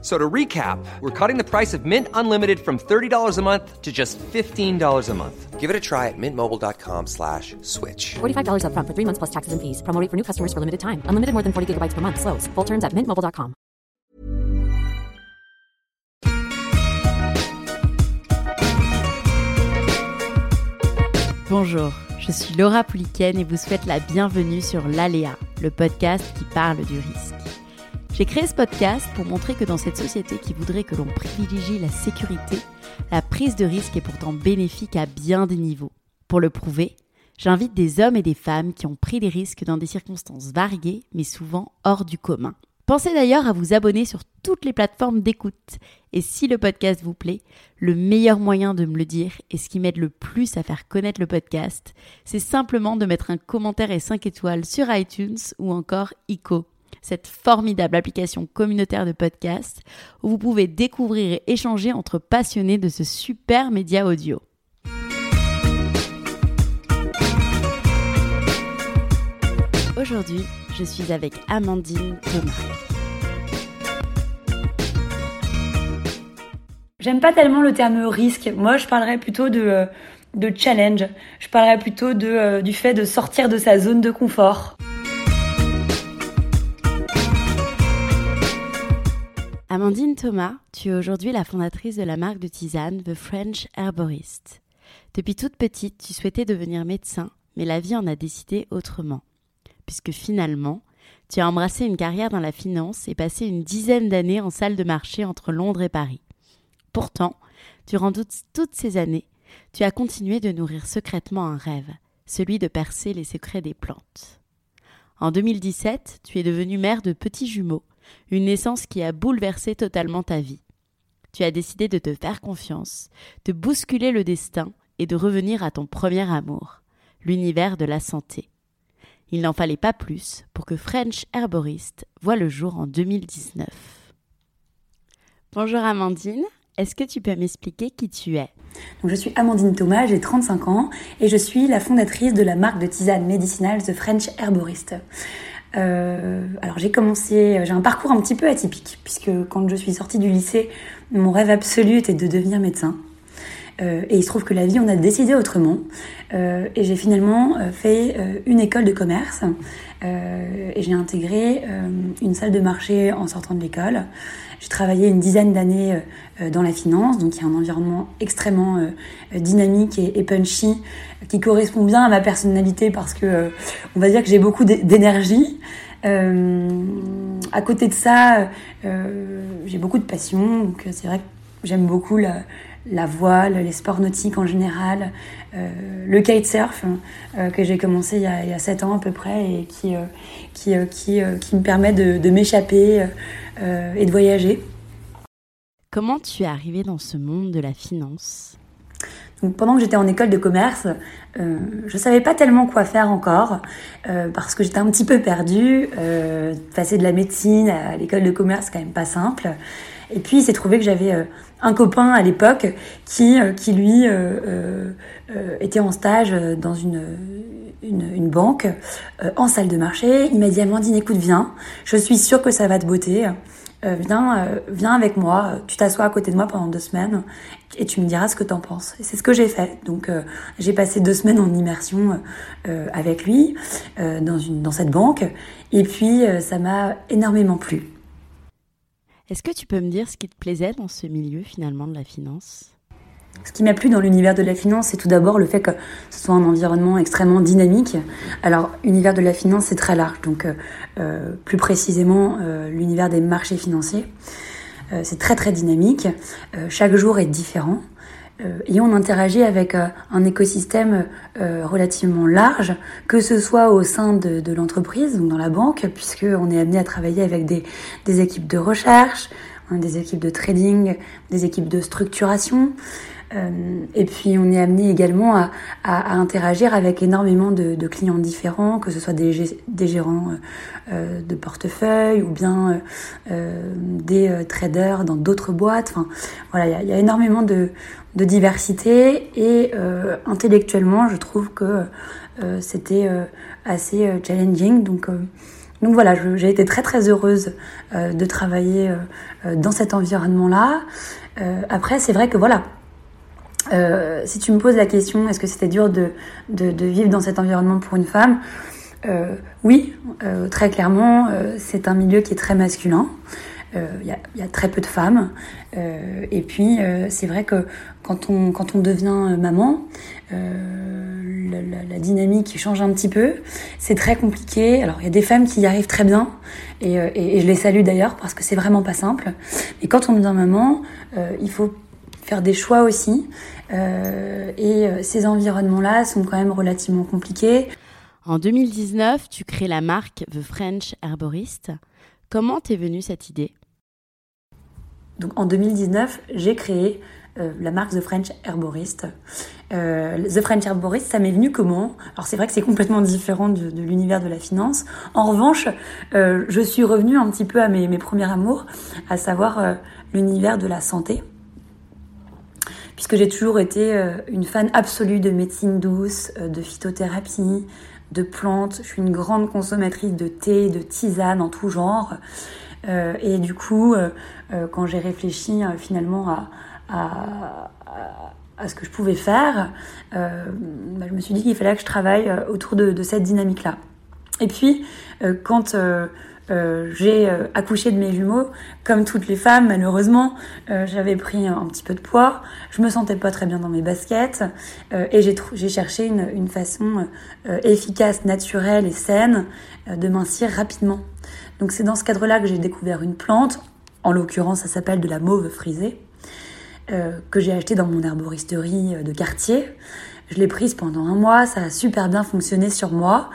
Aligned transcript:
So 0.00 0.16
to 0.16 0.30
recap, 0.30 0.78
we're 1.00 1.10
cutting 1.10 1.38
the 1.38 1.44
price 1.44 1.74
of 1.74 1.84
Mint 1.84 2.06
Unlimited 2.14 2.60
from 2.60 2.78
$30 2.78 3.36
a 3.36 3.42
month 3.42 3.82
to 3.82 3.90
just 3.90 4.16
$15 4.18 5.08
a 5.08 5.14
month. 5.14 5.58
Give 5.58 5.70
it 5.70 5.74
a 5.74 5.80
try 5.80 6.06
at 6.06 6.14
mintmobile.com 6.16 7.08
slash 7.08 7.56
switch. 7.62 8.14
$45 8.20 8.64
up 8.64 8.72
front 8.72 8.86
for 8.86 8.94
three 8.94 9.04
months 9.04 9.18
plus 9.18 9.30
taxes 9.30 9.52
and 9.52 9.60
fees. 9.60 9.82
Promo 9.82 10.00
rate 10.00 10.08
for 10.08 10.16
new 10.16 10.22
customers 10.22 10.52
for 10.52 10.60
limited 10.60 10.78
time. 10.78 11.02
Unlimited 11.06 11.32
more 11.32 11.42
than 11.42 11.52
40 11.52 11.74
gigabytes 11.74 11.94
per 11.94 12.00
month. 12.00 12.20
Slows. 12.20 12.46
Full 12.54 12.64
terms 12.64 12.84
at 12.84 12.92
mintmobile.com. 12.92 13.54
Bonjour, 21.50 21.94
je 22.18 22.30
suis 22.30 22.54
Laura 22.56 22.84
Pouliken 22.84 23.38
et 23.38 23.44
vous 23.44 23.56
souhaite 23.56 23.86
la 23.86 24.00
bienvenue 24.00 24.60
sur 24.60 24.86
l'Aléa, 24.86 25.34
le 25.62 25.70
podcast 25.70 26.22
qui 26.36 26.44
parle 26.44 26.84
du 26.84 26.98
risque. 26.98 27.34
J'ai 28.18 28.24
créé 28.24 28.48
ce 28.48 28.54
podcast 28.54 29.06
pour 29.14 29.26
montrer 29.26 29.54
que 29.54 29.64
dans 29.64 29.76
cette 29.76 29.96
société 29.96 30.38
qui 30.38 30.52
voudrait 30.52 30.82
que 30.82 30.96
l'on 30.96 31.04
privilégie 31.04 31.78
la 31.78 31.88
sécurité, 31.88 32.56
la 33.12 33.22
prise 33.22 33.54
de 33.54 33.64
risque 33.64 33.96
est 33.96 34.00
pourtant 34.00 34.32
bénéfique 34.32 34.96
à 34.96 35.06
bien 35.06 35.46
des 35.46 35.54
niveaux. 35.54 35.92
Pour 36.26 36.40
le 36.40 36.50
prouver, 36.50 36.96
j'invite 37.38 37.74
des 37.74 38.00
hommes 38.00 38.16
et 38.16 38.24
des 38.24 38.34
femmes 38.34 38.74
qui 38.74 38.86
ont 38.86 38.96
pris 38.96 39.20
des 39.20 39.28
risques 39.28 39.62
dans 39.62 39.78
des 39.78 39.86
circonstances 39.86 40.50
variées, 40.50 41.04
mais 41.14 41.22
souvent 41.22 41.70
hors 41.84 42.04
du 42.04 42.18
commun. 42.18 42.56
Pensez 42.86 43.14
d'ailleurs 43.14 43.46
à 43.46 43.52
vous 43.52 43.72
abonner 43.72 44.04
sur 44.04 44.24
toutes 44.42 44.64
les 44.64 44.72
plateformes 44.72 45.20
d'écoute. 45.20 45.78
Et 46.12 46.20
si 46.20 46.48
le 46.48 46.58
podcast 46.58 47.02
vous 47.04 47.14
plaît, 47.14 47.42
le 47.76 47.94
meilleur 47.94 48.40
moyen 48.40 48.74
de 48.74 48.84
me 48.84 48.98
le 48.98 49.04
dire 49.04 49.40
et 49.52 49.58
ce 49.58 49.68
qui 49.68 49.78
m'aide 49.78 49.96
le 49.96 50.08
plus 50.08 50.56
à 50.56 50.64
faire 50.64 50.88
connaître 50.88 51.20
le 51.20 51.28
podcast, 51.28 51.94
c'est 52.24 52.40
simplement 52.40 52.96
de 52.96 53.06
mettre 53.06 53.30
un 53.30 53.36
commentaire 53.36 53.92
et 53.92 54.00
5 54.00 54.26
étoiles 54.26 54.64
sur 54.64 54.92
iTunes 54.92 55.38
ou 55.60 55.72
encore 55.72 56.12
ICO, 56.26 56.66
cette 57.02 57.26
formidable 57.26 57.96
application 57.96 58.46
communautaire 58.46 59.06
de 59.06 59.12
podcast 59.12 59.82
où 60.22 60.28
vous 60.28 60.38
pouvez 60.38 60.66
découvrir 60.66 61.34
et 61.34 61.42
échanger 61.46 61.92
entre 61.92 62.18
passionnés 62.18 62.78
de 62.78 62.88
ce 62.88 63.04
super 63.04 63.70
média 63.70 64.06
audio. 64.06 64.40
Aujourd'hui, 70.00 70.44
je 70.78 70.84
suis 70.84 71.12
avec 71.12 71.34
Amandine 71.48 72.16
Thomas. 72.22 72.88
J'aime 77.00 77.18
pas 77.20 77.32
tellement 77.32 77.62
le 77.62 77.72
terme 77.72 78.06
risque. 78.06 78.50
Moi, 78.56 78.76
je 78.76 78.86
parlerais 78.86 79.18
plutôt 79.18 79.48
de, 79.48 79.60
euh, 79.60 80.50
challenge. 80.54 81.04
Je 81.40 81.48
parlerais 81.48 81.78
plutôt 81.78 82.14
de, 82.14 82.28
euh, 82.28 82.62
du 82.62 82.72
fait 82.72 82.94
de 82.94 83.04
sortir 83.04 83.48
de 83.48 83.58
sa 83.58 83.78
zone 83.78 84.00
de 84.00 84.10
confort. 84.12 84.77
Amandine 89.70 90.14
Thomas, 90.14 90.54
tu 90.72 90.88
es 90.88 90.94
aujourd'hui 90.94 91.30
la 91.30 91.44
fondatrice 91.44 91.96
de 91.96 92.02
la 92.02 92.16
marque 92.16 92.38
de 92.38 92.48
tisane 92.48 93.02
The 93.02 93.12
French 93.12 93.68
Herborist. 93.76 94.62
Depuis 95.12 95.34
toute 95.34 95.56
petite, 95.56 95.98
tu 95.98 96.14
souhaitais 96.14 96.46
devenir 96.46 96.86
médecin, 96.86 97.30
mais 97.54 97.66
la 97.66 97.78
vie 97.78 97.94
en 97.94 98.06
a 98.06 98.16
décidé 98.16 98.66
autrement. 98.70 99.20
Puisque 99.84 100.10
finalement, 100.10 100.80
tu 101.28 101.40
as 101.40 101.48
embrassé 101.48 101.84
une 101.84 101.98
carrière 101.98 102.30
dans 102.30 102.40
la 102.40 102.50
finance 102.50 103.08
et 103.08 103.14
passé 103.14 103.44
une 103.44 103.62
dizaine 103.62 104.08
d'années 104.08 104.40
en 104.40 104.48
salle 104.48 104.74
de 104.74 104.84
marché 104.84 105.26
entre 105.26 105.52
Londres 105.52 105.82
et 105.82 105.90
Paris. 105.90 106.22
Pourtant, 106.94 107.36
durant 107.86 108.10
toutes 108.10 108.72
ces 108.74 108.96
années, 108.96 109.26
tu 109.74 109.84
as 109.84 109.90
continué 109.90 110.40
de 110.40 110.50
nourrir 110.50 110.86
secrètement 110.86 111.46
un 111.46 111.58
rêve, 111.58 111.92
celui 112.24 112.58
de 112.58 112.68
percer 112.68 113.12
les 113.12 113.24
secrets 113.24 113.60
des 113.60 113.74
plantes. 113.74 114.40
En 115.20 115.30
2017, 115.30 116.20
tu 116.24 116.38
es 116.38 116.42
devenue 116.42 116.78
mère 116.78 117.02
de 117.02 117.12
petits 117.12 117.46
jumeaux 117.48 117.82
une 118.30 118.44
naissance 118.46 118.86
qui 118.86 119.02
a 119.02 119.12
bouleversé 119.12 119.74
totalement 119.74 120.22
ta 120.22 120.40
vie. 120.40 120.62
Tu 121.32 121.44
as 121.44 121.50
décidé 121.50 121.88
de 121.88 121.98
te 121.98 122.14
faire 122.14 122.40
confiance, 122.40 123.08
de 123.44 123.52
bousculer 123.52 124.12
le 124.12 124.24
destin 124.24 124.72
et 124.98 125.06
de 125.06 125.16
revenir 125.16 125.62
à 125.62 125.70
ton 125.70 125.86
premier 125.86 126.30
amour, 126.30 126.82
l'univers 127.22 127.76
de 127.76 127.84
la 127.84 128.00
santé. 128.00 128.48
Il 129.30 129.42
n'en 129.42 129.52
fallait 129.52 129.76
pas 129.76 129.92
plus 129.92 130.44
pour 130.54 130.64
que 130.64 130.76
French 130.76 131.26
Herborist 131.34 132.06
voit 132.22 132.36
le 132.36 132.48
jour 132.48 132.78
en 132.78 132.86
2019. 132.86 133.66
Bonjour 135.52 135.80
Amandine, 135.80 136.44
est-ce 136.78 136.94
que 136.94 137.04
tu 137.04 137.20
peux 137.20 137.34
m'expliquer 137.36 137.90
qui 137.90 138.08
tu 138.08 138.36
es? 138.36 138.48
Je 139.04 139.14
suis 139.14 139.32
Amandine 139.36 139.74
Thomas, 139.74 140.06
j'ai 140.06 140.20
35 140.20 140.68
ans 140.68 140.90
et 141.20 141.28
je 141.28 141.36
suis 141.36 141.66
la 141.66 141.80
fondatrice 141.80 142.34
de 142.34 142.42
la 142.42 142.56
marque 142.56 142.80
de 142.80 142.86
tisane 142.86 143.26
médicinale 143.26 143.82
The 143.82 143.92
French 143.92 144.28
Herborist. 144.38 144.94
Euh, 145.76 146.46
alors 146.62 146.78
j'ai 146.78 146.90
commencé, 146.90 147.60
j'ai 147.64 147.72
un 147.72 147.80
parcours 147.80 148.10
un 148.10 148.20
petit 148.20 148.34
peu 148.34 148.48
atypique, 148.48 148.98
puisque 149.04 149.30
quand 149.48 149.68
je 149.68 149.76
suis 149.76 149.92
sortie 149.92 150.18
du 150.18 150.28
lycée, 150.28 150.70
mon 151.12 151.30
rêve 151.30 151.50
absolu 151.50 151.98
était 151.98 152.14
de 152.14 152.26
devenir 152.26 152.60
médecin. 152.60 152.96
Euh, 153.80 154.02
et 154.10 154.16
il 154.16 154.22
se 154.22 154.28
trouve 154.28 154.42
que 154.42 154.54
la 154.54 154.66
vie, 154.66 154.80
on 154.80 154.88
a 154.88 154.96
décidé 154.96 155.34
autrement. 155.34 155.78
Euh, 156.34 156.68
et 156.74 156.82
j'ai 156.84 156.96
finalement 156.96 157.56
fait 157.72 158.16
une 158.46 158.60
école 158.60 158.84
de 158.84 158.92
commerce. 158.92 159.44
Et 160.02 160.82
j'ai 160.82 160.92
intégré 160.92 161.64
une 162.22 162.34
salle 162.34 162.52
de 162.52 162.60
marché 162.60 163.12
en 163.12 163.26
sortant 163.26 163.54
de 163.54 163.60
l'école. 163.60 164.04
J'ai 164.60 164.68
travaillé 164.68 165.08
une 165.08 165.20
dizaine 165.20 165.52
d'années 165.52 166.00
dans 166.52 166.62
la 166.62 166.72
finance, 166.72 167.18
donc 167.18 167.36
il 167.36 167.42
y 167.42 167.44
a 167.44 167.48
un 167.48 167.54
environnement 167.54 168.08
extrêmement 168.20 168.78
dynamique 169.32 169.98
et, 169.98 170.22
punchy 170.24 170.82
qui 171.28 171.38
correspond 171.38 171.84
bien 171.84 172.02
à 172.02 172.08
ma 172.08 172.20
personnalité 172.20 172.90
parce 172.90 173.14
que 173.14 173.50
on 173.94 174.00
va 174.00 174.08
dire 174.10 174.22
que 174.22 174.28
j'ai 174.28 174.38
beaucoup 174.38 174.64
d'énergie. 174.64 175.60
à 176.02 177.62
côté 177.64 177.86
de 177.88 177.94
ça, 177.94 178.48
j'ai 178.82 179.78
beaucoup 179.78 179.98
de 179.98 180.04
passion, 180.04 180.64
donc 180.64 180.86
c'est 180.90 181.06
vrai 181.06 181.18
que 181.18 181.22
j'aime 181.64 181.86
beaucoup 181.86 182.16
la, 182.16 183.06
voile, 183.06 183.54
les 183.62 183.72
sports 183.72 184.00
nautiques 184.00 184.38
en 184.38 184.46
général, 184.46 185.12
euh, 185.54 185.68
le 186.06 186.20
kitesurf 186.20 186.84
euh, 187.36 187.50
que 187.50 187.64
j'ai 187.64 187.78
commencé 187.78 188.16
il 188.16 188.22
y, 188.22 188.26
a, 188.26 188.44
il 188.44 188.50
y, 188.50 188.52
a, 188.52 188.58
7 188.58 188.84
ans 188.84 188.94
à 188.94 188.98
peu 188.98 189.12
près 189.12 189.44
et 189.44 189.64
qui, 189.64 189.96
euh, 189.96 190.04
qui, 190.52 190.74
euh, 190.74 190.84
qui, 190.84 191.22
euh, 191.22 191.36
me 191.52 191.62
permet 191.62 191.92
de 191.92 192.30
m'échapper 192.30 193.06
euh, 193.60 193.94
et 193.94 194.06
de 194.06 194.10
voyager. 194.10 194.62
Comment 195.90 196.18
tu 196.18 196.42
es 196.42 196.46
arrivée 196.46 196.82
dans 196.82 196.98
ce 196.98 197.16
monde 197.16 197.50
de 197.50 197.60
la 197.60 197.72
finance? 197.72 198.58
Donc, 199.42 199.56
pendant 199.56 199.74
que 199.74 199.80
j'étais 199.80 199.96
en 199.96 200.06
école 200.06 200.30
de 200.30 200.36
commerce, 200.36 200.88
euh, 201.38 201.58
je 201.86 201.96
savais 201.96 202.20
pas 202.20 202.34
tellement 202.34 202.66
quoi 202.66 202.84
faire 202.84 203.10
encore 203.10 203.60
euh, 204.08 204.28
parce 204.34 204.54
que 204.54 204.64
j'étais 204.64 204.78
un 204.78 204.90
petit 204.90 205.04
peu 205.04 205.20
perdue. 205.20 205.88
Euh, 205.96 206.54
passer 206.74 206.98
de 206.98 207.04
la 207.04 207.12
médecine 207.12 207.70
à 207.70 207.96
l'école 207.96 208.24
de 208.24 208.30
commerce, 208.30 208.66
c'est 208.66 208.72
quand 208.72 208.80
même 208.80 208.92
pas 208.92 209.04
simple. 209.04 209.48
Et 210.10 210.18
puis 210.18 210.38
il 210.38 210.42
s'est 210.42 210.52
trouvé 210.52 210.78
que 210.78 210.84
j'avais 210.84 211.26
un 211.60 211.74
copain 211.74 212.08
à 212.10 212.22
l'époque 212.22 212.66
qui, 213.04 213.38
qui 213.56 213.72
lui 213.74 214.06
était 215.60 215.80
en 215.80 215.92
stage 215.92 216.32
dans 216.56 216.72
une, 216.72 217.02
une, 217.82 218.12
une 218.14 218.28
banque 218.28 218.66
en 219.36 219.48
salle 219.48 219.68
de 219.68 219.76
marché. 219.76 220.26
Il 220.32 220.38
m'a 220.38 220.48
dit 220.48 220.96
écoute, 220.96 221.16
viens, 221.16 221.52
je 221.84 221.96
suis 221.96 222.18
sûre 222.18 222.42
que 222.42 222.50
ça 222.50 222.68
va 222.68 222.78
te 222.78 222.86
botter. 222.86 223.28
Euh, 223.84 223.94
viens, 223.94 224.38
euh, 224.38 224.60
viens 224.68 224.92
avec 224.92 225.16
moi, 225.16 225.60
tu 225.68 225.76
t'assois 225.76 226.04
à 226.04 226.10
côté 226.10 226.32
de 226.32 226.36
moi 226.36 226.48
pendant 226.48 226.66
deux 226.66 226.80
semaines 226.80 227.22
et 227.76 227.86
tu 227.86 228.00
me 228.00 228.06
diras 228.06 228.26
ce 228.26 228.34
que 228.34 228.42
t'en 228.42 228.58
penses. 228.58 228.94
Et 228.98 229.04
c'est 229.04 229.16
ce 229.16 229.22
que 229.22 229.32
j'ai 229.32 229.46
fait. 229.46 229.78
Donc 229.84 230.08
euh, 230.08 230.22
j'ai 230.58 230.72
passé 230.72 231.00
deux 231.00 231.14
semaines 231.14 231.38
en 231.38 231.52
immersion 231.54 232.20
avec 232.92 233.24
lui 233.24 233.54
dans, 233.96 234.38
une, 234.38 234.62
dans 234.62 234.70
cette 234.70 234.90
banque 234.90 235.24
et 235.72 235.82
puis 235.84 236.22
ça 236.40 236.58
m'a 236.58 236.96
énormément 237.08 237.56
plu. 237.56 237.88
Est-ce 239.30 239.42
que 239.42 239.52
tu 239.52 239.66
peux 239.66 239.80
me 239.80 239.90
dire 239.90 240.08
ce 240.08 240.16
qui 240.16 240.28
te 240.28 240.36
plaisait 240.36 240.72
dans 240.72 240.88
ce 240.88 241.06
milieu 241.06 241.42
finalement 241.42 241.86
de 241.86 241.94
la 241.94 242.04
finance? 242.04 242.77
Ce 243.48 243.52
qui 243.54 243.62
m'a 243.62 243.72
plu 243.72 243.88
dans 243.88 244.00
l'univers 244.00 244.34
de 244.34 244.42
la 244.42 244.54
finance, 244.54 244.88
c'est 244.88 244.98
tout 244.98 245.08
d'abord 245.08 245.38
le 245.38 245.46
fait 245.46 245.62
que 245.62 245.70
ce 246.10 246.20
soit 246.20 246.34
un 246.34 246.44
environnement 246.44 246.98
extrêmement 246.98 247.40
dynamique. 247.40 247.96
Alors, 248.42 248.70
l'univers 248.84 249.14
de 249.14 249.22
la 249.22 249.32
finance, 249.32 249.64
c'est 249.64 249.74
très 249.74 249.96
large, 249.96 250.20
donc 250.20 250.46
euh, 250.98 251.32
plus 251.46 251.56
précisément 251.56 252.36
euh, 252.42 252.68
l'univers 252.68 253.08
des 253.08 253.22
marchés 253.22 253.56
financiers. 253.56 254.04
Euh, 254.92 255.00
c'est 255.02 255.18
très 255.18 255.34
très 255.34 255.50
dynamique. 255.50 256.08
chaque 256.68 256.94
jour 256.94 257.18
est 257.18 257.26
différent. 257.26 257.80
et 258.66 258.80
on 258.80 258.92
interagit 258.94 259.42
avec 259.42 259.74
un 259.74 260.24
écosystème 260.24 261.06
relativement 261.40 262.26
large, 262.26 262.76
que 263.08 263.20
ce 263.20 263.40
soit 263.40 263.72
au 263.72 263.82
sein 263.82 264.12
de, 264.12 264.52
l'entreprise, 264.52 265.18
donc 265.18 265.28
dans 265.28 265.38
la 265.38 265.48
banque, 265.48 265.86
puisqu'on 265.94 266.50
est 266.50 266.60
amené 266.60 266.78
à 266.78 266.84
travailler 266.84 267.22
avec 267.22 267.46
des, 267.46 267.64
des 268.04 268.20
équipes 268.20 268.46
de 268.46 268.58
recherche, 268.58 269.30
des 269.72 269.98
équipes 269.98 270.20
de 270.20 270.30
trading, 270.30 270.96
des 271.30 271.44
équipes 271.44 271.68
de 271.68 271.80
structuration. 271.80 272.72
Euh, 273.34 273.84
et 273.94 274.04
puis 274.04 274.38
on 274.38 274.50
est 274.50 274.60
amené 274.60 274.90
également 274.90 275.36
à, 275.36 275.50
à, 275.84 276.14
interagir 276.14 276.74
avec 276.74 277.02
énormément 277.02 277.50
de, 277.50 277.86
clients 277.86 278.18
différents, 278.18 278.78
que 278.78 278.90
ce 278.90 279.00
soit 279.00 279.12
des, 279.12 279.32
gérants 279.86 280.28
euh, 280.92 281.20
de 281.20 281.34
portefeuille 281.34 282.22
ou 282.22 282.30
bien 282.30 282.80
euh, 283.30 283.72
des 283.76 284.44
traders 284.48 285.04
dans 285.04 285.16
d'autres 285.16 285.52
boîtes. 285.52 285.92
Enfin, 285.94 286.06
voilà, 286.52 286.82
il 286.82 286.88
y, 286.88 286.92
a 286.92 286.98
énormément 286.98 287.42
de, 287.42 287.70
diversité 288.14 289.30
et 289.36 289.72
intellectuellement, 290.26 291.08
je 291.08 291.16
trouve 291.16 291.50
que 291.50 291.84
c'était 292.60 293.08
assez 293.64 294.10
challenging. 294.24 294.82
Donc 294.82 295.08
donc 295.82 295.94
voilà, 295.94 296.14
j'ai 296.36 296.48
été 296.48 296.64
très 296.64 296.82
très 296.82 297.08
heureuse 297.08 297.52
euh, 297.94 298.12
de 298.12 298.24
travailler 298.24 298.90
euh, 299.46 299.54
dans 299.54 299.70
cet 299.70 299.94
environnement-là. 299.94 300.80
Euh, 301.40 301.62
après, 301.68 302.00
c'est 302.00 302.12
vrai 302.12 302.28
que 302.28 302.36
voilà, 302.36 302.64
si 304.24 304.38
tu 304.38 304.52
me 304.52 304.58
poses 304.58 304.76
la 304.76 304.86
question, 304.86 305.28
est-ce 305.28 305.40
que 305.40 305.46
c'était 305.46 305.68
dur 305.68 305.90
de, 305.90 306.10
vivre 306.48 307.08
dans 307.08 307.20
cet 307.20 307.38
environnement 307.38 307.78
pour 307.78 307.96
une 307.96 308.04
femme 308.04 308.40
Oui, 309.62 309.94
très 310.50 310.70
clairement, 310.70 311.28
c'est 311.58 311.88
un 311.88 311.94
milieu 311.94 312.20
qui 312.20 312.32
est 312.32 312.36
très 312.36 312.54
masculin. 312.54 313.08
Il 313.74 314.06
y, 314.06 314.42
a, 314.42 314.48
très 314.48 314.68
peu 314.68 314.80
de 314.80 314.86
femmes. 314.86 315.30
et 315.74 316.42
puis, 316.42 316.78
c'est 317.08 317.26
vrai 317.26 317.44
que 317.44 317.66
quand 318.02 318.30
on, 318.30 318.80
devient 318.80 319.36
maman, 319.38 319.84
la, 321.50 321.98
dynamique 321.98 322.58
change 322.58 322.80
un 322.80 322.90
petit 322.92 323.08
peu. 323.08 323.34
C'est 323.78 323.94
très 323.94 324.16
compliqué. 324.16 324.82
Alors 324.82 324.96
il 325.00 325.04
y 325.04 325.06
a 325.06 325.10
des 325.10 325.22
femmes 325.22 325.46
qui 325.46 325.60
y 325.60 325.66
arrivent 325.66 325.86
très 325.86 326.04
bien 326.04 326.28
et, 326.80 326.98
euh, 326.98 327.08
et, 327.14 327.40
je 327.40 327.46
les 327.46 327.54
salue 327.54 327.82
d'ailleurs 327.82 328.16
parce 328.16 328.34
que 328.34 328.42
c'est 328.42 328.56
vraiment 328.56 328.82
pas 328.82 328.94
simple. 328.94 329.32
Mais 329.80 329.88
quand 329.88 330.08
on 330.08 330.12
devient 330.14 330.32
maman, 330.34 330.82
euh, 331.16 331.32
il 331.40 331.50
faut 331.50 331.74
faire 332.22 332.42
des 332.42 332.54
choix 332.54 332.82
aussi. 332.82 333.28
Euh, 333.72 334.52
et 334.56 335.02
ces 335.02 335.26
environnements-là 335.26 336.04
sont 336.04 336.24
quand 336.24 336.36
même 336.36 336.52
relativement 336.52 337.04
compliqués. 337.04 337.68
En 338.24 338.38
2019, 338.38 339.28
tu 339.28 339.44
crées 339.44 339.68
la 339.68 339.80
marque 339.80 340.24
The 340.30 340.42
French 340.42 340.94
Herborist. 341.02 341.72
Comment 342.30 342.60
t'es 342.60 342.76
venue 342.76 343.00
cette 343.00 343.30
idée? 343.30 343.54
Donc 345.18 345.32
en 345.38 345.46
2019, 345.46 346.20
j'ai 346.34 346.54
créé 346.54 347.00
euh, 347.38 347.52
la 347.60 347.70
marque 347.70 347.90
The 347.90 348.00
French 348.00 348.32
Herborist. 348.44 349.06
Euh, 349.72 350.18
The 350.24 350.40
French 350.40 350.66
Herborist, 350.66 351.06
ça 351.06 351.18
m'est 351.18 351.30
venu 351.30 351.52
comment? 351.52 351.96
Alors 352.14 352.26
c'est 352.26 352.36
vrai 352.36 352.46
que 352.46 352.52
c'est 352.52 352.62
complètement 352.62 353.00
différent 353.00 353.48
de, 353.48 353.68
l'univers 353.80 354.20
de 354.20 354.28
la 354.28 354.38
finance. 354.38 354.84
En 355.14 355.30
revanche, 355.30 355.68
euh, 356.14 356.44
je 356.48 356.60
suis 356.60 356.84
revenue 356.84 357.16
un 357.16 357.30
petit 357.30 357.44
peu 357.44 357.62
à 357.62 357.68
mes, 357.68 357.88
mes 357.88 357.98
premiers 357.98 358.30
amours, 358.30 358.66
à 359.08 359.16
savoir 359.16 359.76
l'univers 360.12 360.58
de 360.58 360.66
la 360.66 360.80
santé 360.80 361.22
puisque 362.98 363.14
j'ai 363.14 363.28
toujours 363.28 363.60
été 363.60 364.12
une 364.26 364.42
fan 364.42 364.70
absolue 364.72 365.20
de 365.20 365.30
médecine 365.30 365.78
douce, 365.78 366.32
de 366.36 366.60
phytothérapie, 366.60 367.64
de 368.10 368.22
plantes. 368.24 368.80
Je 368.82 368.88
suis 368.88 369.00
une 369.00 369.12
grande 369.12 369.48
consommatrice 369.52 370.14
de 370.14 370.26
thé, 370.26 370.68
de 370.68 370.80
tisane 370.80 371.40
en 371.40 371.48
tout 371.48 371.68
genre. 371.68 372.14
et 372.88 373.38
du 373.38 373.54
coup, 373.54 373.94
quand 374.72 374.86
j'ai 374.86 374.98
réfléchi 374.98 375.62
finalement 375.76 376.28
à, 376.28 376.50
à, 376.88 377.70
à, 378.56 378.68
ce 378.68 378.74
que 378.74 378.84
je 378.84 378.90
pouvais 378.90 379.14
faire, 379.14 379.72
euh, 380.16 380.46
bah, 380.96 381.06
je 381.08 381.14
me 381.14 381.20
suis 381.20 381.34
dit 381.34 381.42
qu'il 381.42 381.54
fallait 381.54 381.74
que 381.74 381.80
je 381.80 381.86
travaille 381.86 382.28
euh, 382.28 382.48
autour 382.48 382.76
de, 382.76 383.02
cette 383.04 383.22
dynamique-là. 383.22 383.76
Et 384.40 384.46
puis, 384.46 384.84
euh, 385.22 385.34
quand 385.42 385.74
euh, 385.74 386.06
euh 386.50 386.90
j'ai 386.94 387.28
accouché 387.54 387.90
de 387.90 387.98
mes 387.98 388.12
jumeaux, 388.12 388.48
comme 388.84 389.04
toutes 389.04 389.28
les 389.28 389.36
femmes, 389.36 389.68
malheureusement, 389.68 390.34
j'avais 390.68 391.16
pris 391.16 391.46
un, 391.46 391.66
petit 391.66 391.82
peu 391.82 391.94
de 391.94 392.00
poids, 392.00 392.42
je 392.70 392.82
me 392.82 392.88
sentais 392.88 393.16
pas 393.16 393.30
très 393.30 393.46
bien 393.46 393.58
dans 393.58 393.68
mes 393.68 393.82
baskets, 393.82 394.42
et 394.92 395.20
j'ai 395.22 395.68
cherché 395.68 396.06
une, 396.06 396.28
une 396.34 396.48
façon 396.48 397.06
efficace, 397.62 398.24
naturelle 398.24 398.86
et 398.86 398.92
saine 398.92 399.44
de 399.86 400.08
mincir 400.08 400.50
rapidement. 400.50 401.00
Donc 401.58 401.72
c'est 401.72 401.82
dans 401.82 401.96
ce 401.96 402.04
cadre-là 402.04 402.40
que 402.40 402.46
j'ai 402.46 402.58
découvert 402.58 403.02
une 403.02 403.14
plante, 403.14 403.60
en 404.02 404.12
l'occurrence 404.12 404.60
ça 404.60 404.68
s'appelle 404.68 405.00
de 405.00 405.08
la 405.08 405.18
mauve 405.18 405.48
frisée, 405.48 406.00
euh, 406.90 407.18
que 407.30 407.40
j'ai 407.40 407.52
acheté 407.52 407.74
dans 407.74 407.86
mon 407.86 408.02
herboristerie 408.02 408.94
euh, 408.94 409.02
de 409.02 409.12
quartier. 409.12 409.68
Je 410.30 410.38
l'ai 410.38 410.46
prise 410.46 410.74
pendant 410.74 411.04
un 411.06 411.14
mois, 411.14 411.46
ça 411.46 411.62
a 411.62 411.70
super 411.70 412.08
bien 412.08 412.22
fonctionné 412.22 412.70
sur 412.70 412.92
moi. 412.92 413.28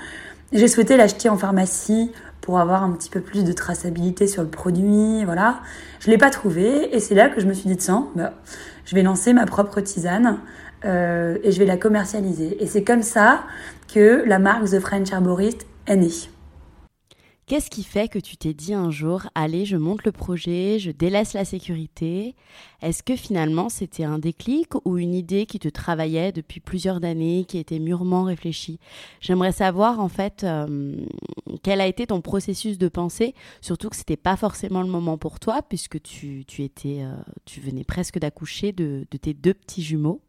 J'ai 0.52 0.68
souhaité 0.68 0.98
l'acheter 0.98 1.30
en 1.30 1.38
pharmacie 1.38 2.12
pour 2.44 2.60
avoir 2.60 2.84
un 2.84 2.92
petit 2.92 3.10
peu 3.10 3.22
plus 3.22 3.46
de 3.46 3.54
traçabilité 3.54 4.28
sur 4.28 4.44
le 4.44 4.50
produit, 4.50 5.24
voilà. 5.24 5.62
Je 6.02 6.12
l'ai 6.12 6.18
pas 6.18 6.30
trouvé 6.30 6.94
et 6.94 7.00
c'est 7.00 7.16
là 7.16 7.30
que 7.30 7.40
je 7.40 7.48
me 7.48 7.54
suis 7.54 7.70
dit 7.70 7.78
tiens, 7.78 8.10
bah, 8.16 8.34
je 8.86 8.96
vais 8.96 9.02
lancer 9.02 9.32
ma 9.32 9.46
propre 9.46 9.80
tisane 9.80 10.40
euh, 10.84 11.38
et 11.42 11.54
je 11.54 11.60
vais 11.60 11.66
la 11.66 11.78
commercialiser. 11.78 12.62
Et 12.62 12.68
c'est 12.68 12.84
comme 12.84 13.02
ça 13.02 13.44
que 13.94 14.24
la 14.28 14.40
marque 14.40 14.66
The 14.66 14.80
French 14.82 15.12
Herborist 15.14 15.66
est 15.88 15.96
née. 15.96 16.33
Qu'est-ce 17.46 17.70
qui 17.70 17.84
fait 17.84 18.08
que 18.08 18.20
tu 18.20 18.38
t'es 18.38 18.54
dit 18.54 18.74
un 18.74 18.90
jour, 18.90 19.24
allez, 19.36 19.66
je 19.66 19.76
monte 19.76 20.06
le 20.06 20.14
projet, 20.14 20.80
je 20.80 20.92
délaisse 20.92 21.34
la 21.34 21.44
sécurité? 21.44 22.36
Est-ce 22.82 23.04
que 23.04 23.18
finalement 23.18 23.68
c'était 23.68 24.06
un 24.06 24.18
déclic 24.18 24.70
ou 24.86 24.98
une 24.98 25.14
idée 25.14 25.46
qui 25.46 25.60
te 25.60 25.68
travaillait 25.68 26.32
depuis 26.32 26.62
plusieurs 26.62 27.04
années, 27.04 27.44
qui 27.46 27.58
était 27.58 27.80
mûrement 27.80 28.24
réfléchie? 28.24 28.80
J'aimerais 29.20 29.52
savoir 29.52 30.00
en 30.00 30.08
fait 30.08 30.46
euh, 30.46 30.96
quel 31.64 31.82
a 31.82 31.88
été 31.88 32.08
ton 32.08 32.22
processus 32.22 32.78
de 32.78 32.88
pensée, 32.88 33.36
surtout 33.60 33.90
que 33.90 33.98
c'était 33.98 34.16
pas 34.16 34.38
forcément 34.38 34.82
le 34.82 34.90
moment 34.90 35.18
pour 35.18 35.42
toi 35.42 35.62
puisque 35.68 36.02
tu, 36.02 36.46
tu 36.48 36.64
étais, 36.64 37.00
euh, 37.02 37.14
tu 37.44 37.60
venais 37.60 37.84
presque 37.84 38.20
d'accoucher 38.20 38.72
de, 38.72 39.06
de 39.12 39.18
tes 39.18 39.34
deux 39.34 39.54
petits 39.54 39.84
jumeaux. 39.84 40.22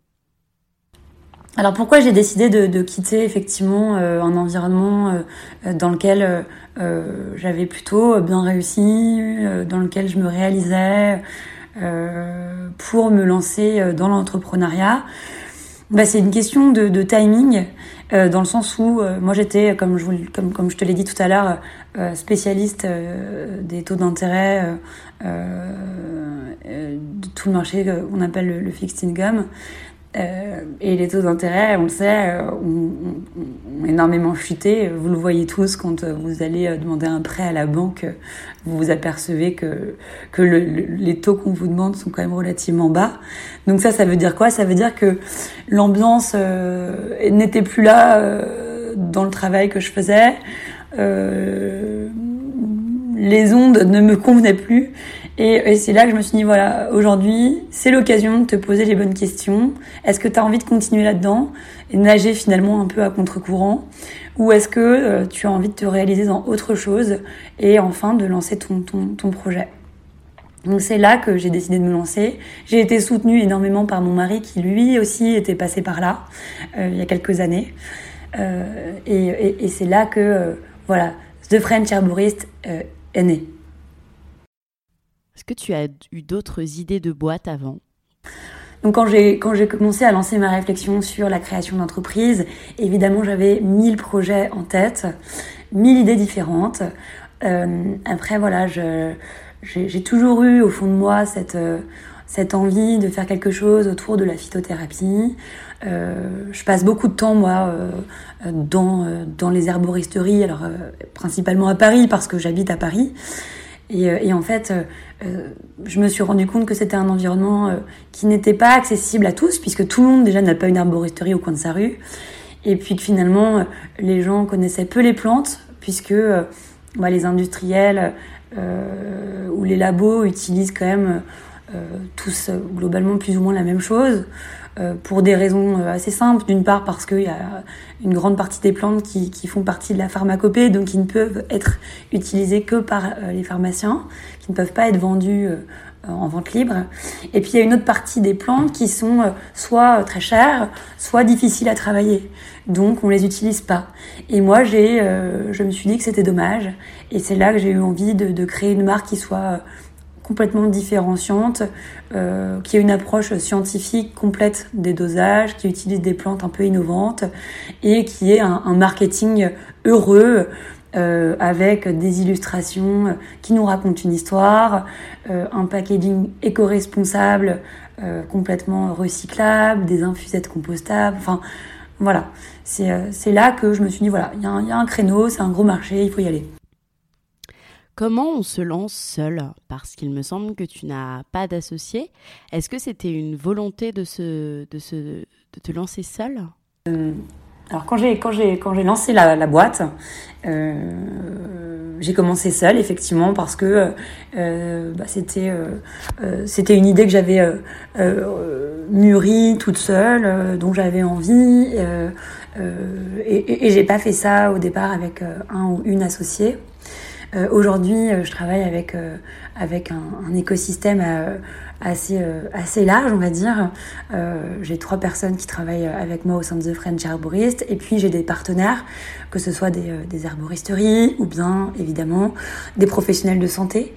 Alors 1.56 1.72
pourquoi 1.72 2.00
j'ai 2.00 2.10
décidé 2.10 2.48
de, 2.48 2.66
de, 2.66 2.82
quitter 2.82 3.24
effectivement 3.24 3.96
euh, 3.96 4.20
un 4.20 4.36
environnement 4.36 5.22
euh, 5.64 5.72
dans 5.72 5.90
lequel 5.90 6.44
euh, 6.80 7.32
j'avais 7.36 7.66
plutôt 7.66 8.20
bien 8.20 8.42
réussi, 8.42 9.20
dans 9.68 9.78
lequel 9.78 10.08
je 10.08 10.18
me 10.18 10.26
réalisais 10.26 11.22
pour 12.78 13.10
me 13.10 13.24
lancer 13.24 13.92
dans 13.94 14.08
l'entrepreneuriat? 14.08 15.04
Bah, 15.90 16.04
C'est 16.04 16.18
une 16.18 16.32
question 16.32 16.72
de, 16.72 16.88
de 16.88 17.02
timing, 17.02 17.66
dans 18.10 18.40
le 18.40 18.44
sens 18.44 18.78
où 18.78 19.00
moi 19.20 19.34
j'étais, 19.34 19.76
comme 19.76 19.96
je, 19.96 20.06
comme, 20.32 20.52
comme 20.52 20.70
je 20.70 20.76
te 20.76 20.84
l'ai 20.84 20.94
dit 20.94 21.04
tout 21.04 21.20
à 21.20 21.28
l'heure, 21.28 21.60
spécialiste 22.14 22.86
des 23.62 23.82
taux 23.82 23.96
d'intérêt 23.96 24.76
de 25.22 25.28
tout 27.34 27.48
le 27.48 27.54
marché 27.54 27.84
qu'on 27.84 28.20
appelle 28.20 28.46
le, 28.46 28.60
le 28.60 28.70
fixed 28.70 29.08
income. 29.08 29.46
Euh, 30.16 30.61
et 30.81 30.96
les 30.96 31.08
taux 31.08 31.22
d'intérêt, 31.22 31.75
on 31.76 31.82
le 31.84 31.88
sait, 31.88 32.31
euh, 32.31 32.49
ont, 32.52 32.93
énormément 33.87 34.34
chuté. 34.34 34.88
Vous 34.88 35.08
le 35.08 35.16
voyez 35.16 35.44
tous 35.44 35.75
quand 35.76 36.05
euh, 36.05 36.14
vous 36.14 36.43
allez 36.43 36.78
demander 36.78 37.06
un 37.06 37.20
prêt 37.20 37.43
à 37.43 37.52
la 37.52 37.66
banque, 37.66 38.06
vous 38.64 38.76
vous 38.76 38.90
apercevez 38.90 39.55
que, 39.55 39.96
que 40.31 40.43
le, 40.43 40.58
les 40.58 41.19
taux 41.20 41.34
qu'on 41.34 41.52
vous 41.52 41.66
demande 41.66 41.96
sont 41.96 42.10
quand 42.10 42.22
même 42.22 42.32
relativement 42.32 42.88
bas. 42.91 43.15
Donc 43.67 43.81
ça, 43.81 43.91
ça 43.91 44.05
veut 44.05 44.15
dire 44.17 44.36
quoi? 44.36 44.50
Ça 44.50 44.65
veut 44.65 44.77
dire 44.77 44.94
que 44.94 45.19
l'ambiance 45.69 46.36
n'était 47.31 47.62
plus 47.62 47.82
là 47.82 48.44
dans 48.96 49.24
le 49.24 49.31
travail 49.31 49.69
que 49.69 49.81
je 49.81 49.91
faisais. 49.91 50.34
les 53.17 53.53
ondes 53.53 53.79
ne 53.79 54.00
me 54.00 54.17
convenaient 54.17 54.55
plus 54.55 54.93
et, 55.38 55.76
c'est 55.76 55.93
là 55.93 56.05
que 56.05 56.10
je 56.10 56.17
me 56.17 56.22
suis 56.22 56.36
dit, 56.36 56.44
voilà, 56.44 56.88
aujourd'hui, 56.93 57.62
c'est 57.70 57.91
l'occasion 57.91 58.41
de 58.41 58.46
te 58.46 58.56
poser 58.56 58.84
les 58.84 58.94
bonnes 58.94 59.14
questions. 59.14 59.72
Est-ce 60.05 60.20
que 60.20 60.29
tu 60.29 60.38
as 60.38 60.44
envie 60.44 60.58
de 60.58 60.64
continuer 60.64 61.05
là-dedans 61.05 61.53
et 61.91 61.96
nager 61.96 62.34
finalement 62.34 62.81
un 62.81 62.86
peu 62.86 63.03
à 63.03 63.10
contre-courant? 63.10 63.84
Ou 64.36 64.53
est-ce 64.53 64.69
que 64.69 64.81
euh, 64.81 65.26
tu 65.26 65.46
as 65.46 65.50
envie 65.50 65.69
de 65.69 65.74
te 65.74 65.86
réaliser 65.86 66.24
dans 66.26 66.44
autre 66.46 66.74
chose 66.74 67.19
et 67.58 67.79
enfin 67.79 68.14
de 68.14 68.24
lancer 68.24 68.58
ton, 68.58 68.81
ton, 68.81 69.08
ton 69.08 69.31
projet? 69.31 69.69
Donc 70.64 70.81
c'est 70.81 70.98
là 70.98 71.19
que 71.19 71.36
j'ai 71.36 71.50
décidé 71.50 71.79
de 71.79 71.84
me 71.84 71.93
lancer. 71.93 72.38
J'ai 72.67 72.81
été 72.81 73.00
soutenue 73.00 73.41
énormément 73.41 73.84
par 73.86 74.00
mon 74.00 74.12
mari 74.12 74.41
qui 74.41 74.60
lui 74.60 74.98
aussi 74.98 75.34
était 75.34 75.55
passé 75.55 75.82
par 75.82 76.00
là 76.00 76.20
euh, 76.79 76.88
il 76.91 76.96
y 76.96 77.03
a 77.03 77.06
quelques 77.06 77.41
années. 77.41 77.74
Euh, 78.38 78.93
et, 79.06 79.26
et, 79.26 79.64
et 79.64 79.69
c'est 79.69 79.84
là 79.84 80.06
que 80.06 80.20
euh, 80.20 80.55
voilà, 80.86 81.12
The 81.50 81.60
French 81.60 81.93
Herborist 81.93 82.48
euh, 82.67 82.82
est 83.14 83.22
né. 83.22 83.44
Est-ce 85.46 85.55
que 85.55 85.60
tu 85.60 85.74
as 85.74 85.89
eu 86.10 86.22
d'autres 86.22 86.81
idées 86.81 87.01
de 87.01 87.13
boîte 87.13 87.48
avant 87.48 87.79
donc 88.82 88.94
quand 88.96 89.06
j'ai 89.06 89.39
quand 89.39 89.55
j'ai 89.55 89.67
commencé 89.67 90.05
à 90.05 90.13
lancer 90.13 90.36
ma 90.36 90.51
réflexion 90.51 91.01
sur 91.01 91.31
la 91.31 91.39
création 91.39 91.79
d'entreprise, 91.79 92.44
évidemment 92.79 93.24
j'avais 93.24 93.60
mille 93.60 93.96
projets 93.96 94.51
en 94.53 94.63
tête, 94.63 95.06
mille 95.72 95.98
idées 95.98 96.17
différentes. 96.17 96.82
Euh, 97.44 97.94
après 98.05 98.39
voilà, 98.39 98.67
j'ai 98.67 100.03
toujours 100.03 100.43
eu 100.44 100.60
au 100.60 100.69
fond 100.69 100.86
de 100.86 100.93
moi 100.93 101.24
cette 101.24 101.56
cette 102.27 102.55
envie 102.55 102.98
de 102.98 103.08
faire 103.08 103.27
quelque 103.27 103.51
chose 103.51 103.89
autour 103.89 104.19
de 104.19 104.24
la 104.24 104.36
phytothérapie. 104.36 105.34
Euh, 105.86 106.48
je 106.53 106.65
passe 106.65 106.84
beaucoup 106.84 107.08
de 107.08 107.15
temps 107.15 107.34
moi 107.34 107.69
euh, 107.69 107.91
dans 108.53 109.06
dans 109.39 109.51
les 109.51 109.69
herboristeries, 109.69 110.44
alors 110.44 110.63
principalement 111.15 111.69
à 111.69 111.74
Paris 111.74 112.06
parce 112.06 112.29
que 112.29 112.39
j'habite 112.39 112.70
à 112.70 112.77
Paris. 112.77 113.15
Et, 113.91 114.05
et, 114.05 114.32
en 114.32 114.43
fait, 114.43 114.72
euh, 115.24 115.48
je 115.84 116.00
me 116.00 116.08
suis 116.08 116.22
rendu 116.22 116.46
compte 116.46 116.67
que 116.67 116.74
c'était 116.74 116.96
un 116.96 117.08
environnement 117.08 117.69
euh, 117.69 117.76
qui 118.12 118.26
n'était 118.26 118.55
pas 118.55 118.70
accessible 118.70 119.26
à 119.26 119.32
tous, 119.32 119.58
puisque 119.58 119.86
tout 119.86 120.03
le 120.03 120.08
monde 120.08 120.24
déjà 120.24 120.43
n'a 120.43 120.55
pas 120.55 120.69
une 120.69 120.79
arboristerie 120.79 121.34
au 121.34 121.38
coin 121.38 121.53
de 121.53 121.58
sa 121.58 121.72
rue, 121.72 121.98
et 122.64 122.76
puis 122.76 122.96
que 122.96 123.03
finalement 123.03 123.58
euh, 123.58 123.64
les 123.98 124.22
gens 124.22 124.46
connaissaient 124.46 124.86
peu 124.86 125.00
les 125.00 125.12
plantes, 125.12 125.60
puisque 125.81 126.14
bah, 126.96 127.10
les 127.10 127.24
industriels 127.24 128.14
où 129.53 129.64
les 129.64 129.76
labos 129.76 130.24
utilisent 130.24 130.70
quand 130.70 130.86
même 130.86 131.22
tous 132.14 132.50
globalement 132.76 133.19
plus 133.19 133.36
ou 133.36 133.43
moins 133.43 133.53
la 133.53 133.64
même 133.64 133.81
chose. 133.81 134.24
Pour 135.04 135.22
des 135.22 135.36
raisons 135.36 135.86
assez 135.86 136.10
simples. 136.10 136.44
D'une 136.46 136.64
part 136.64 136.84
parce 136.84 137.06
qu'il 137.06 137.22
y 137.22 137.28
a 137.28 137.62
une 138.02 138.14
grande 138.14 138.36
partie 138.36 138.60
des 138.60 138.72
plantes 138.72 139.02
qui, 139.02 139.31
qui, 139.31 139.46
font 139.46 139.62
partie 139.62 139.94
de 139.94 139.98
la 139.98 140.08
pharmacopée, 140.08 140.70
donc 140.70 140.86
qui 140.86 140.98
ne 140.98 141.04
peuvent 141.04 141.44
être 141.50 141.78
utilisées 142.12 142.62
que 142.62 142.76
par 142.76 143.04
les 143.32 143.44
pharmaciens, 143.44 144.04
qui 144.40 144.50
ne 144.50 144.56
peuvent 144.56 144.72
pas 144.72 144.88
être 144.88 144.98
vendues 144.98 145.48
euh, 146.08 146.12
en 146.12 146.28
vente 146.28 146.52
libre. 146.52 146.74
Et 147.32 147.40
puis 147.40 147.52
il 147.54 147.58
y 147.58 147.62
a 147.62 147.64
une 147.64 147.74
autre 147.74 147.84
partie 147.84 148.20
des 148.20 148.34
plantes 148.34 148.72
qui 148.72 148.88
sont 148.88 149.20
euh, 149.20 149.31
soit 149.54 150.02
très 150.04 150.20
chères, 150.20 150.69
soit 150.98 151.24
difficiles 151.24 151.69
à 151.69 151.74
travailler. 151.74 152.31
Donc 152.66 153.04
on 153.04 153.08
les 153.08 153.24
utilise 153.24 153.60
pas. 153.60 153.86
Et 154.28 154.40
moi 154.40 154.64
j'ai, 154.64 155.00
euh, 155.00 155.52
je 155.52 155.62
me 155.62 155.70
suis 155.70 155.88
dit 155.88 155.98
que 155.98 156.04
c'était 156.04 156.22
dommage. 156.22 156.70
Et 157.10 157.19
c'est 157.19 157.36
là 157.36 157.52
que 157.52 157.58
j'ai 157.58 157.70
eu 157.70 157.81
envie 157.81 158.14
de, 158.14 158.32
de, 158.32 158.44
créer 158.44 158.72
une 158.72 158.84
marque 158.84 159.06
qui 159.06 159.16
soit 159.16 159.60
complètement 160.24 160.66
différenciante, 160.66 161.62
euh, 162.14 162.60
qui 162.62 162.76
ait 162.76 162.81
une 162.81 162.90
approche 162.90 163.32
scientifique 163.36 164.14
complète 164.14 164.69
des 164.72 164.93
dosages, 164.93 165.56
qui 165.56 165.69
utilise 165.69 166.00
des 166.00 166.14
plantes 166.14 166.43
un 166.43 166.48
peu 166.48 166.64
innovantes 166.64 167.24
et 167.84 168.04
qui 168.04 168.32
ait 168.32 168.40
un, 168.40 168.62
un 168.64 168.74
marketing 168.74 169.50
heureux 169.84 170.48
euh, 170.96 171.34
avec 171.40 171.88
des 171.88 172.22
illustrations 172.22 173.08
euh, 173.08 173.12
qui 173.43 173.52
nous 173.52 173.64
racontent 173.64 174.00
une 174.04 174.12
histoire, 174.12 174.86
euh, 175.28 175.46
un 175.50 175.64
packaging 175.64 176.31
éco-responsable, 176.43 177.60
complètement 178.28 178.93
recyclable, 178.93 179.84
des 179.84 180.02
infusettes 180.02 180.48
compostables, 180.48 181.16
enfin 181.16 181.40
voilà. 182.00 182.26
C'est 182.64 183.32
là 183.32 183.52
que 183.52 183.72
je 183.72 183.82
me 183.82 183.88
suis 183.88 184.00
dit, 184.00 184.08
voilà, 184.08 184.32
il 184.34 184.40
y, 184.40 184.43
y, 184.43 184.72
a 184.72 184.76
un 184.76 184.86
créneau, 184.86 185.28
c'est 185.28 185.43
un 185.43 185.50
gros 185.50 185.62
marché, 185.62 186.02
il 186.02 186.10
faut 186.10 186.20
y 186.20 186.26
aller. 186.26 186.44
Comment 187.96 188.31
on 188.39 188.43
se 188.43 188.60
lance 188.60 188.93
seul? 188.93 189.41
Parce 189.69 189.94
qu'il 189.94 190.10
me 190.10 190.22
semble 190.22 190.56
que 190.56 190.65
tu 190.65 190.86
n'as 190.86 191.22
pas 191.31 191.46
d'associé. 191.46 192.10
Est-ce 192.51 192.69
que 192.69 192.81
c'était 192.81 193.13
une 193.13 193.36
volonté 193.36 193.93
de, 193.93 194.03
se, 194.03 194.67
de, 194.69 194.79
se, 194.81 194.96
de 194.96 195.60
te 195.63 195.70
lancer 195.70 196.03
seul? 196.03 196.41
Alors 197.70 197.86
quand 197.86 197.96
j'ai 197.96 198.60
lancé 198.82 199.13
la, 199.13 199.36
la 199.36 199.46
boîte, 199.46 199.82
euh, 200.44 201.96
j'ai 202.01 202.15
commencé 202.15 202.51
seule 202.51 202.79
effectivement 202.79 203.32
parce 203.32 203.55
que 203.55 203.93
euh, 204.36 204.93
bah, 204.94 205.05
c'était 205.06 205.48
euh, 205.48 206.46
c'était 206.46 206.77
une 206.77 206.86
idée 206.86 207.05
que 207.05 207.10
j'avais 207.10 207.48
mûrie 208.91 209.56
toute 209.58 209.79
seule, 209.79 210.58
dont 210.58 210.72
j'avais 210.72 211.05
envie 211.05 211.74
et, 211.74 212.08
et, 213.24 213.67
et 213.67 213.70
j'ai 213.70 213.84
pas 213.84 213.98
fait 213.98 214.13
ça 214.13 214.53
au 214.53 214.58
départ 214.58 214.91
avec 214.93 215.22
un 215.22 215.65
ou 215.67 215.81
une 215.84 216.03
associée. 216.03 216.58
Aujourd'hui, 217.50 218.10
je 218.22 218.31
travaille 218.31 218.62
avec 218.62 218.96
avec 219.56 219.91
un, 219.91 220.34
écosystème 220.34 221.00
assez, 221.84 222.19
euh, 222.20 222.48
assez 222.53 222.84
large, 222.84 223.12
on 223.12 223.19
va 223.19 223.31
dire. 223.31 223.70
Euh, 224.12 224.58
j'ai 224.62 224.79
trois 224.79 224.98
personnes 224.98 225.36
qui 225.36 225.46
travaillent 225.46 225.86
avec 225.86 226.24
moi 226.24 226.36
au 226.36 226.43
sein 226.43 226.56
de 226.56 226.62
The 226.62 226.74
French 226.74 227.05
Herborist, 227.05 227.64
et 227.69 227.76
puis 227.76 227.98
j'ai 227.98 228.10
des 228.10 228.22
partenaires, 228.22 228.84
que 229.31 229.38
ce 229.38 229.53
soit 229.53 229.70
des, 229.70 229.91
euh, 229.91 230.05
des 230.08 230.26
herboristeries 230.26 231.14
ou 231.19 231.26
bien 231.26 231.72
évidemment 231.79 232.34
des 232.76 232.86
professionnels 232.86 233.38
de 233.38 233.46
santé 233.46 233.94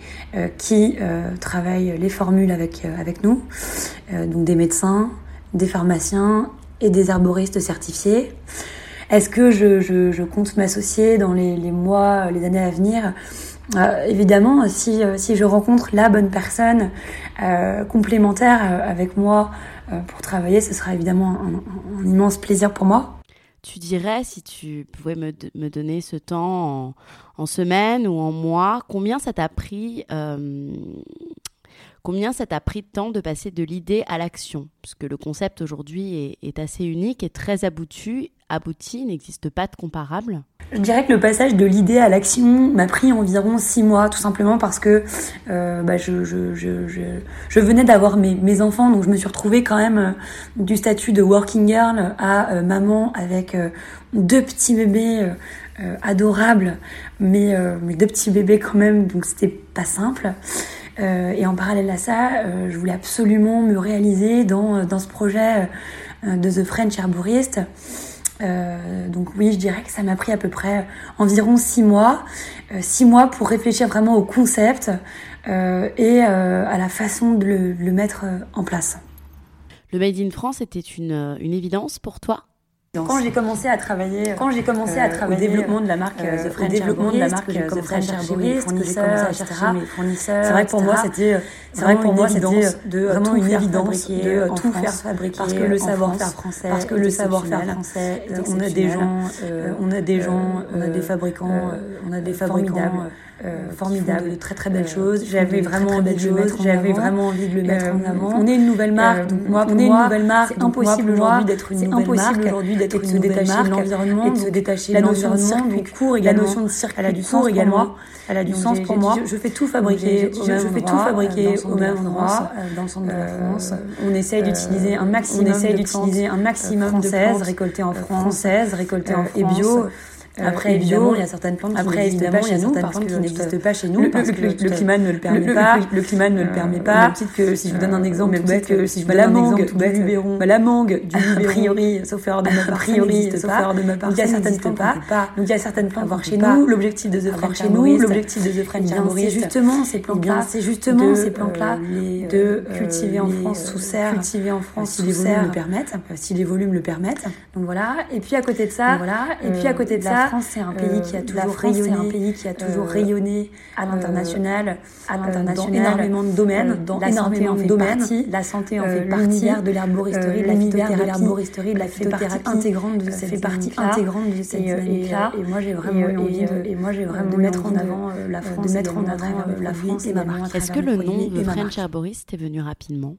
qui 0.57 0.97
travaillent 1.39 1.97
les 1.97 2.09
formules 2.09 2.51
avec, 2.51 2.85
avec 2.99 3.23
nous, 3.23 3.41
donc 4.11 4.43
des 4.43 4.55
médecins, 4.55 5.09
des 5.53 5.67
pharmaciens 5.67 6.49
et 6.81 6.89
des 6.89 7.09
herboristes 7.09 7.59
certifiés. 7.59 8.31
Est-ce 9.09 9.29
que 9.29 9.51
je, 9.51 9.79
je, 9.79 10.23
compte 10.23 10.57
m'associer 10.57 11.17
dans 11.17 11.33
les, 11.33 11.55
les 11.55 11.71
mois, 11.71 12.29
les 12.31 12.43
années 12.43 12.59
à 12.59 12.69
venir? 12.69 13.13
Euh, 13.75 14.05
évidemment, 14.05 14.67
si, 14.67 15.03
euh, 15.03 15.17
si 15.17 15.35
je 15.35 15.43
rencontre 15.43 15.89
la 15.93 16.09
bonne 16.09 16.29
personne 16.29 16.91
euh, 17.41 17.83
complémentaire 17.83 18.59
euh, 18.63 18.89
avec 18.89 19.17
moi 19.17 19.51
pour 20.07 20.21
travailler, 20.21 20.59
ce 20.59 20.73
sera 20.73 20.93
évidemment 20.93 21.37
un, 21.41 22.05
immense 22.05 22.37
plaisir 22.37 22.73
pour 22.73 22.85
moi. 22.85 23.19
Tu 23.61 23.79
dirais, 23.79 24.23
si 24.23 24.41
tu 24.41 24.85
pouvais 24.91 25.15
me, 25.15 25.31
me 25.55 25.69
donner 25.69 26.01
ce 26.01 26.17
temps 26.17 26.93
en, 27.37 27.45
semaine 27.45 28.07
ou 28.07 28.19
en 28.19 28.31
mois, 28.31 28.81
combien 28.89 29.19
ça 29.19 29.31
t'a 29.31 29.47
pris 29.47 30.05
Combien 32.07 32.31
ça 32.31 32.45
t'a 32.45 32.61
pris 32.61 32.83
de 32.83 32.87
temps 32.87 33.11
de 33.11 33.19
passer 33.19 33.51
de 33.51 33.65
l'idée 33.65 34.05
à 34.07 34.17
l'action? 34.17 34.69
Parce 34.81 34.95
que 34.95 35.05
le 35.07 35.17
concept 35.17 35.61
aujourd'hui 35.61 36.37
est, 36.41 36.57
assez 36.57 36.85
unique 36.85 37.21
et 37.21 37.29
très 37.29 37.65
abouti, 37.65 38.31
abouti 38.47 39.03
n'existe 39.03 39.49
pas 39.49 39.67
de 39.67 39.75
comparable. 39.75 40.41
Je 40.71 40.79
dirais 40.79 41.05
que 41.05 41.11
le 41.11 41.19
passage 41.19 41.55
de 41.55 41.65
l'idée 41.65 41.97
à 41.97 42.07
l'action 42.07 42.71
m'a 42.71 42.87
pris 42.87 43.11
environ 43.11 43.57
six 43.57 43.83
mois, 43.83 44.07
tout 44.07 44.19
simplement 44.19 44.57
parce 44.57 44.79
que 44.79 45.03
euh, 45.49 45.83
bah, 45.83 45.97
je, 45.97 46.13
venais 47.59 47.83
d'avoir 47.83 48.15
mes, 48.15 48.61
enfants, 48.61 48.89
donc 48.89 49.03
je 49.03 49.09
me 49.09 49.17
suis 49.17 49.27
retrouvée 49.27 49.65
quand 49.65 49.75
même 49.75 49.97
euh, 49.97 50.11
du 50.55 50.77
statut 50.77 51.11
de 51.11 51.21
working 51.21 51.67
girl 51.67 52.15
à 52.17 52.53
euh, 52.53 52.61
maman 52.61 53.11
avec 53.15 53.57
deux 54.13 54.43
petits 54.43 54.75
bébés 54.75 55.29
adorables, 56.03 56.77
mais, 57.19 57.53
mais, 57.81 57.95
deux 57.95 58.07
petits 58.07 58.31
bébés 58.31 58.59
quand 58.59 58.77
même, 58.77 59.07
donc 59.07 59.25
c'était 59.25 59.49
pas 59.49 59.83
simple. 59.83 60.33
Et 60.99 61.45
en 61.45 61.55
parallèle 61.55 61.89
à 61.89 61.97
ça, 61.97 62.69
je 62.69 62.77
voulais 62.77 62.93
absolument 62.93 63.61
me 63.61 63.77
réaliser 63.77 64.43
dans, 64.43 64.85
dans 64.85 64.99
ce 64.99 65.07
projet 65.07 65.69
de 66.23 66.49
The 66.49 66.63
French 66.63 66.97
Herborist. 66.97 67.59
Euh, 68.41 69.07
donc 69.07 69.35
oui, 69.35 69.51
je 69.51 69.57
dirais 69.57 69.81
que 69.81 69.89
ça 69.89 70.03
m'a 70.03 70.15
pris 70.15 70.31
à 70.31 70.37
peu 70.37 70.49
près 70.49 70.85
environ 71.17 71.57
six 71.57 71.81
mois, 71.81 72.23
euh, 72.71 72.77
six 72.81 73.05
mois 73.05 73.31
pour 73.31 73.49
réfléchir 73.49 73.87
vraiment 73.87 74.15
au 74.15 74.23
concept 74.23 74.91
euh, 75.47 75.89
et 75.97 76.23
euh, 76.23 76.67
à 76.67 76.77
la 76.77 76.89
façon 76.89 77.33
de 77.33 77.45
le, 77.45 77.73
le 77.73 77.91
mettre 77.91 78.25
euh, 78.25 78.39
en 78.53 78.63
place. 78.63 78.99
Le 79.91 79.97
Made 79.97 80.19
in 80.19 80.29
France 80.29 80.61
était 80.61 80.79
une, 80.79 81.37
une 81.39 81.53
évidence 81.53 81.97
pour 81.97 82.19
toi? 82.19 82.43
Quand 82.95 83.21
j'ai 83.21 83.31
commencé 83.31 83.67
à 83.67 83.77
travailler, 83.77 84.33
quand 84.37 84.51
j'ai 84.51 84.63
commencé 84.63 84.99
à 84.99 85.09
travailler 85.09 85.47
au 85.47 85.51
développement 85.51 85.81
de 85.81 85.87
la 85.87 85.97
marque 85.97 86.17
The 86.17 86.49
French 86.49 86.71
développement 86.71 87.11
de 87.11 87.19
la 87.19 87.29
marque 87.29 87.47
The 87.47 87.81
French 87.81 88.09
Herborist, 88.09 88.69
que 88.69 88.83
j'ai 88.83 88.93
commencé 88.93 88.99
à 88.99 89.33
chercher 89.33 89.71
mes 89.73 89.85
fournisseurs, 89.85 90.45
c'est 90.45 90.51
vrai 90.51 90.65
que 90.65 90.71
pour 90.71 90.81
moi 90.81 90.97
c'était, 90.97 91.39
c'est 91.73 91.81
vrai 91.83 91.95
que 91.95 92.01
pour 92.01 92.13
moi 92.13 92.29
c'était 92.29 92.69
de 92.85 92.99
vraiment 93.05 93.35
une 93.35 93.51
évidence 93.51 94.07
de 94.07 94.55
tout 94.55 94.71
faire 94.71 94.93
fabriquer 94.93 95.37
parce 95.37 95.53
que 95.53 95.63
le 95.63 95.77
savoir-faire 95.77 96.31
français, 96.31 96.69
parce 96.69 96.85
que 96.85 96.95
le 96.95 97.09
savoir-faire 97.09 97.65
français, 97.71 98.25
on 98.47 98.59
a 98.59 98.69
des 98.69 98.89
gens, 98.89 99.21
on 99.79 99.91
a 99.91 100.01
des 100.01 100.21
gens, 100.21 100.63
on 100.73 100.81
a 100.81 100.87
des 100.87 101.01
fabricants, 101.01 101.71
on 102.07 102.13
a 102.13 102.21
des 102.21 102.33
fabricants 102.33 103.07
euh, 103.47 103.69
formidable, 103.75 104.31
de 104.31 104.35
très 104.35 104.55
très 104.55 104.69
belles 104.69 104.83
euh, 104.83 104.87
choses. 104.87 105.25
J'avais 105.25 105.61
vraiment 105.61 105.91
envie 105.91 106.15
de 106.15 106.25
le 106.25 106.31
mettre 106.31 106.61
J'avais 106.61 106.91
vraiment 106.91 107.27
envie 107.27 107.47
de 107.47 107.55
le 107.55 107.63
mettre 107.63 107.85
en 107.87 108.09
avant. 108.09 108.33
On 108.39 108.47
est 108.47 108.55
une 108.55 108.65
nouvelle 108.67 108.93
marque, 108.93 109.27
donc 109.27 109.47
moi, 109.47 109.65
on 109.67 109.79
est 109.79 109.87
une 109.87 110.03
nouvelle 110.03 110.25
marque. 110.25 110.53
C'est 110.55 110.63
impossible 110.63 111.11
aujourd'hui 111.11 111.45
d'être 111.45 111.71
une 111.71 111.89
nouvelle 111.89 112.15
marque. 112.15 112.45
aujourd'hui 112.45 112.75
d'être 112.75 112.95
une 112.95 113.09
se 113.09 113.17
détacher 113.17 113.63
de 113.63 113.69
l'environnement, 113.69 114.25
et 114.25 114.31
de 114.31 114.37
se 114.37 114.49
détacher 114.49 114.93
de 114.93 114.99
l'environnement. 114.99 115.67
Donc 115.69 115.91
court 115.91 116.17
également. 116.17 116.41
La 116.41 116.47
notion 116.47 116.61
de 116.61 116.67
circuit, 116.67 116.95
elle 116.99 117.05
a 117.05 117.11
du 117.11 117.23
sens 117.23 117.47
également. 117.47 117.95
Elle 118.29 118.37
a 118.37 118.43
du 118.43 118.53
sens 118.53 118.79
pour 118.81 118.97
moi. 118.97 119.15
Je 119.25 119.35
fais 119.37 119.49
tout 119.49 119.67
fabriquer 119.67 120.31
au 120.41 120.45
même 120.45 120.59
Je 120.59 120.67
fais 120.67 120.81
tout 120.81 120.97
fabriquer 120.97 121.55
au 121.65 121.75
même 121.75 121.97
endroit 121.97 122.51
dans 122.75 122.83
le 122.83 122.87
centre 122.87 123.07
de 123.07 123.11
la 123.11 123.27
France. 123.27 123.73
On 124.05 124.13
essaye 124.13 124.43
d'utiliser 124.43 124.95
un 124.95 125.05
maximum. 125.05 125.47
On 125.47 125.55
essaye 125.55 125.75
d'utiliser 125.75 126.27
un 126.27 126.37
maximum 126.37 126.99
de 126.99 127.09
plantes 127.09 127.41
récoltées 127.41 127.83
en 127.83 127.93
France, 127.93 128.21
françaises 128.21 128.73
récoltées 128.73 129.15
en 129.15 129.23
France 129.23 129.37
et 129.37 129.43
bio. 129.43 129.87
Euh, 130.39 130.47
après, 130.47 130.75
évidemment, 130.75 131.15
il 131.15 131.19
y 131.19 131.23
a 131.23 131.27
certaines 131.27 131.57
plantes 131.57 131.73
qui 131.73 131.81
Après, 131.81 132.07
évidemment, 132.07 132.39
il 132.43 132.51
y 132.51 132.53
a 132.53 132.59
certaines 132.59 132.89
plantes 132.89 133.07
qui 133.07 133.13
n'existent 133.13 133.57
pas 133.57 133.73
chez 133.73 133.89
nous. 133.89 134.01
Le, 134.07 134.09
parce 134.09 134.31
que 134.31 134.41
le, 134.41 134.69
climat 134.69 134.97
ne 134.97 135.11
le 135.11 135.19
permet 135.19 135.53
pas. 135.53 135.79
Le, 135.91 136.01
climat 136.01 136.29
ne 136.29 136.43
le 136.43 136.51
permet 136.51 136.79
pas. 136.79 137.07
Même 137.07 137.13
que 137.35 137.55
si 137.55 137.69
je 137.69 137.73
vous 137.73 137.79
donne 137.79 137.93
un 137.93 138.03
exemple, 138.03 138.31
même 138.33 138.43
titre 138.43 138.67
que 138.67 138.85
si 138.85 139.01
je 139.01 139.11
un 139.11 139.35
exemple 139.35 139.65
du 139.65 139.99
luberon, 139.99 140.39
la 140.39 140.59
mangue 140.59 141.01
a 141.13 141.39
priori, 141.41 142.01
sauf 142.05 142.27
erreur 142.27 142.43
de 142.43 142.49
ma 142.49 142.63
part, 142.63 142.75
a 142.75 142.77
priori, 142.77 143.31
sauf 143.31 143.51
erreur 143.51 143.73
de 143.73 143.81
ma 143.81 143.95
part, 143.95 144.11
il 144.11 144.17
y 144.17 144.21
a 144.21 144.27
certaines 144.27 144.57
plantes 144.57 144.77
pas. 144.77 145.29
Donc 145.35 145.47
il 145.47 145.49
y 145.49 145.53
a 145.53 145.57
certaines 145.57 145.89
plantes 145.89 146.07
voir 146.07 146.23
chez 146.23 146.37
nous. 146.37 146.67
L'objectif 146.67 147.11
de 147.11 147.19
The 147.19 147.31
French 147.35 147.57
chez 147.57 147.69
nous, 147.69 147.97
l'objectif 147.97 148.43
de 148.43 148.61
The 148.61 148.65
French 148.65 148.85
c'est 149.17 149.29
justement 149.29 149.83
ces 149.83 149.99
plantes-là, 149.99 150.41
c'est 150.47 150.61
justement 150.61 151.15
ces 151.15 151.31
plantes-là 151.31 151.77
de 152.29 152.63
cultiver 152.77 153.19
en 153.19 153.29
France 153.29 153.65
sous 153.65 153.79
serre, 153.79 154.13
cultiver 154.13 154.51
en 154.51 154.61
France 154.61 154.91
si 154.91 155.03
les 155.03 155.13
volumes 155.13 155.43
le 155.43 155.51
permettent, 155.51 155.93
si 156.15 156.33
les 156.33 156.43
volumes 156.43 156.73
le 156.73 156.81
permettent. 156.81 157.25
Donc 157.55 157.65
voilà. 157.65 157.95
Et 158.11 158.19
puis 158.19 158.35
à 158.35 158.41
côté 158.41 158.65
de 158.65 158.71
ça, 158.71 158.97
voilà. 158.97 159.27
Et 159.43 159.51
puis 159.51 159.67
à 159.67 159.73
côté 159.73 159.97
de 159.97 160.03
ça 160.03 160.26
France, 160.27 160.45
c'est 160.49 160.59
un 160.59 160.73
pays 160.73 161.01
qui 161.01 161.17
a 161.17 161.21
toujours 161.21 161.55
rayonné, 161.55 161.91
un 161.91 162.09
pays 162.09 162.33
qui 162.33 162.47
a 162.47 162.53
toujours 162.53 162.87
rayonné 162.87 163.51
à 163.75 163.85
l'international, 163.85 164.77
à 165.07 165.17
l'international, 165.17 165.55
dans 165.55 165.73
énormément 165.73 166.23
de 166.23 166.31
domaines, 166.31 166.85
dans 166.85 166.99
énormément 166.99 167.55
de 167.55 167.63
domaines. 167.63 168.05
La 168.29 168.43
santé 168.43 168.79
en 168.79 168.85
fait 168.85 169.01
partie. 169.01 169.47
De 169.67 169.71
l'herboristerie, 169.71 170.43
l'univers 170.43 170.89
de 170.95 171.03
l'herboristerie, 171.03 171.73
de 171.73 171.79
la 171.79 171.87
phytothérapie 171.87 172.47
intégrante 172.47 172.97
de 173.03 173.11
cette 173.11 173.41
partie 173.41 173.71
intégrante 173.77 174.35
de 174.37 174.43
cette 174.43 174.61
dynamique-là. 174.61 175.31
Et 175.37 175.43
moi, 175.43 175.61
j'ai 175.61 175.73
vraiment 175.73 176.21
envie 176.21 176.45
de, 176.45 176.65
et 176.65 176.75
moi, 176.75 176.91
j'ai 176.91 177.05
vraiment 177.05 177.31
de 177.31 177.37
mettre 177.37 177.65
en 177.65 177.75
avant 177.75 178.09
la 178.29 178.41
France, 178.41 178.67
de 178.67 178.71
mettre 178.73 178.97
en 178.97 179.05
avant 179.05 179.45
la 179.59 179.73
France 179.73 180.05
et 180.05 180.13
ma 180.13 180.25
marque. 180.25 180.55
Est-ce 180.55 180.71
que 180.71 180.79
le 180.79 180.95
nom 180.95 181.27
de 181.27 181.43
French 181.43 181.77
Herborist 181.77 182.33
est 182.33 182.37
venu 182.37 182.61
rapidement? 182.61 183.17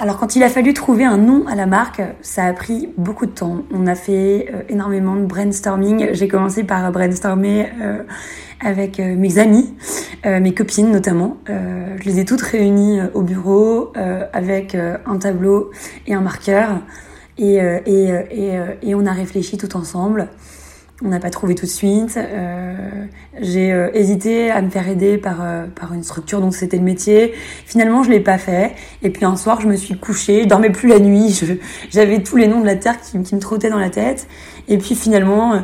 Alors 0.00 0.16
quand 0.16 0.36
il 0.36 0.44
a 0.44 0.48
fallu 0.48 0.74
trouver 0.74 1.04
un 1.04 1.18
nom 1.18 1.48
à 1.48 1.56
la 1.56 1.66
marque, 1.66 2.00
ça 2.22 2.44
a 2.44 2.52
pris 2.52 2.88
beaucoup 2.96 3.26
de 3.26 3.32
temps. 3.32 3.64
On 3.72 3.88
a 3.88 3.96
fait 3.96 4.48
euh, 4.54 4.62
énormément 4.68 5.16
de 5.16 5.24
brainstorming. 5.24 6.10
J'ai 6.12 6.28
commencé 6.28 6.62
par 6.62 6.92
brainstormer 6.92 7.66
euh, 7.80 8.04
avec 8.64 9.00
euh, 9.00 9.16
mes 9.16 9.38
amis, 9.38 9.74
mes 10.24 10.54
copines 10.54 10.90
notamment. 10.90 11.36
je 11.46 12.04
les 12.04 12.20
ai 12.20 12.24
toutes 12.24 12.42
réunies 12.42 13.00
au 13.14 13.22
bureau 13.22 13.92
avec 14.32 14.74
un 14.74 15.16
tableau 15.18 15.70
et 16.06 16.14
un 16.14 16.20
marqueur. 16.20 16.80
Et, 17.38 17.54
et, 17.54 18.08
et, 18.30 18.58
et 18.82 18.94
on 18.96 19.06
a 19.06 19.12
réfléchi 19.12 19.56
tout 19.58 19.76
ensemble. 19.76 20.28
On 21.04 21.10
n'a 21.10 21.20
pas 21.20 21.30
trouvé 21.30 21.54
tout 21.54 21.66
de 21.66 21.70
suite. 21.70 22.16
Euh, 22.16 22.74
j'ai 23.40 23.72
euh, 23.72 23.88
hésité 23.94 24.50
à 24.50 24.60
me 24.62 24.68
faire 24.68 24.88
aider 24.88 25.16
par, 25.16 25.36
euh, 25.42 25.66
par 25.66 25.94
une 25.94 26.02
structure 26.02 26.40
dont 26.40 26.50
c'était 26.50 26.76
le 26.76 26.82
métier. 26.82 27.34
Finalement, 27.66 28.02
je 28.02 28.10
l'ai 28.10 28.18
pas 28.18 28.36
fait. 28.36 28.72
Et 29.02 29.10
puis 29.10 29.24
un 29.24 29.36
soir, 29.36 29.60
je 29.60 29.68
me 29.68 29.76
suis 29.76 29.96
couchée. 29.96 30.42
Je 30.42 30.48
dormais 30.48 30.70
plus 30.70 30.88
la 30.88 30.98
nuit. 30.98 31.40
J'avais 31.90 32.20
tous 32.20 32.36
les 32.36 32.48
noms 32.48 32.60
de 32.60 32.66
la 32.66 32.74
terre 32.74 33.00
qui, 33.00 33.16
me 33.16 33.38
trottaient 33.38 33.70
dans 33.70 33.78
la 33.78 33.90
tête. 33.90 34.26
Et 34.66 34.76
puis 34.76 34.96
finalement, 34.96 35.62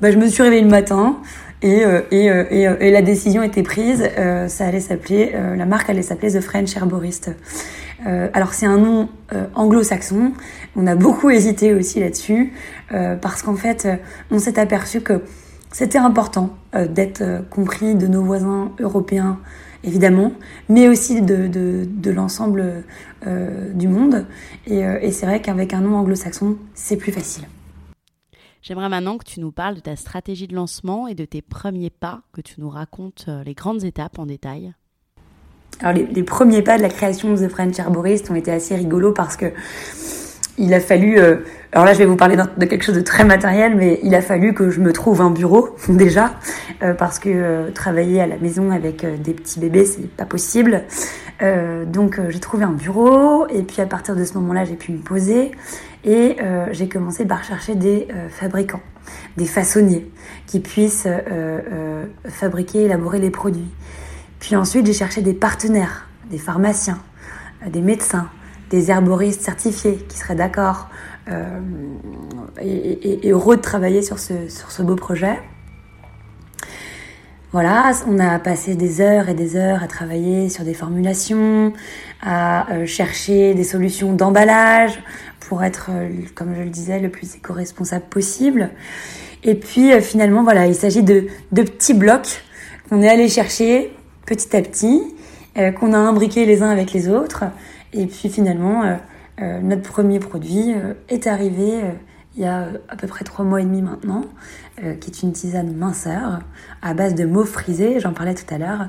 bah, 0.00 0.12
je 0.12 0.18
me 0.18 0.28
suis 0.28 0.44
réveillée 0.44 0.62
le 0.62 0.70
matin. 0.70 1.16
Et, 1.62 1.82
et, 2.10 2.26
et, 2.26 2.68
et 2.80 2.90
la 2.90 3.02
décision 3.02 3.42
était 3.42 3.62
prise. 3.62 4.08
ça 4.46 4.66
allait 4.66 4.78
s'appeler, 4.78 5.32
la 5.56 5.64
marque 5.64 5.88
allait 5.88 6.02
s'appeler 6.02 6.32
The 6.32 6.40
French 6.42 6.76
Herborist. 6.76 7.30
Euh, 8.06 8.28
alors 8.34 8.52
c'est 8.52 8.66
un 8.66 8.78
nom 8.78 9.08
euh, 9.32 9.46
anglo-saxon. 9.54 10.32
On 10.76 10.86
a 10.86 10.94
beaucoup 10.94 11.30
hésité 11.30 11.74
aussi 11.74 12.00
là-dessus 12.00 12.52
euh, 12.92 13.16
parce 13.16 13.42
qu'en 13.42 13.56
fait, 13.56 13.88
on 14.30 14.38
s'est 14.38 14.58
aperçu 14.58 15.00
que 15.00 15.22
c'était 15.72 15.98
important 15.98 16.56
d'être 16.72 17.48
compris 17.50 17.94
de 17.94 18.06
nos 18.06 18.22
voisins 18.22 18.72
européens, 18.78 19.40
évidemment, 19.84 20.32
mais 20.68 20.88
aussi 20.88 21.20
de, 21.20 21.48
de, 21.48 22.10
l'ensemble 22.10 22.84
du 23.74 23.88
monde. 23.88 24.26
Et, 24.66 24.78
et 24.78 25.10
c'est 25.10 25.26
vrai 25.26 25.42
qu'avec 25.42 25.74
un 25.74 25.80
nom 25.80 25.96
anglo-saxon, 25.96 26.56
c'est 26.72 26.96
plus 26.96 27.12
facile. 27.12 27.46
J'aimerais 28.62 28.88
maintenant 28.88 29.18
que 29.18 29.24
tu 29.24 29.40
nous 29.40 29.52
parles 29.52 29.74
de 29.74 29.80
ta 29.80 29.96
stratégie 29.96 30.46
de 30.46 30.54
lancement 30.54 31.08
et 31.08 31.14
de 31.14 31.24
tes 31.24 31.42
premiers 31.42 31.90
pas, 31.90 32.22
que 32.32 32.40
tu 32.40 32.60
nous 32.60 32.70
racontes 32.70 33.28
les 33.44 33.54
grandes 33.54 33.84
étapes 33.84 34.18
en 34.18 34.24
détail. 34.26 34.72
Alors 35.80 35.94
les, 35.94 36.22
premiers 36.22 36.62
pas 36.62 36.78
de 36.78 36.82
la 36.82 36.88
création 36.88 37.34
de 37.34 37.46
The 37.46 37.50
French 37.50 37.78
Herborist 37.78 38.30
ont 38.30 38.34
été 38.34 38.50
assez 38.50 38.74
rigolos 38.74 39.12
parce 39.12 39.36
que 39.36 39.52
il 40.58 40.72
a 40.74 40.80
fallu, 40.80 41.18
euh, 41.18 41.36
alors 41.72 41.84
là 41.84 41.92
je 41.92 41.98
vais 41.98 42.06
vous 42.06 42.16
parler 42.16 42.36
de 42.36 42.64
quelque 42.64 42.84
chose 42.84 42.94
de 42.94 43.00
très 43.00 43.24
matériel, 43.24 43.76
mais 43.76 44.00
il 44.02 44.14
a 44.14 44.22
fallu 44.22 44.54
que 44.54 44.70
je 44.70 44.80
me 44.80 44.92
trouve 44.92 45.20
un 45.20 45.30
bureau 45.30 45.76
déjà 45.88 46.34
euh, 46.82 46.94
parce 46.94 47.18
que 47.18 47.28
euh, 47.28 47.70
travailler 47.70 48.20
à 48.20 48.26
la 48.26 48.36
maison 48.36 48.70
avec 48.70 49.04
des 49.22 49.32
petits 49.34 49.60
bébés 49.60 49.84
c'est 49.84 50.08
pas 50.08 50.26
possible. 50.26 50.82
donc 51.86 52.18
j'ai 52.30 52.40
trouvé 52.40 52.64
un 52.64 52.72
bureau 52.72 53.46
et 53.48 53.62
puis 53.62 53.82
à 53.82 53.86
partir 53.86 54.16
de 54.16 54.24
ce 54.24 54.34
moment-là 54.34 54.64
j'ai 54.64 54.76
pu 54.76 54.92
me 54.92 54.98
poser 54.98 55.50
et 56.04 56.36
j'ai 56.70 56.88
commencé 56.88 57.26
par 57.26 57.44
chercher 57.44 57.74
des 57.74 58.08
fabricants, 58.30 58.80
des 59.36 59.44
façonniers 59.44 60.10
qui 60.46 60.60
puissent 60.60 61.08
fabriquer, 62.24 62.84
élaborer 62.84 63.18
les 63.18 63.30
produits. 63.30 63.70
Puis 64.40 64.56
ensuite, 64.56 64.86
j'ai 64.86 64.92
cherché 64.92 65.22
des 65.22 65.34
partenaires, 65.34 66.08
des 66.30 66.38
pharmaciens, 66.38 66.98
euh, 67.64 67.70
des 67.70 67.80
médecins, 67.80 68.28
des 68.70 68.90
herboristes 68.90 69.42
certifiés 69.42 69.96
qui 70.08 70.18
seraient 70.18 70.34
d'accord 70.34 70.88
euh, 71.28 71.60
et, 72.60 73.30
heureux 73.30 73.56
de 73.56 73.62
travailler 73.62 74.02
sur 74.02 74.18
ce, 74.18 74.48
sur 74.48 74.70
ce 74.70 74.82
beau 74.82 74.96
projet. 74.96 75.38
Voilà, 77.52 77.92
on 78.06 78.18
a 78.18 78.38
passé 78.38 78.74
des 78.74 79.00
heures 79.00 79.28
et 79.28 79.34
des 79.34 79.56
heures 79.56 79.82
à 79.82 79.86
travailler 79.86 80.48
sur 80.48 80.64
des 80.64 80.74
formulations, 80.74 81.72
à 82.20 82.70
euh, 82.72 82.86
chercher 82.86 83.54
des 83.54 83.64
solutions 83.64 84.12
d'emballage 84.12 84.98
pour 85.40 85.62
être, 85.62 85.90
comme 86.34 86.54
je 86.56 86.62
le 86.62 86.70
disais, 86.70 86.98
le 86.98 87.08
plus 87.08 87.36
éco-responsable 87.36 88.06
possible. 88.06 88.70
Et 89.44 89.54
puis 89.54 89.92
finalement, 90.00 90.42
voilà, 90.42 90.66
il 90.66 90.74
s'agit 90.74 91.04
de, 91.04 91.28
de 91.52 91.62
petits 91.62 91.94
blocs 91.94 92.42
qu'on 92.88 93.00
est 93.00 93.08
allé 93.08 93.28
chercher 93.28 93.92
petit 94.26 94.56
à 94.56 94.60
petit, 94.60 95.00
euh, 95.56 95.70
qu'on 95.70 95.92
a 95.92 95.98
imbriqué 95.98 96.44
les 96.44 96.62
uns 96.62 96.70
avec 96.70 96.92
les 96.92 97.08
autres. 97.08 97.44
Et 97.92 98.06
puis 98.06 98.28
finalement, 98.28 98.82
euh, 98.82 98.96
euh, 99.40 99.60
notre 99.60 99.82
premier 99.82 100.18
produit 100.18 100.74
est 101.08 101.26
arrivé 101.26 101.82
il 102.36 102.42
y 102.42 102.46
a 102.46 102.68
à 102.88 102.96
peu 102.96 103.06
près 103.06 103.24
trois 103.24 103.44
mois 103.44 103.62
et 103.62 103.64
demi 103.64 103.80
maintenant, 103.80 104.22
qui 104.76 105.10
est 105.10 105.22
une 105.22 105.32
tisane 105.32 105.74
minceur 105.74 106.40
à 106.82 106.92
base 106.92 107.14
de 107.14 107.24
mots 107.24 107.46
frisés, 107.46 107.98
j'en 107.98 108.12
parlais 108.12 108.34
tout 108.34 108.54
à 108.54 108.58
l'heure. 108.58 108.88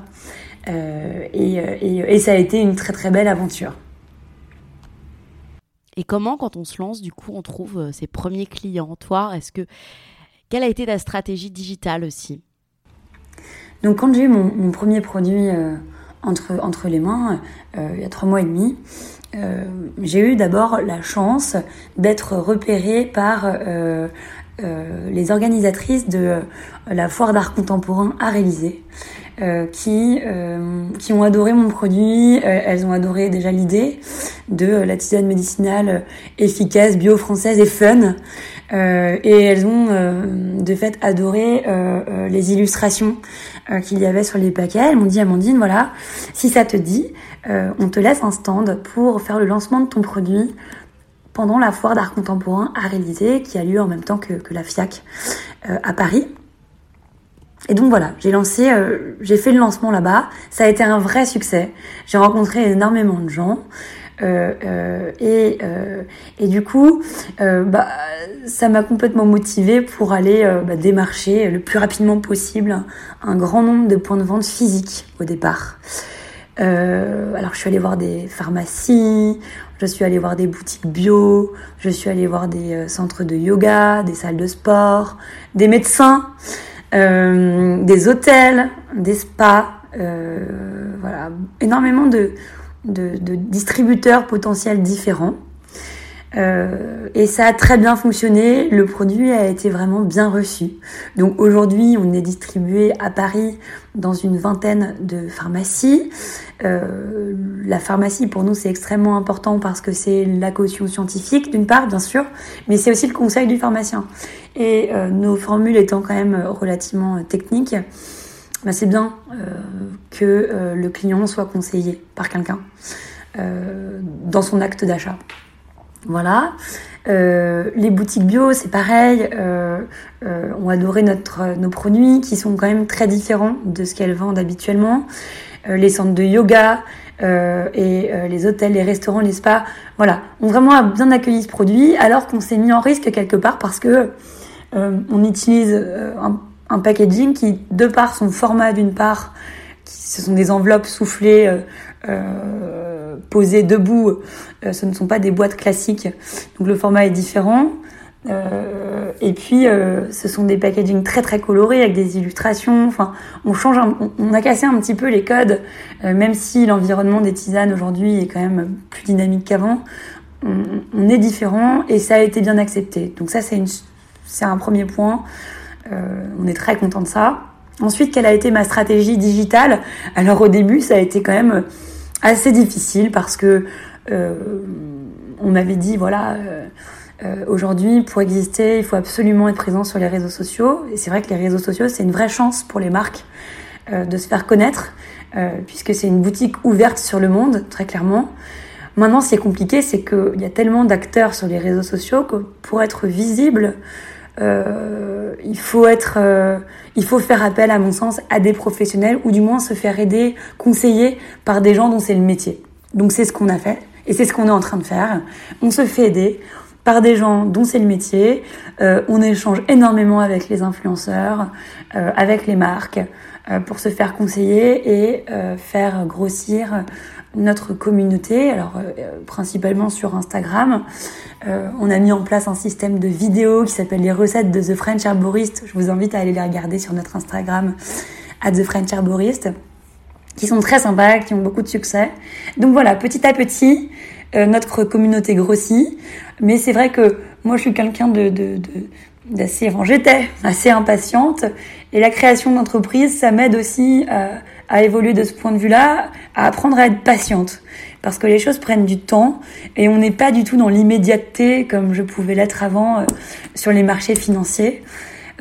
Et, 1.32 1.54
et, 1.54 2.18
ça 2.18 2.32
a 2.32 2.34
été 2.34 2.60
une 2.60 2.76
très 2.76 2.92
très 2.92 3.10
belle 3.10 3.26
aventure. 3.26 3.72
Et 5.96 6.04
comment, 6.04 6.36
quand 6.36 6.56
on 6.56 6.64
se 6.64 6.82
lance, 6.82 7.00
du 7.00 7.10
coup, 7.10 7.32
on 7.34 7.40
trouve 7.40 7.90
ses 7.90 8.06
premiers 8.06 8.44
clients? 8.44 8.96
Toi, 8.96 9.30
est-ce 9.34 9.50
que 9.50 9.64
quelle 10.50 10.62
a 10.62 10.68
été 10.68 10.84
ta 10.84 10.98
stratégie 10.98 11.50
digitale 11.50 12.04
aussi? 12.04 12.42
Donc 13.82 13.98
quand 13.98 14.12
j'ai 14.12 14.22
eu 14.22 14.28
mon, 14.28 14.70
premier 14.72 15.00
produit 15.00 15.48
euh, 15.48 15.76
entre, 16.22 16.52
entre 16.62 16.88
les 16.88 17.00
mains, 17.00 17.40
euh, 17.76 17.90
il 17.94 18.00
y 18.00 18.04
a 18.04 18.08
trois 18.08 18.28
mois 18.28 18.40
et 18.40 18.44
demi, 18.44 18.76
euh, 19.34 19.64
j'ai 20.02 20.20
eu 20.20 20.36
d'abord 20.36 20.80
la 20.84 21.02
chance 21.02 21.56
d'être 21.96 22.36
repérée 22.36 23.04
par 23.04 23.46
les 25.10 25.30
organisatrices 25.30 26.08
de 26.08 26.40
la 26.90 27.08
foire 27.08 27.32
d'art 27.32 27.54
contemporain 27.54 28.14
à 28.18 28.30
réaliser. 28.30 28.82
qui, 29.72 30.20
qui 30.98 31.12
ont 31.12 31.22
adoré 31.22 31.52
mon 31.52 31.68
produit, 31.68 32.40
elles 32.42 32.84
ont 32.84 32.90
adoré 32.90 33.30
déjà 33.30 33.52
l'idée 33.52 34.00
de 34.48 34.66
la 34.66 34.96
tisane 34.96 35.26
médicinale 35.26 36.04
efficace, 36.38 36.96
bio-française 36.96 37.60
et 37.60 37.66
fun. 37.66 38.16
et 38.72 39.30
elles 39.30 39.64
ont 39.64 39.86
de 40.60 40.74
fait 40.74 40.98
adoré 41.02 41.62
les 42.28 42.52
illustrations 42.52 43.16
euh, 43.70 43.80
qu'il 43.80 43.98
y 43.98 44.06
avait 44.06 44.24
sur 44.24 44.38
les 44.38 44.50
paquets. 44.50 44.78
Elles 44.78 44.96
m'ont 44.96 45.06
dit, 45.06 45.20
Amandine, 45.20 45.58
voilà, 45.58 45.90
si 46.32 46.48
ça 46.48 46.64
te 46.64 46.76
dit, 46.76 47.12
euh, 47.48 47.70
on 47.78 47.88
te 47.88 48.00
laisse 48.00 48.22
un 48.22 48.30
stand 48.30 48.82
pour 48.82 49.20
faire 49.20 49.38
le 49.38 49.44
lancement 49.44 49.80
de 49.80 49.88
ton 49.88 50.00
produit 50.00 50.54
pendant 51.34 51.58
la 51.58 51.70
foire 51.70 51.94
d'art 51.94 52.14
contemporain 52.14 52.72
à 52.74 52.88
réaliser, 52.88 53.42
qui 53.42 53.58
a 53.58 53.64
lieu 53.64 53.80
en 53.80 53.86
même 53.86 54.02
temps 54.02 54.18
que, 54.18 54.34
la 54.50 54.62
FIAC 54.62 55.02
euh, 55.68 55.78
à 55.82 55.92
Paris. 55.92 56.26
Et 57.68 57.74
donc 57.74 57.90
voilà, 57.90 58.12
j'ai 58.20 58.30
lancé, 58.30 58.72
j'ai 59.20 59.36
fait 59.36 59.52
le 59.52 59.58
lancement 59.58 59.90
là-bas. 59.90 60.30
Ça 60.48 60.64
a 60.64 60.68
été 60.68 60.82
un 60.82 60.98
vrai 60.98 61.26
succès. 61.26 61.70
J'ai 62.06 62.16
rencontré 62.16 62.70
énormément 62.70 63.18
de 63.18 63.28
gens. 63.28 63.58
Euh, 64.22 64.52
euh, 64.64 65.12
et, 65.20 65.58
euh, 65.62 66.02
et 66.38 66.48
du 66.48 66.62
coup, 66.62 67.02
bah, 67.38 67.86
ça 68.46 68.68
m'a 68.68 68.82
complètement 68.82 69.26
motivée 69.26 69.80
pour 69.80 70.12
aller 70.12 70.44
bah, 70.66 70.76
démarcher 70.76 71.50
le 71.50 71.60
plus 71.60 71.78
rapidement 71.78 72.18
possible 72.18 72.82
un, 73.22 73.36
grand 73.36 73.62
nombre 73.62 73.88
de 73.88 73.96
points 73.96 74.16
de 74.16 74.22
vente 74.22 74.44
physiques 74.44 75.06
au 75.20 75.24
départ. 75.24 75.78
alors 76.56 77.52
je 77.52 77.58
suis 77.58 77.68
allée 77.68 77.78
voir 77.78 77.96
des 77.96 78.26
pharmacies, 78.26 79.38
je 79.80 79.86
suis 79.86 80.04
allée 80.04 80.18
voir 80.18 80.34
des 80.34 80.46
boutiques 80.46 80.86
bio, 80.86 81.52
je 81.78 81.90
suis 81.90 82.10
allée 82.10 82.26
voir 82.26 82.48
des 82.48 82.88
centres 82.88 83.24
de 83.24 83.36
yoga, 83.36 84.02
des 84.02 84.14
salles 84.14 84.36
de 84.36 84.46
sport, 84.46 85.18
des 85.54 85.68
médecins, 85.68 86.30
des 86.92 88.08
hôtels, 88.08 88.70
des 88.96 89.14
spas, 89.14 89.66
voilà, 89.94 91.30
énormément 91.60 92.06
de, 92.06 92.32
de, 92.84 93.34
distributeurs 93.34 94.26
potentiels 94.26 94.82
différents. 94.82 95.34
Euh, 96.36 97.08
et 97.14 97.26
ça 97.26 97.46
a 97.46 97.52
très 97.54 97.78
bien 97.78 97.96
fonctionné, 97.96 98.68
le 98.68 98.84
produit 98.84 99.32
a 99.32 99.46
été 99.46 99.70
vraiment 99.70 100.00
bien 100.00 100.28
reçu. 100.28 100.72
Donc 101.16 101.40
aujourd'hui, 101.40 101.96
on 101.98 102.12
est 102.12 102.20
distribué 102.20 102.92
à 102.98 103.08
Paris 103.08 103.58
dans 103.94 104.12
une 104.12 104.36
vingtaine 104.36 104.94
de 105.00 105.26
pharmacies. 105.28 106.10
Euh, 106.64 107.34
la 107.64 107.78
pharmacie, 107.78 108.26
pour 108.26 108.44
nous, 108.44 108.54
c'est 108.54 108.68
extrêmement 108.68 109.16
important 109.16 109.58
parce 109.58 109.80
que 109.80 109.92
c'est 109.92 110.26
la 110.26 110.50
caution 110.50 110.86
scientifique, 110.86 111.50
d'une 111.50 111.66
part, 111.66 111.86
bien 111.86 111.98
sûr, 111.98 112.24
mais 112.68 112.76
c'est 112.76 112.90
aussi 112.90 113.06
le 113.06 113.14
conseil 113.14 113.46
du 113.46 113.56
pharmacien. 113.56 114.04
Et 114.54 114.90
euh, 114.92 115.08
nos 115.08 115.36
formules 115.36 115.76
étant 115.76 116.02
quand 116.02 116.14
même 116.14 116.44
relativement 116.46 117.24
techniques, 117.24 117.74
bah, 118.64 118.72
c'est 118.72 118.86
bien 118.86 119.14
euh, 119.32 119.36
que 120.10 120.24
euh, 120.24 120.74
le 120.74 120.88
client 120.88 121.26
soit 121.26 121.44
conseillé 121.44 122.02
par 122.14 122.28
quelqu'un 122.28 122.58
euh, 123.38 124.00
dans 124.02 124.42
son 124.42 124.60
acte 124.60 124.84
d'achat. 124.84 125.16
Voilà. 126.06 126.52
les 127.06 127.90
boutiques 127.90 128.26
bio, 128.26 128.52
c'est 128.52 128.70
pareil, 128.70 129.28
ont 130.22 130.68
adoré 130.68 131.02
notre, 131.02 131.56
nos 131.58 131.70
produits 131.70 132.20
qui 132.20 132.36
sont 132.36 132.56
quand 132.56 132.68
même 132.68 132.86
très 132.86 133.08
différents 133.08 133.56
de 133.64 133.84
ce 133.84 133.94
qu'elles 133.94 134.14
vendent 134.14 134.38
habituellement. 134.38 135.06
les 135.66 135.88
centres 135.88 136.14
de 136.14 136.22
yoga, 136.22 136.84
et 137.20 138.10
les 138.28 138.46
hôtels, 138.46 138.72
les 138.72 138.84
restaurants, 138.84 139.20
les 139.20 139.32
spas, 139.32 139.64
voilà, 139.96 140.20
ont 140.40 140.46
vraiment 140.46 140.82
bien 140.84 141.10
accueilli 141.10 141.42
ce 141.42 141.48
produit, 141.48 141.96
alors 141.96 142.28
qu'on 142.28 142.40
s'est 142.40 142.58
mis 142.58 142.72
en 142.72 142.80
risque 142.80 143.10
quelque 143.10 143.36
part 143.36 143.58
parce 143.58 143.80
que 143.80 144.10
on 144.72 145.24
utilise 145.24 145.74
un 145.74 146.40
un 146.70 146.78
packaging 146.78 147.34
qui, 147.34 147.58
de 147.70 147.86
par 147.86 148.14
son 148.14 148.30
format 148.30 148.72
d'une 148.72 148.94
part, 148.94 149.34
qui, 149.84 150.08
ce 150.08 150.22
sont 150.22 150.34
des 150.34 150.50
enveloppes 150.50 150.86
soufflées 150.86 151.46
euh, 151.46 151.58
euh 152.08 152.94
posées 153.30 153.62
debout. 153.62 154.20
ce 154.62 154.86
ne 154.86 154.94
sont 154.94 155.06
pas 155.06 155.18
des 155.18 155.30
boîtes 155.30 155.56
classiques, 155.56 156.08
donc 156.58 156.68
le 156.68 156.76
format 156.76 157.04
est 157.04 157.10
différent. 157.10 157.72
et 159.20 159.32
puis, 159.34 159.66
ce 160.10 160.28
sont 160.28 160.44
des 160.44 160.56
packagings 160.56 161.02
très 161.02 161.20
très 161.20 161.40
colorés 161.40 161.82
avec 161.82 161.94
des 161.94 162.16
illustrations. 162.16 162.86
Enfin, 162.86 163.12
on 163.44 163.52
change, 163.52 163.76
on, 164.18 164.32
a 164.32 164.40
cassé 164.40 164.64
un 164.66 164.80
petit 164.80 164.94
peu 164.94 165.08
les 165.08 165.24
codes, 165.24 165.60
même 166.04 166.32
si 166.32 166.64
l'environnement 166.64 167.20
des 167.20 167.34
tisanes 167.34 167.72
aujourd'hui 167.72 168.20
est 168.20 168.28
quand 168.28 168.40
même 168.40 168.76
plus 168.88 169.02
dynamique 169.02 169.44
qu'avant. 169.44 169.80
On, 170.44 171.08
est 171.08 171.18
différent 171.18 171.82
et 171.88 171.98
ça 171.98 172.14
a 172.14 172.20
été 172.20 172.40
bien 172.40 172.58
accepté. 172.58 173.12
Donc 173.16 173.30
ça, 173.30 173.40
c'est 173.42 174.44
un 174.44 174.56
premier 174.56 174.84
point. 174.84 175.24
On 176.38 176.46
est 176.46 176.54
très 176.54 176.76
content 176.76 177.00
de 177.00 177.08
ça. 177.08 177.40
Ensuite, 177.80 178.12
quelle 178.12 178.26
a 178.26 178.32
été 178.32 178.50
ma 178.50 178.64
stratégie 178.64 179.16
digitale? 179.18 179.80
Alors 180.16 180.40
au 180.40 180.48
début, 180.48 180.80
ça 180.80 180.94
a 180.94 180.98
été 180.98 181.22
quand 181.22 181.32
même 181.32 181.64
assez 182.22 182.52
difficile 182.52 183.10
parce 183.10 183.36
que 183.36 183.66
euh, 184.10 184.34
on 185.40 185.50
m'avait 185.50 185.76
dit 185.76 185.96
voilà. 185.96 186.32
Euh, 186.32 186.66
euh, 187.24 187.44
aujourd'hui, 187.48 188.02
pour 188.02 188.22
exister, 188.22 188.78
il 188.78 188.84
faut 188.84 188.94
absolument 188.94 189.48
être 189.48 189.56
présent 189.56 189.82
sur 189.82 189.98
les 189.98 190.06
réseaux 190.06 190.28
sociaux. 190.28 190.84
Et 190.92 190.96
c'est 190.96 191.10
vrai 191.10 191.20
que 191.20 191.28
les 191.30 191.36
réseaux 191.36 191.58
sociaux, 191.58 191.88
c'est 191.88 192.04
une 192.04 192.12
vraie 192.12 192.28
chance 192.28 192.62
pour 192.62 192.80
les 192.80 192.90
marques 192.90 193.24
de 193.90 194.18
se 194.18 194.28
faire 194.28 194.46
connaître, 194.46 194.92
puisque 195.66 195.94
c'est 195.94 196.06
une 196.06 196.20
boutique 196.20 196.62
ouverte 196.62 196.98
sur 196.98 197.18
le 197.18 197.28
monde, 197.28 197.64
très 197.70 197.86
clairement. 197.86 198.30
Maintenant, 198.96 199.22
ce 199.22 199.30
qui 199.30 199.34
est 199.34 199.38
compliqué, 199.38 199.80
c'est 199.80 200.02
qu'il 200.02 200.40
y 200.40 200.44
a 200.44 200.50
tellement 200.50 200.84
d'acteurs 200.84 201.32
sur 201.32 201.46
les 201.46 201.58
réseaux 201.58 201.82
sociaux 201.82 202.22
que 202.22 202.36
pour 202.36 202.82
être 202.82 203.06
visible, 203.06 203.76
euh, 204.40 205.34
il 205.44 205.58
faut 205.58 205.86
être, 205.86 206.14
euh, 206.16 206.58
il 206.96 207.04
faut 207.04 207.18
faire 207.18 207.42
appel, 207.42 207.70
à 207.70 207.78
mon 207.78 207.92
sens, 207.92 208.20
à 208.30 208.40
des 208.40 208.52
professionnels 208.52 209.18
ou 209.24 209.30
du 209.30 209.40
moins 209.40 209.58
se 209.58 209.74
faire 209.74 209.98
aider, 209.98 210.34
conseiller 210.56 211.18
par 211.44 211.60
des 211.60 211.74
gens 211.74 211.88
dont 211.88 212.00
c'est 212.00 212.14
le 212.14 212.20
métier. 212.20 212.62
Donc 212.94 213.12
c'est 213.12 213.24
ce 213.24 213.32
qu'on 213.32 213.48
a 213.48 213.58
fait 213.58 213.78
et 214.06 214.12
c'est 214.12 214.24
ce 214.24 214.32
qu'on 214.32 214.46
est 214.46 214.50
en 214.50 214.60
train 214.60 214.78
de 214.78 214.84
faire. 214.84 215.20
On 215.62 215.70
se 215.70 215.84
fait 215.84 216.06
aider 216.06 216.40
par 216.88 217.02
des 217.02 217.16
gens 217.16 217.44
dont 217.44 217.64
c'est 217.64 217.78
le 217.78 217.86
métier. 217.86 218.42
Euh, 218.80 219.02
on 219.08 219.20
échange 219.20 219.62
énormément 219.68 220.20
avec 220.20 220.48
les 220.48 220.62
influenceurs, 220.62 221.48
euh, 221.94 222.10
avec 222.16 222.46
les 222.46 222.56
marques 222.56 223.00
euh, 223.50 223.60
pour 223.60 223.78
se 223.78 223.90
faire 223.90 224.14
conseiller 224.16 225.04
et 225.04 225.24
faire 225.58 226.06
grossir 226.06 226.84
notre 227.34 227.74
communauté, 227.74 228.50
alors 228.50 228.74
principalement 229.26 229.90
sur 229.90 230.16
Instagram. 230.16 230.84
Euh, 231.46 231.68
on 231.80 231.88
a 231.90 231.98
mis 231.98 232.10
en 232.10 232.22
place 232.22 232.48
un 232.48 232.54
système 232.54 232.98
de 232.98 233.06
vidéos 233.06 233.64
qui 233.64 233.72
s'appelle 233.72 234.00
les 234.00 234.12
recettes 234.12 234.50
de 234.50 234.60
The 234.60 234.74
French 234.74 235.06
Herborist. 235.06 235.62
Je 235.66 235.72
vous 235.74 235.90
invite 235.90 236.14
à 236.14 236.20
aller 236.20 236.32
les 236.32 236.42
regarder 236.42 236.78
sur 236.78 236.92
notre 236.92 237.14
Instagram, 237.14 237.74
at 238.40 238.52
The 238.52 238.64
French 238.64 238.92
Herborist, 238.92 239.50
qui 240.36 240.46
sont 240.46 240.58
très 240.60 240.80
sympas, 240.80 241.20
qui 241.20 241.34
ont 241.34 241.42
beaucoup 241.42 241.62
de 241.62 241.68
succès. 241.68 242.10
Donc 242.56 242.72
voilà, 242.72 242.96
petit 242.96 243.24
à 243.26 243.32
petit, 243.32 243.90
euh, 244.34 244.46
notre 244.46 244.82
communauté 244.84 245.34
grossit. 245.36 245.98
Mais 246.40 246.56
c'est 246.56 246.72
vrai 246.72 246.90
que 246.90 247.18
moi, 247.44 247.56
je 247.56 247.62
suis 247.62 247.74
quelqu'un 247.74 248.08
de, 248.08 248.58
d'assez, 249.26 249.68
enfin, 249.68 249.84
j'étais 249.84 250.28
assez 250.42 250.70
impatiente. 250.70 251.44
Et 251.92 252.00
la 252.00 252.10
création 252.10 252.52
d'entreprise, 252.52 253.18
ça 253.18 253.30
m'aide 253.30 253.54
aussi 253.54 254.04
à, 254.10 254.40
à 254.68 254.82
évoluer 254.82 255.12
de 255.12 255.24
ce 255.24 255.32
point 255.32 255.52
de 255.52 255.58
vue-là, 255.58 256.10
à 256.34 256.46
apprendre 256.46 256.78
à 256.78 256.86
être 256.86 257.02
patiente 257.02 257.62
parce 258.02 258.18
que 258.18 258.26
les 258.26 258.38
choses 258.38 258.58
prennent 258.58 258.86
du 258.86 258.98
temps 258.98 259.40
et 259.76 259.88
on 259.88 259.98
n'est 259.98 260.10
pas 260.10 260.30
du 260.30 260.44
tout 260.44 260.56
dans 260.56 260.68
l'immédiateté 260.68 261.66
comme 261.66 261.94
je 261.94 262.02
pouvais 262.02 262.34
l'être 262.34 262.62
avant 262.62 263.00
euh, 263.00 263.04
sur 263.54 263.72
les 263.72 263.82
marchés 263.82 264.14
financiers. 264.14 264.82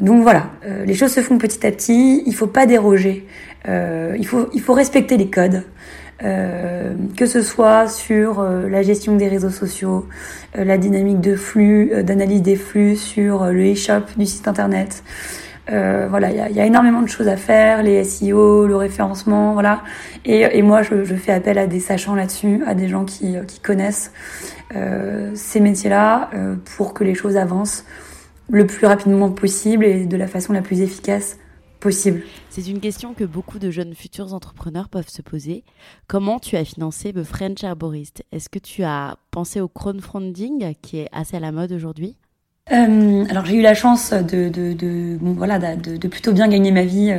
Donc 0.01 0.21
voilà, 0.21 0.49
euh, 0.65 0.85
les 0.85 0.93
choses 0.93 1.11
se 1.11 1.21
font 1.21 1.37
petit 1.37 1.65
à 1.65 1.71
petit, 1.71 2.23
il 2.25 2.35
faut 2.35 2.47
pas 2.47 2.65
déroger, 2.65 3.25
euh, 3.67 4.15
il, 4.17 4.27
faut, 4.27 4.49
il 4.53 4.61
faut 4.61 4.73
respecter 4.73 5.17
les 5.17 5.29
codes. 5.29 5.63
que 6.19 7.25
ce 7.27 7.41
soit 7.43 7.87
sur 7.87 8.41
la 8.41 8.81
gestion 8.81 9.15
des 9.15 9.27
réseaux 9.27 9.51
sociaux, 9.51 10.07
la 10.55 10.79
dynamique 10.79 11.21
de 11.21 11.35
flux, 11.35 11.91
d'analyse 12.03 12.41
des 12.41 12.55
flux 12.55 12.95
sur 12.95 13.45
le 13.45 13.73
e-shop 13.73 14.05
du 14.17 14.25
site 14.25 14.47
internet, 14.47 15.03
euh, 15.69 16.07
voilà, 16.09 16.31
il 16.31 16.55
y 16.55 16.59
a, 16.59 16.65
énormément 16.65 17.01
de 17.01 17.07
choses 17.07 17.27
à 17.27 17.37
faire, 17.37 17.83
les 17.83 18.03
SEO, 18.03 18.67
le 18.67 18.75
référencement, 18.75 19.53
voilà. 19.53 19.83
Et, 20.25 20.41
et 20.41 20.61
moi, 20.61 20.81
je, 20.81 21.03
je, 21.03 21.15
fais 21.15 21.31
appel 21.31 21.57
à 21.57 21.67
des 21.67 21.79
sachants 21.79 22.15
là-dessus, 22.15 22.63
à 22.65 22.73
des 22.73 22.87
gens 22.87 23.05
qui, 23.05 23.35
qui 23.47 23.59
connaissent 23.59 24.11
euh, 24.75 25.31
ces 25.33 25.61
métiers-là 25.61 26.29
euh, 26.33 26.55
pour 26.75 26.93
que 26.93 27.03
les 27.03 27.15
choses 27.15 27.37
avancent 27.37 27.85
le 28.49 28.67
plus 28.67 28.85
rapidement 28.85 29.31
possible 29.31 29.85
et 29.85 30.05
de 30.05 30.17
la 30.17 30.27
façon 30.27 30.51
la 30.51 30.61
plus 30.61 30.81
efficace 30.81 31.37
possible. 31.79 32.23
C'est 32.49 32.67
une 32.67 32.79
question 32.79 33.13
que 33.13 33.23
beaucoup 33.23 33.59
de 33.59 33.71
jeunes 33.71 33.93
futurs 33.93 34.33
entrepreneurs 34.33 34.89
peuvent 34.89 35.09
se 35.09 35.21
poser. 35.21 35.63
Comment 36.07 36.39
tu 36.39 36.57
as 36.57 36.65
financé 36.65 37.13
The 37.13 37.23
French 37.23 37.63
Arborist 37.63 38.23
Est-ce 38.31 38.49
que 38.49 38.59
tu 38.59 38.83
as 38.83 39.17
pensé 39.31 39.61
au 39.61 39.67
crowdfunding 39.67 40.73
qui 40.81 40.99
est 40.99 41.09
assez 41.11 41.37
à 41.37 41.39
la 41.39 41.51
mode 41.51 41.71
aujourd'hui? 41.71 42.17
Euh, 42.71 43.25
alors 43.29 43.45
j'ai 43.45 43.55
eu 43.55 43.61
la 43.61 43.73
chance 43.73 44.11
de, 44.11 44.49
de, 44.49 44.73
de 44.73 45.17
bon, 45.21 45.31
voilà, 45.31 45.57
de, 45.57 45.95
de, 45.95 46.07
plutôt 46.07 46.33
bien 46.33 46.49
gagner 46.49 46.71
ma 46.71 46.83
vie 46.83 47.15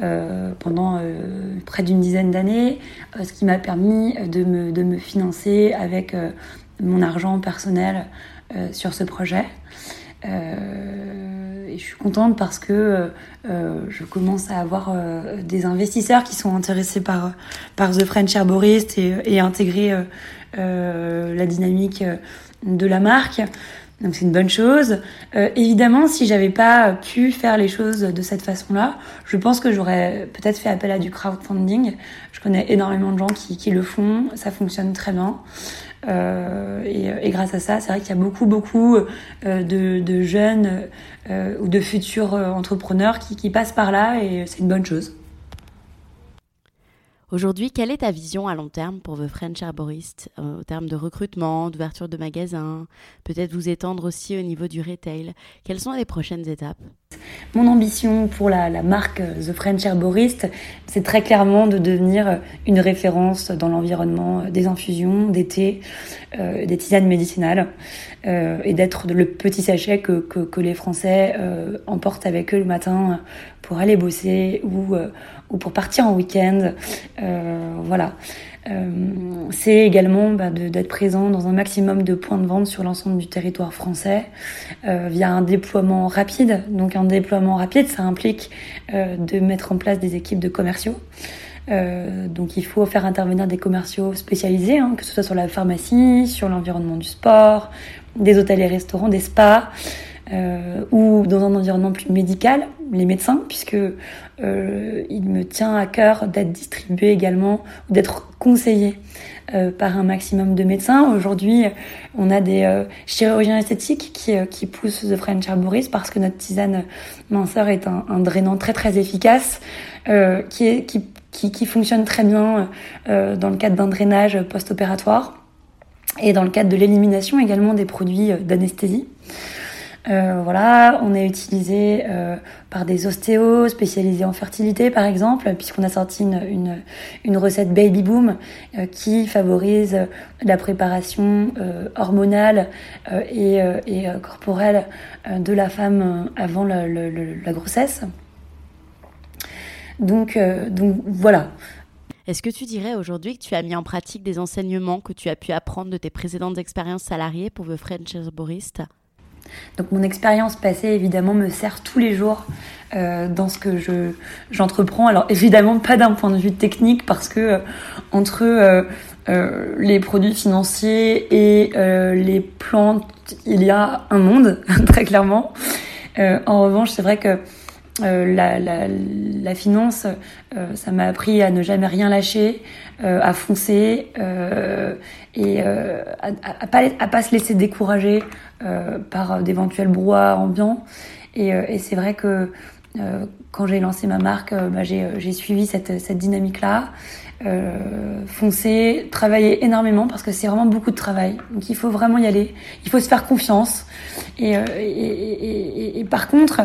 euh, 0.00 0.52
pendant 0.60 0.96
euh, 0.96 1.58
près 1.66 1.82
d'une 1.82 2.00
dizaine 2.00 2.30
d'années, 2.30 2.78
euh, 3.18 3.24
ce 3.24 3.32
qui 3.32 3.44
m'a 3.44 3.58
permis 3.58 4.14
de 4.28 4.44
me, 4.44 4.70
de 4.70 4.82
me 4.84 4.98
financer 4.98 5.72
avec 5.72 6.14
euh, 6.14 6.30
mon 6.80 7.02
argent 7.02 7.38
personnel 7.40 8.06
sur 8.72 8.92
ce 8.92 9.02
projet. 9.02 9.46
et 10.24 10.28
je 11.78 11.82
suis 11.82 11.96
contente 11.96 12.36
parce 12.36 12.58
que 12.58 13.10
je 13.44 14.04
commence 14.04 14.50
à 14.50 14.58
avoir 14.58 14.94
des 15.42 15.64
investisseurs 15.64 16.22
qui 16.22 16.34
sont 16.34 16.54
intéressés 16.54 17.00
par, 17.00 17.32
par 17.76 17.92
The 17.92 18.04
French 18.04 18.36
Herborist 18.36 18.98
et, 18.98 19.14
et 19.24 19.40
intégrer 19.40 19.94
la 20.54 21.46
dynamique 21.46 22.04
de 22.64 22.86
la 22.86 23.00
marque. 23.00 23.40
Donc 24.02 24.14
c'est 24.14 24.24
une 24.24 24.32
bonne 24.32 24.50
chose. 24.50 25.00
Euh, 25.36 25.48
évidemment, 25.54 26.08
si 26.08 26.26
j'avais 26.26 26.50
pas 26.50 26.92
pu 26.92 27.30
faire 27.30 27.56
les 27.56 27.68
choses 27.68 28.00
de 28.00 28.22
cette 28.22 28.42
façon-là, 28.42 28.98
je 29.24 29.36
pense 29.36 29.60
que 29.60 29.72
j'aurais 29.72 30.28
peut-être 30.32 30.58
fait 30.58 30.68
appel 30.68 30.90
à 30.90 30.98
du 30.98 31.10
crowdfunding. 31.10 31.94
Je 32.32 32.40
connais 32.40 32.66
énormément 32.68 33.12
de 33.12 33.18
gens 33.18 33.28
qui, 33.28 33.70
le 33.70 33.82
font, 33.82 34.26
ça 34.34 34.50
fonctionne 34.50 34.92
très 34.92 35.12
bien. 35.12 35.38
Euh, 36.08 36.82
et, 36.84 37.30
grâce 37.30 37.54
à 37.54 37.60
ça, 37.60 37.78
c'est 37.78 37.88
vrai 37.88 38.00
qu'il 38.00 38.08
y 38.08 38.12
a 38.12 38.16
beaucoup, 38.16 38.46
beaucoup 38.46 38.96
euh, 39.46 39.62
de, 39.62 40.22
jeunes 40.22 40.82
ou 41.60 41.68
de 41.68 41.80
futurs 41.80 42.34
entrepreneurs 42.34 43.20
qui 43.20 43.50
passent 43.50 43.72
par 43.72 43.92
là 43.92 44.22
et 44.22 44.44
c'est 44.46 44.58
une 44.58 44.68
bonne 44.68 44.84
chose. 44.84 45.14
Aujourd'hui, 47.32 47.70
quelle 47.70 47.90
est 47.90 48.02
ta 48.02 48.10
vision 48.10 48.46
à 48.46 48.54
long 48.54 48.68
terme 48.68 49.00
pour 49.00 49.16
The 49.16 49.26
French 49.26 49.62
Arborist 49.62 50.30
euh, 50.38 50.60
au 50.60 50.64
terme 50.64 50.86
de 50.86 50.96
recrutement, 50.96 51.70
d'ouverture 51.70 52.06
de 52.06 52.18
magasins, 52.18 52.86
peut-être 53.24 53.54
vous 53.54 53.70
étendre 53.70 54.04
aussi 54.04 54.36
au 54.38 54.42
niveau 54.42 54.68
du 54.68 54.82
retail? 54.82 55.32
Quelles 55.64 55.80
sont 55.80 55.92
les 55.92 56.04
prochaines 56.04 56.46
étapes? 56.46 56.76
Mon 57.54 57.66
ambition 57.68 58.28
pour 58.28 58.50
la, 58.50 58.82
marque 58.82 59.22
The 59.22 59.54
French 59.54 59.86
Herborist, 59.86 60.46
c'est 60.86 61.02
très 61.02 61.22
clairement 61.22 61.66
de 61.66 61.78
devenir 61.78 62.40
une 62.66 62.80
référence 62.80 63.50
dans 63.50 63.68
l'environnement 63.68 64.44
des 64.50 64.66
infusions, 64.66 65.30
des 65.30 65.46
thés, 65.46 65.80
euh, 66.38 66.66
des 66.66 66.76
tisanes 66.76 67.06
médicinales 67.06 67.68
euh, 68.26 68.58
et 68.62 68.72
d'être 68.72 69.08
le 69.08 69.24
petit 69.26 69.62
sachet 69.62 69.98
que, 69.98 70.20
que, 70.20 70.60
les 70.60 70.74
Français 70.74 71.34
euh, 71.38 71.78
emportent 71.86 72.24
avec 72.24 72.54
eux 72.54 72.58
le 72.58 72.64
matin 72.64 73.20
pour 73.62 73.78
aller 73.78 73.96
bosser 73.96 74.60
ou, 74.62 74.94
euh, 74.94 75.08
ou 75.52 75.58
pour 75.58 75.72
partir 75.72 76.06
en 76.06 76.14
week-end. 76.14 76.72
Euh, 77.22 77.74
voilà. 77.82 78.14
Euh, 78.70 78.90
c'est 79.50 79.86
également 79.86 80.30
bah, 80.30 80.50
d'être 80.50 80.88
présent 80.88 81.30
dans 81.30 81.48
un 81.48 81.52
maximum 81.52 82.02
de 82.02 82.14
points 82.14 82.38
de 82.38 82.46
vente 82.46 82.66
sur 82.66 82.84
l'ensemble 82.84 83.18
du 83.18 83.26
territoire 83.26 83.74
français 83.74 84.26
euh, 84.86 85.08
via 85.10 85.30
un 85.30 85.42
déploiement 85.42 86.06
rapide. 86.06 86.62
Donc 86.68 86.96
un 86.96 87.04
déploiement 87.04 87.56
rapide, 87.56 87.88
ça 87.88 88.02
implique 88.02 88.50
de 88.92 89.40
mettre 89.40 89.72
en 89.72 89.76
place 89.76 89.98
des 89.98 90.16
équipes 90.16 90.38
de 90.38 90.48
commerciaux. 90.48 90.96
Donc 91.68 92.56
il 92.56 92.64
faut 92.64 92.84
faire 92.86 93.06
intervenir 93.06 93.46
des 93.46 93.56
commerciaux 93.56 94.14
spécialisés, 94.14 94.78
hein, 94.78 94.94
que 94.96 95.04
ce 95.04 95.12
soit 95.12 95.22
sur 95.22 95.34
la 95.34 95.48
pharmacie, 95.48 96.26
sur 96.26 96.48
l'environnement 96.48 96.96
du 96.96 97.06
sport, 97.06 97.70
des 98.16 98.38
hôtels 98.38 98.60
et 98.60 98.66
restaurants, 98.66 99.08
des 99.08 99.20
spas, 99.20 99.70
ou 100.90 101.24
dans 101.26 101.44
un 101.44 101.54
environnement 101.54 101.92
plus 101.92 102.10
médical, 102.10 102.66
les 102.92 103.06
médecins, 103.06 103.40
puisque 103.48 103.76
euh, 104.42 105.04
il 105.08 105.28
me 105.28 105.44
tient 105.44 105.76
à 105.76 105.86
cœur 105.86 106.26
d'être 106.26 106.52
distribué 106.52 107.10
également, 107.10 107.62
d'être 107.90 108.30
conseillé 108.38 108.98
euh, 109.54 109.70
par 109.70 109.96
un 109.96 110.02
maximum 110.02 110.54
de 110.54 110.64
médecins. 110.64 111.14
Aujourd'hui, 111.14 111.64
on 112.16 112.30
a 112.30 112.40
des 112.40 112.62
euh, 112.62 112.84
chirurgiens 113.06 113.58
esthétiques 113.58 114.12
qui, 114.12 114.66
poussent 114.66 115.06
The 115.08 115.16
French 115.16 115.48
Arborist 115.48 115.90
parce 115.90 116.10
que 116.10 116.18
notre 116.18 116.36
tisane 116.36 116.84
minceur 117.30 117.68
est 117.68 117.86
un, 117.86 118.18
drainant 118.18 118.56
très 118.56 118.72
très 118.72 118.98
efficace, 118.98 119.60
qui, 120.50 120.84
qui, 121.30 121.66
fonctionne 121.66 122.04
très 122.04 122.24
bien 122.24 122.68
dans 123.06 123.50
le 123.50 123.56
cadre 123.56 123.76
d'un 123.76 123.86
drainage 123.86 124.42
post-opératoire 124.48 125.38
et 126.20 126.32
dans 126.32 126.42
le 126.42 126.50
cadre 126.50 126.68
de 126.68 126.76
l'élimination 126.76 127.38
également 127.38 127.74
des 127.74 127.84
produits 127.84 128.32
d'anesthésie. 128.40 129.06
Voilà, 130.06 131.00
on 131.02 131.14
est 131.14 131.26
utilisé 131.26 132.04
par 132.70 132.84
des 132.84 133.06
ostéos 133.06 133.68
spécialisés 133.68 134.24
en 134.24 134.32
fertilité, 134.32 134.90
par 134.90 135.04
exemple, 135.04 135.54
puisqu'on 135.54 135.82
a 135.84 135.88
sorti 135.88 136.22
une, 136.22 136.42
une, 136.48 136.82
une, 137.24 137.36
recette 137.36 137.72
Baby 137.72 138.02
Boom 138.02 138.36
qui 138.90 139.26
favorise 139.26 139.96
la 140.42 140.56
préparation 140.56 141.52
hormonale 141.96 142.68
et, 143.30 143.58
et 143.86 144.06
corporelle 144.20 144.86
de 145.38 145.52
la 145.52 145.68
femme 145.68 146.30
avant 146.36 146.64
la, 146.64 146.88
la 146.88 147.52
grossesse. 147.52 148.02
Donc, 150.00 150.36
donc 150.70 150.96
voilà, 151.06 151.48
est-ce 152.28 152.40
que 152.40 152.50
tu 152.50 152.66
dirais 152.66 152.94
aujourd'hui 152.94 153.36
que 153.36 153.42
tu 153.42 153.54
as 153.56 153.62
mis 153.62 153.74
en 153.74 153.82
pratique 153.82 154.22
des 154.22 154.38
enseignements 154.38 155.00
que 155.00 155.12
tu 155.12 155.28
as 155.28 155.34
pu 155.34 155.50
apprendre 155.50 155.90
de 155.90 155.96
tes 155.96 156.10
précédentes 156.10 156.56
expériences 156.56 157.02
salariées 157.02 157.50
pour 157.50 157.66
The 157.66 157.76
French 157.76 158.14
Herborist 158.14 158.82
donc 159.76 159.90
mon 159.92 160.02
expérience 160.02 160.56
passée 160.56 160.88
évidemment 160.88 161.34
me 161.34 161.48
sert 161.48 161.80
tous 161.80 161.98
les 161.98 162.14
jours 162.14 162.46
euh, 162.94 163.26
dans 163.26 163.48
ce 163.48 163.58
que 163.58 163.78
je 163.78 164.10
j'entreprends. 164.50 165.06
Alors 165.06 165.24
évidemment 165.30 165.78
pas 165.78 165.96
d'un 165.96 166.12
point 166.12 166.30
de 166.30 166.36
vue 166.36 166.52
technique 166.52 167.06
parce 167.06 167.28
que 167.28 167.40
euh, 167.40 167.58
entre 168.10 168.42
euh, 168.42 169.74
les 169.78 169.98
produits 170.00 170.34
financiers 170.34 171.26
et 171.34 171.72
les 172.14 172.40
plantes 172.40 173.06
il 173.46 173.62
y 173.62 173.70
a 173.70 174.02
un 174.10 174.18
monde 174.18 174.60
très 174.86 175.04
clairement. 175.04 175.52
en 176.18 176.62
revanche 176.62 176.90
c'est 176.90 177.02
vrai 177.02 177.16
que 177.16 177.38
euh, 178.00 178.34
la, 178.34 178.58
la, 178.58 178.88
la, 178.88 179.54
finance, 179.54 180.06
euh, 180.56 180.74
ça 180.74 180.92
m'a 180.92 181.06
appris 181.08 181.42
à 181.42 181.50
ne 181.50 181.62
jamais 181.62 181.86
rien 181.86 182.08
lâcher, 182.08 182.62
euh, 183.04 183.20
à 183.22 183.34
foncer 183.34 184.12
et 185.34 185.62
à, 185.62 186.04
à, 186.42 186.66
pas, 186.66 186.82
à 186.98 187.08
pas 187.08 187.22
se 187.22 187.32
laisser 187.32 187.54
décourager 187.54 188.22
par 189.10 189.42
d'éventuels 189.42 189.88
brouhahs 189.88 190.36
ambiants. 190.36 190.84
Et, 191.34 191.48
et 191.48 191.78
c'est 191.78 191.96
vrai 191.96 192.14
que 192.14 192.52
quand 193.50 193.66
j'ai 193.66 193.80
lancé 193.80 194.06
ma 194.06 194.18
marque, 194.18 194.54
bah, 194.54 194.84
j'ai 194.84 195.32
suivi 195.32 195.66
cette, 195.66 196.00
cette 196.00 196.18
dynamique-là. 196.18 196.90
Euh, 197.44 198.24
foncer, 198.26 199.08
travailler 199.10 199.64
énormément 199.64 200.06
parce 200.06 200.22
que 200.22 200.30
c'est 200.30 200.46
vraiment 200.46 200.66
beaucoup 200.66 200.92
de 200.92 200.96
travail. 200.96 201.38
Donc 201.50 201.68
il 201.70 201.74
faut 201.74 201.90
vraiment 201.90 202.18
y 202.18 202.26
aller. 202.26 202.54
Il 202.84 202.90
faut 202.90 203.00
se 203.00 203.08
faire 203.08 203.26
confiance. 203.26 203.84
Et, 204.38 204.56
euh, 204.56 204.64
et, 204.78 204.84
et, 204.84 205.98
et 205.98 206.04
par 206.04 206.28
contre, 206.28 206.60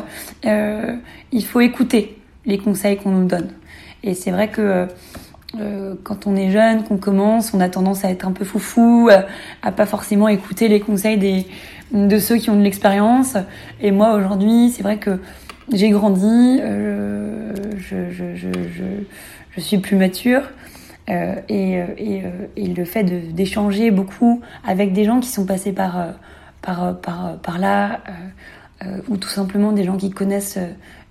euh, 0.46 0.96
il 1.32 1.44
faut 1.44 1.62
écouter 1.62 2.20
les 2.46 2.60
conseils 2.60 2.98
qu'on 2.98 3.10
nous 3.10 3.26
donne. 3.26 3.50
Et 4.04 4.13
c'est 4.13 4.30
vrai 4.30 4.50
que 4.50 4.88
euh, 5.60 5.96
quand 6.04 6.28
on 6.28 6.36
est 6.36 6.52
jeune, 6.52 6.84
qu'on 6.84 6.98
commence, 6.98 7.56
on 7.56 7.60
a 7.60 7.70
tendance 7.70 8.06
à 8.06 8.12
être 8.12 8.28
un 8.28 8.32
peu 8.32 8.46
foufou, 8.46 9.10
à 9.63 9.72
pas 9.72 9.88
forcément 9.88 10.28
écouter 10.28 10.68
les 10.68 10.80
conseils 10.80 11.18
des, 11.18 11.48
de 11.92 12.20
ceux 12.20 12.36
qui 12.36 12.52
ont 12.52 12.56
de 12.56 12.63
l'expérience. 12.63 13.36
Et 13.82 13.90
moi 13.90 14.13
aujourd'hui, 14.13 14.70
c'est 14.70 14.84
vrai 14.84 14.98
que 14.98 15.20
j'ai 15.72 15.90
grandi, 15.90 16.60
euh, 16.62 17.54
je, 17.78 18.10
je, 18.10 18.36
je, 18.36 18.50
je, 19.52 19.62
suis 19.62 19.78
plus 19.80 19.96
mature. 19.96 20.44
Et, 21.10 21.14
euh, 21.14 21.86
et, 21.98 22.22
euh, 22.26 22.30
et, 22.58 22.68
le 22.68 22.84
fait 22.84 23.04
d'échanger 23.04 23.92
beaucoup 23.92 24.42
avec 24.66 24.92
des 24.92 25.06
gens 25.06 25.22
qui 25.22 25.30
sont 25.30 25.46
passés 25.46 25.72
par, 25.72 26.16
par, 26.62 27.00
par, 27.00 27.38
par 27.40 27.60
là, 27.60 28.02
ou 29.08 29.16
tout 29.16 29.30
simplement 29.30 29.72
des 29.72 29.86
gens 29.86 29.96
qui 29.96 30.12
connaissent 30.12 30.60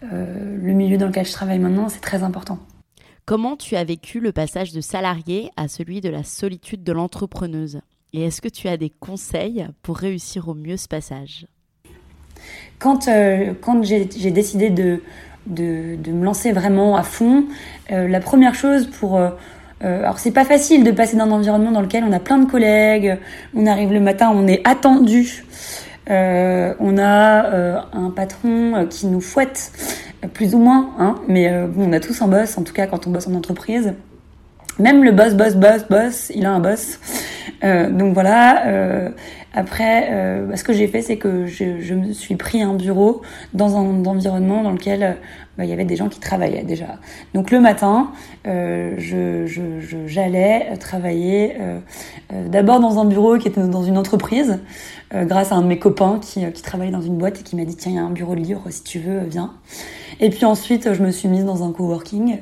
le 0.02 0.72
milieu 0.72 0.98
dans 0.98 1.06
lequel 1.06 1.24
je 1.24 1.32
travaille 1.32 1.58
maintenant, 1.58 1.88
c'est 1.88 2.00
très 2.00 2.22
important. 2.22 2.58
Comment 3.24 3.56
tu 3.56 3.74
as 3.74 3.84
vécu 3.84 4.20
le 4.20 4.32
passage 4.32 4.72
de 4.72 4.82
salarié 4.82 5.50
à 5.56 5.66
celui 5.66 6.02
de 6.02 6.10
la 6.10 6.24
solitude 6.24 6.84
de 6.84 6.92
l'entrepreneuse? 6.92 7.80
Et 8.12 8.24
est-ce 8.24 8.40
que 8.40 8.48
tu 8.48 8.68
as 8.68 8.76
des 8.76 8.90
conseils 8.90 9.66
pour 9.82 9.96
réussir 9.96 10.48
au 10.48 10.54
mieux 10.54 10.76
ce 10.76 10.88
passage? 10.88 11.46
Quand, 12.78 13.08
quand 13.62 13.82
j'ai 13.82 14.30
décidé 14.30 14.70
de, 14.70 15.00
me 15.48 16.24
lancer 16.24 16.52
vraiment 16.52 16.96
à 16.96 17.02
fond, 17.02 17.44
la 17.90 18.20
première 18.20 18.54
chose 18.54 18.86
pour 18.86 19.18
euh, 19.84 20.00
alors 20.02 20.18
c'est 20.18 20.30
pas 20.30 20.44
facile 20.44 20.84
de 20.84 20.90
passer 20.90 21.16
d'un 21.16 21.30
environnement 21.30 21.70
dans 21.70 21.82
lequel 21.82 22.04
on 22.04 22.12
a 22.12 22.20
plein 22.20 22.38
de 22.38 22.50
collègues, 22.50 23.18
on 23.54 23.66
arrive 23.66 23.92
le 23.92 24.00
matin, 24.00 24.32
on 24.34 24.46
est 24.46 24.66
attendu, 24.66 25.44
euh, 26.08 26.72
on 26.80 26.96
a 26.96 27.44
euh, 27.46 27.80
un 27.92 28.10
patron 28.10 28.86
qui 28.88 29.06
nous 29.06 29.20
fouette 29.20 29.72
plus 30.32 30.54
ou 30.54 30.58
moins, 30.58 30.94
hein, 30.98 31.16
mais 31.28 31.52
on 31.76 31.92
a 31.92 32.00
tous 32.00 32.22
un 32.22 32.28
boss, 32.28 32.56
en 32.56 32.62
tout 32.62 32.72
cas 32.72 32.86
quand 32.86 33.06
on 33.06 33.10
bosse 33.10 33.28
en 33.28 33.34
entreprise. 33.34 33.92
Même 34.78 35.04
le 35.04 35.12
boss, 35.12 35.34
boss, 35.34 35.54
boss, 35.54 35.86
boss, 35.88 36.32
il 36.34 36.44
a 36.46 36.52
un 36.52 36.60
boss. 36.60 36.98
donc 37.62 38.12
voilà. 38.12 39.10
après, 39.54 40.10
ce 40.54 40.62
que 40.62 40.72
j'ai 40.72 40.86
fait, 40.86 41.00
c'est 41.00 41.16
que 41.16 41.46
je, 41.46 41.94
me 41.94 42.12
suis 42.12 42.36
pris 42.36 42.62
un 42.62 42.74
bureau 42.74 43.22
dans 43.54 43.76
un 43.76 44.04
environnement 44.04 44.62
dans 44.62 44.72
lequel 44.72 45.16
bah, 45.56 45.64
il 45.64 45.70
y 45.70 45.72
avait 45.72 45.86
des 45.86 45.96
gens 45.96 46.10
qui 46.10 46.20
travaillaient 46.20 46.64
déjà. 46.64 46.98
Donc 47.32 47.50
le 47.50 47.60
matin, 47.60 48.10
euh, 48.46 48.94
je, 48.98 49.46
je, 49.46 50.06
j'allais 50.06 50.76
travailler 50.76 51.56
euh, 51.58 51.78
euh, 52.32 52.48
d'abord 52.48 52.78
dans 52.80 52.98
un 52.98 53.06
bureau 53.06 53.38
qui 53.38 53.48
était 53.48 53.66
dans 53.66 53.82
une 53.82 53.96
entreprise, 53.96 54.58
euh, 55.14 55.24
grâce 55.24 55.52
à 55.52 55.54
un 55.54 55.62
de 55.62 55.66
mes 55.66 55.78
copains 55.78 56.18
qui, 56.20 56.44
qui 56.52 56.62
travaillait 56.62 56.92
dans 56.92 57.00
une 57.00 57.16
boîte 57.16 57.40
et 57.40 57.42
qui 57.42 57.56
m'a 57.56 57.64
dit 57.64 57.74
tiens 57.74 57.92
il 57.92 57.94
y 57.94 57.98
a 57.98 58.02
un 58.02 58.10
bureau 58.10 58.34
de 58.34 58.40
livre 58.40 58.64
si 58.68 58.82
tu 58.82 58.98
veux 58.98 59.20
viens. 59.20 59.54
Et 60.20 60.28
puis 60.28 60.44
ensuite 60.44 60.92
je 60.92 61.02
me 61.02 61.10
suis 61.10 61.28
mise 61.28 61.46
dans 61.46 61.66
un 61.66 61.72
coworking 61.72 62.40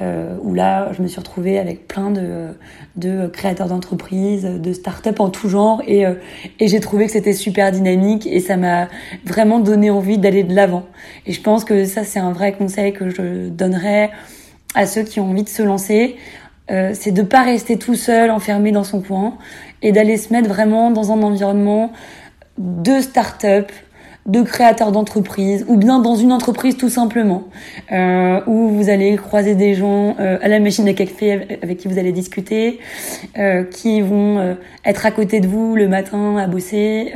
euh, 0.00 0.36
où 0.42 0.54
là, 0.54 0.92
je 0.92 1.02
me 1.02 1.08
suis 1.08 1.18
retrouvée 1.18 1.58
avec 1.58 1.88
plein 1.88 2.10
de, 2.10 2.48
de 2.96 3.26
créateurs 3.26 3.68
d'entreprises, 3.68 4.44
de 4.44 4.72
start-up 4.72 5.20
en 5.20 5.30
tout 5.30 5.48
genre, 5.48 5.82
et, 5.86 6.06
euh, 6.06 6.14
et 6.58 6.68
j'ai 6.68 6.80
trouvé 6.80 7.06
que 7.06 7.12
c'était 7.12 7.32
super 7.32 7.72
dynamique 7.72 8.26
et 8.26 8.40
ça 8.40 8.56
m'a 8.56 8.88
vraiment 9.24 9.58
donné 9.58 9.90
envie 9.90 10.18
d'aller 10.18 10.44
de 10.44 10.54
l'avant. 10.54 10.86
Et 11.26 11.32
je 11.32 11.40
pense 11.42 11.64
que 11.64 11.84
ça, 11.84 12.04
c'est 12.04 12.20
un 12.20 12.32
vrai 12.32 12.52
conseil 12.52 12.92
que 12.92 13.10
je 13.10 13.48
donnerais 13.48 14.10
à 14.74 14.86
ceux 14.86 15.02
qui 15.02 15.20
ont 15.20 15.30
envie 15.30 15.42
de 15.42 15.48
se 15.48 15.62
lancer. 15.62 16.16
Euh, 16.70 16.92
c'est 16.94 17.10
de 17.10 17.22
pas 17.22 17.42
rester 17.42 17.76
tout 17.76 17.96
seul, 17.96 18.30
enfermé 18.30 18.70
dans 18.70 18.84
son 18.84 19.02
coin, 19.02 19.38
et 19.82 19.92
d'aller 19.92 20.16
se 20.16 20.32
mettre 20.32 20.48
vraiment 20.48 20.90
dans 20.90 21.10
un 21.10 21.22
environnement 21.22 21.92
de 22.58 23.00
start-up, 23.00 23.72
de 24.26 24.42
créateurs 24.42 24.92
d'entreprise 24.92 25.64
ou 25.68 25.76
bien 25.76 25.98
dans 25.98 26.14
une 26.14 26.32
entreprise 26.32 26.76
tout 26.76 26.88
simplement 26.88 27.44
euh, 27.90 28.40
où 28.46 28.68
vous 28.68 28.90
allez 28.90 29.16
croiser 29.16 29.54
des 29.54 29.74
gens 29.74 30.16
euh, 30.20 30.38
à 30.42 30.48
la 30.48 30.60
machine 30.60 30.86
à 30.88 30.92
café 30.92 31.58
avec 31.62 31.78
qui 31.78 31.88
vous 31.88 31.98
allez 31.98 32.12
discuter 32.12 32.80
euh, 33.38 33.64
qui 33.64 34.02
vont 34.02 34.38
euh, 34.38 34.54
être 34.84 35.06
à 35.06 35.10
côté 35.10 35.40
de 35.40 35.48
vous 35.48 35.74
le 35.74 35.88
matin 35.88 36.36
à 36.36 36.46
bosser 36.46 37.12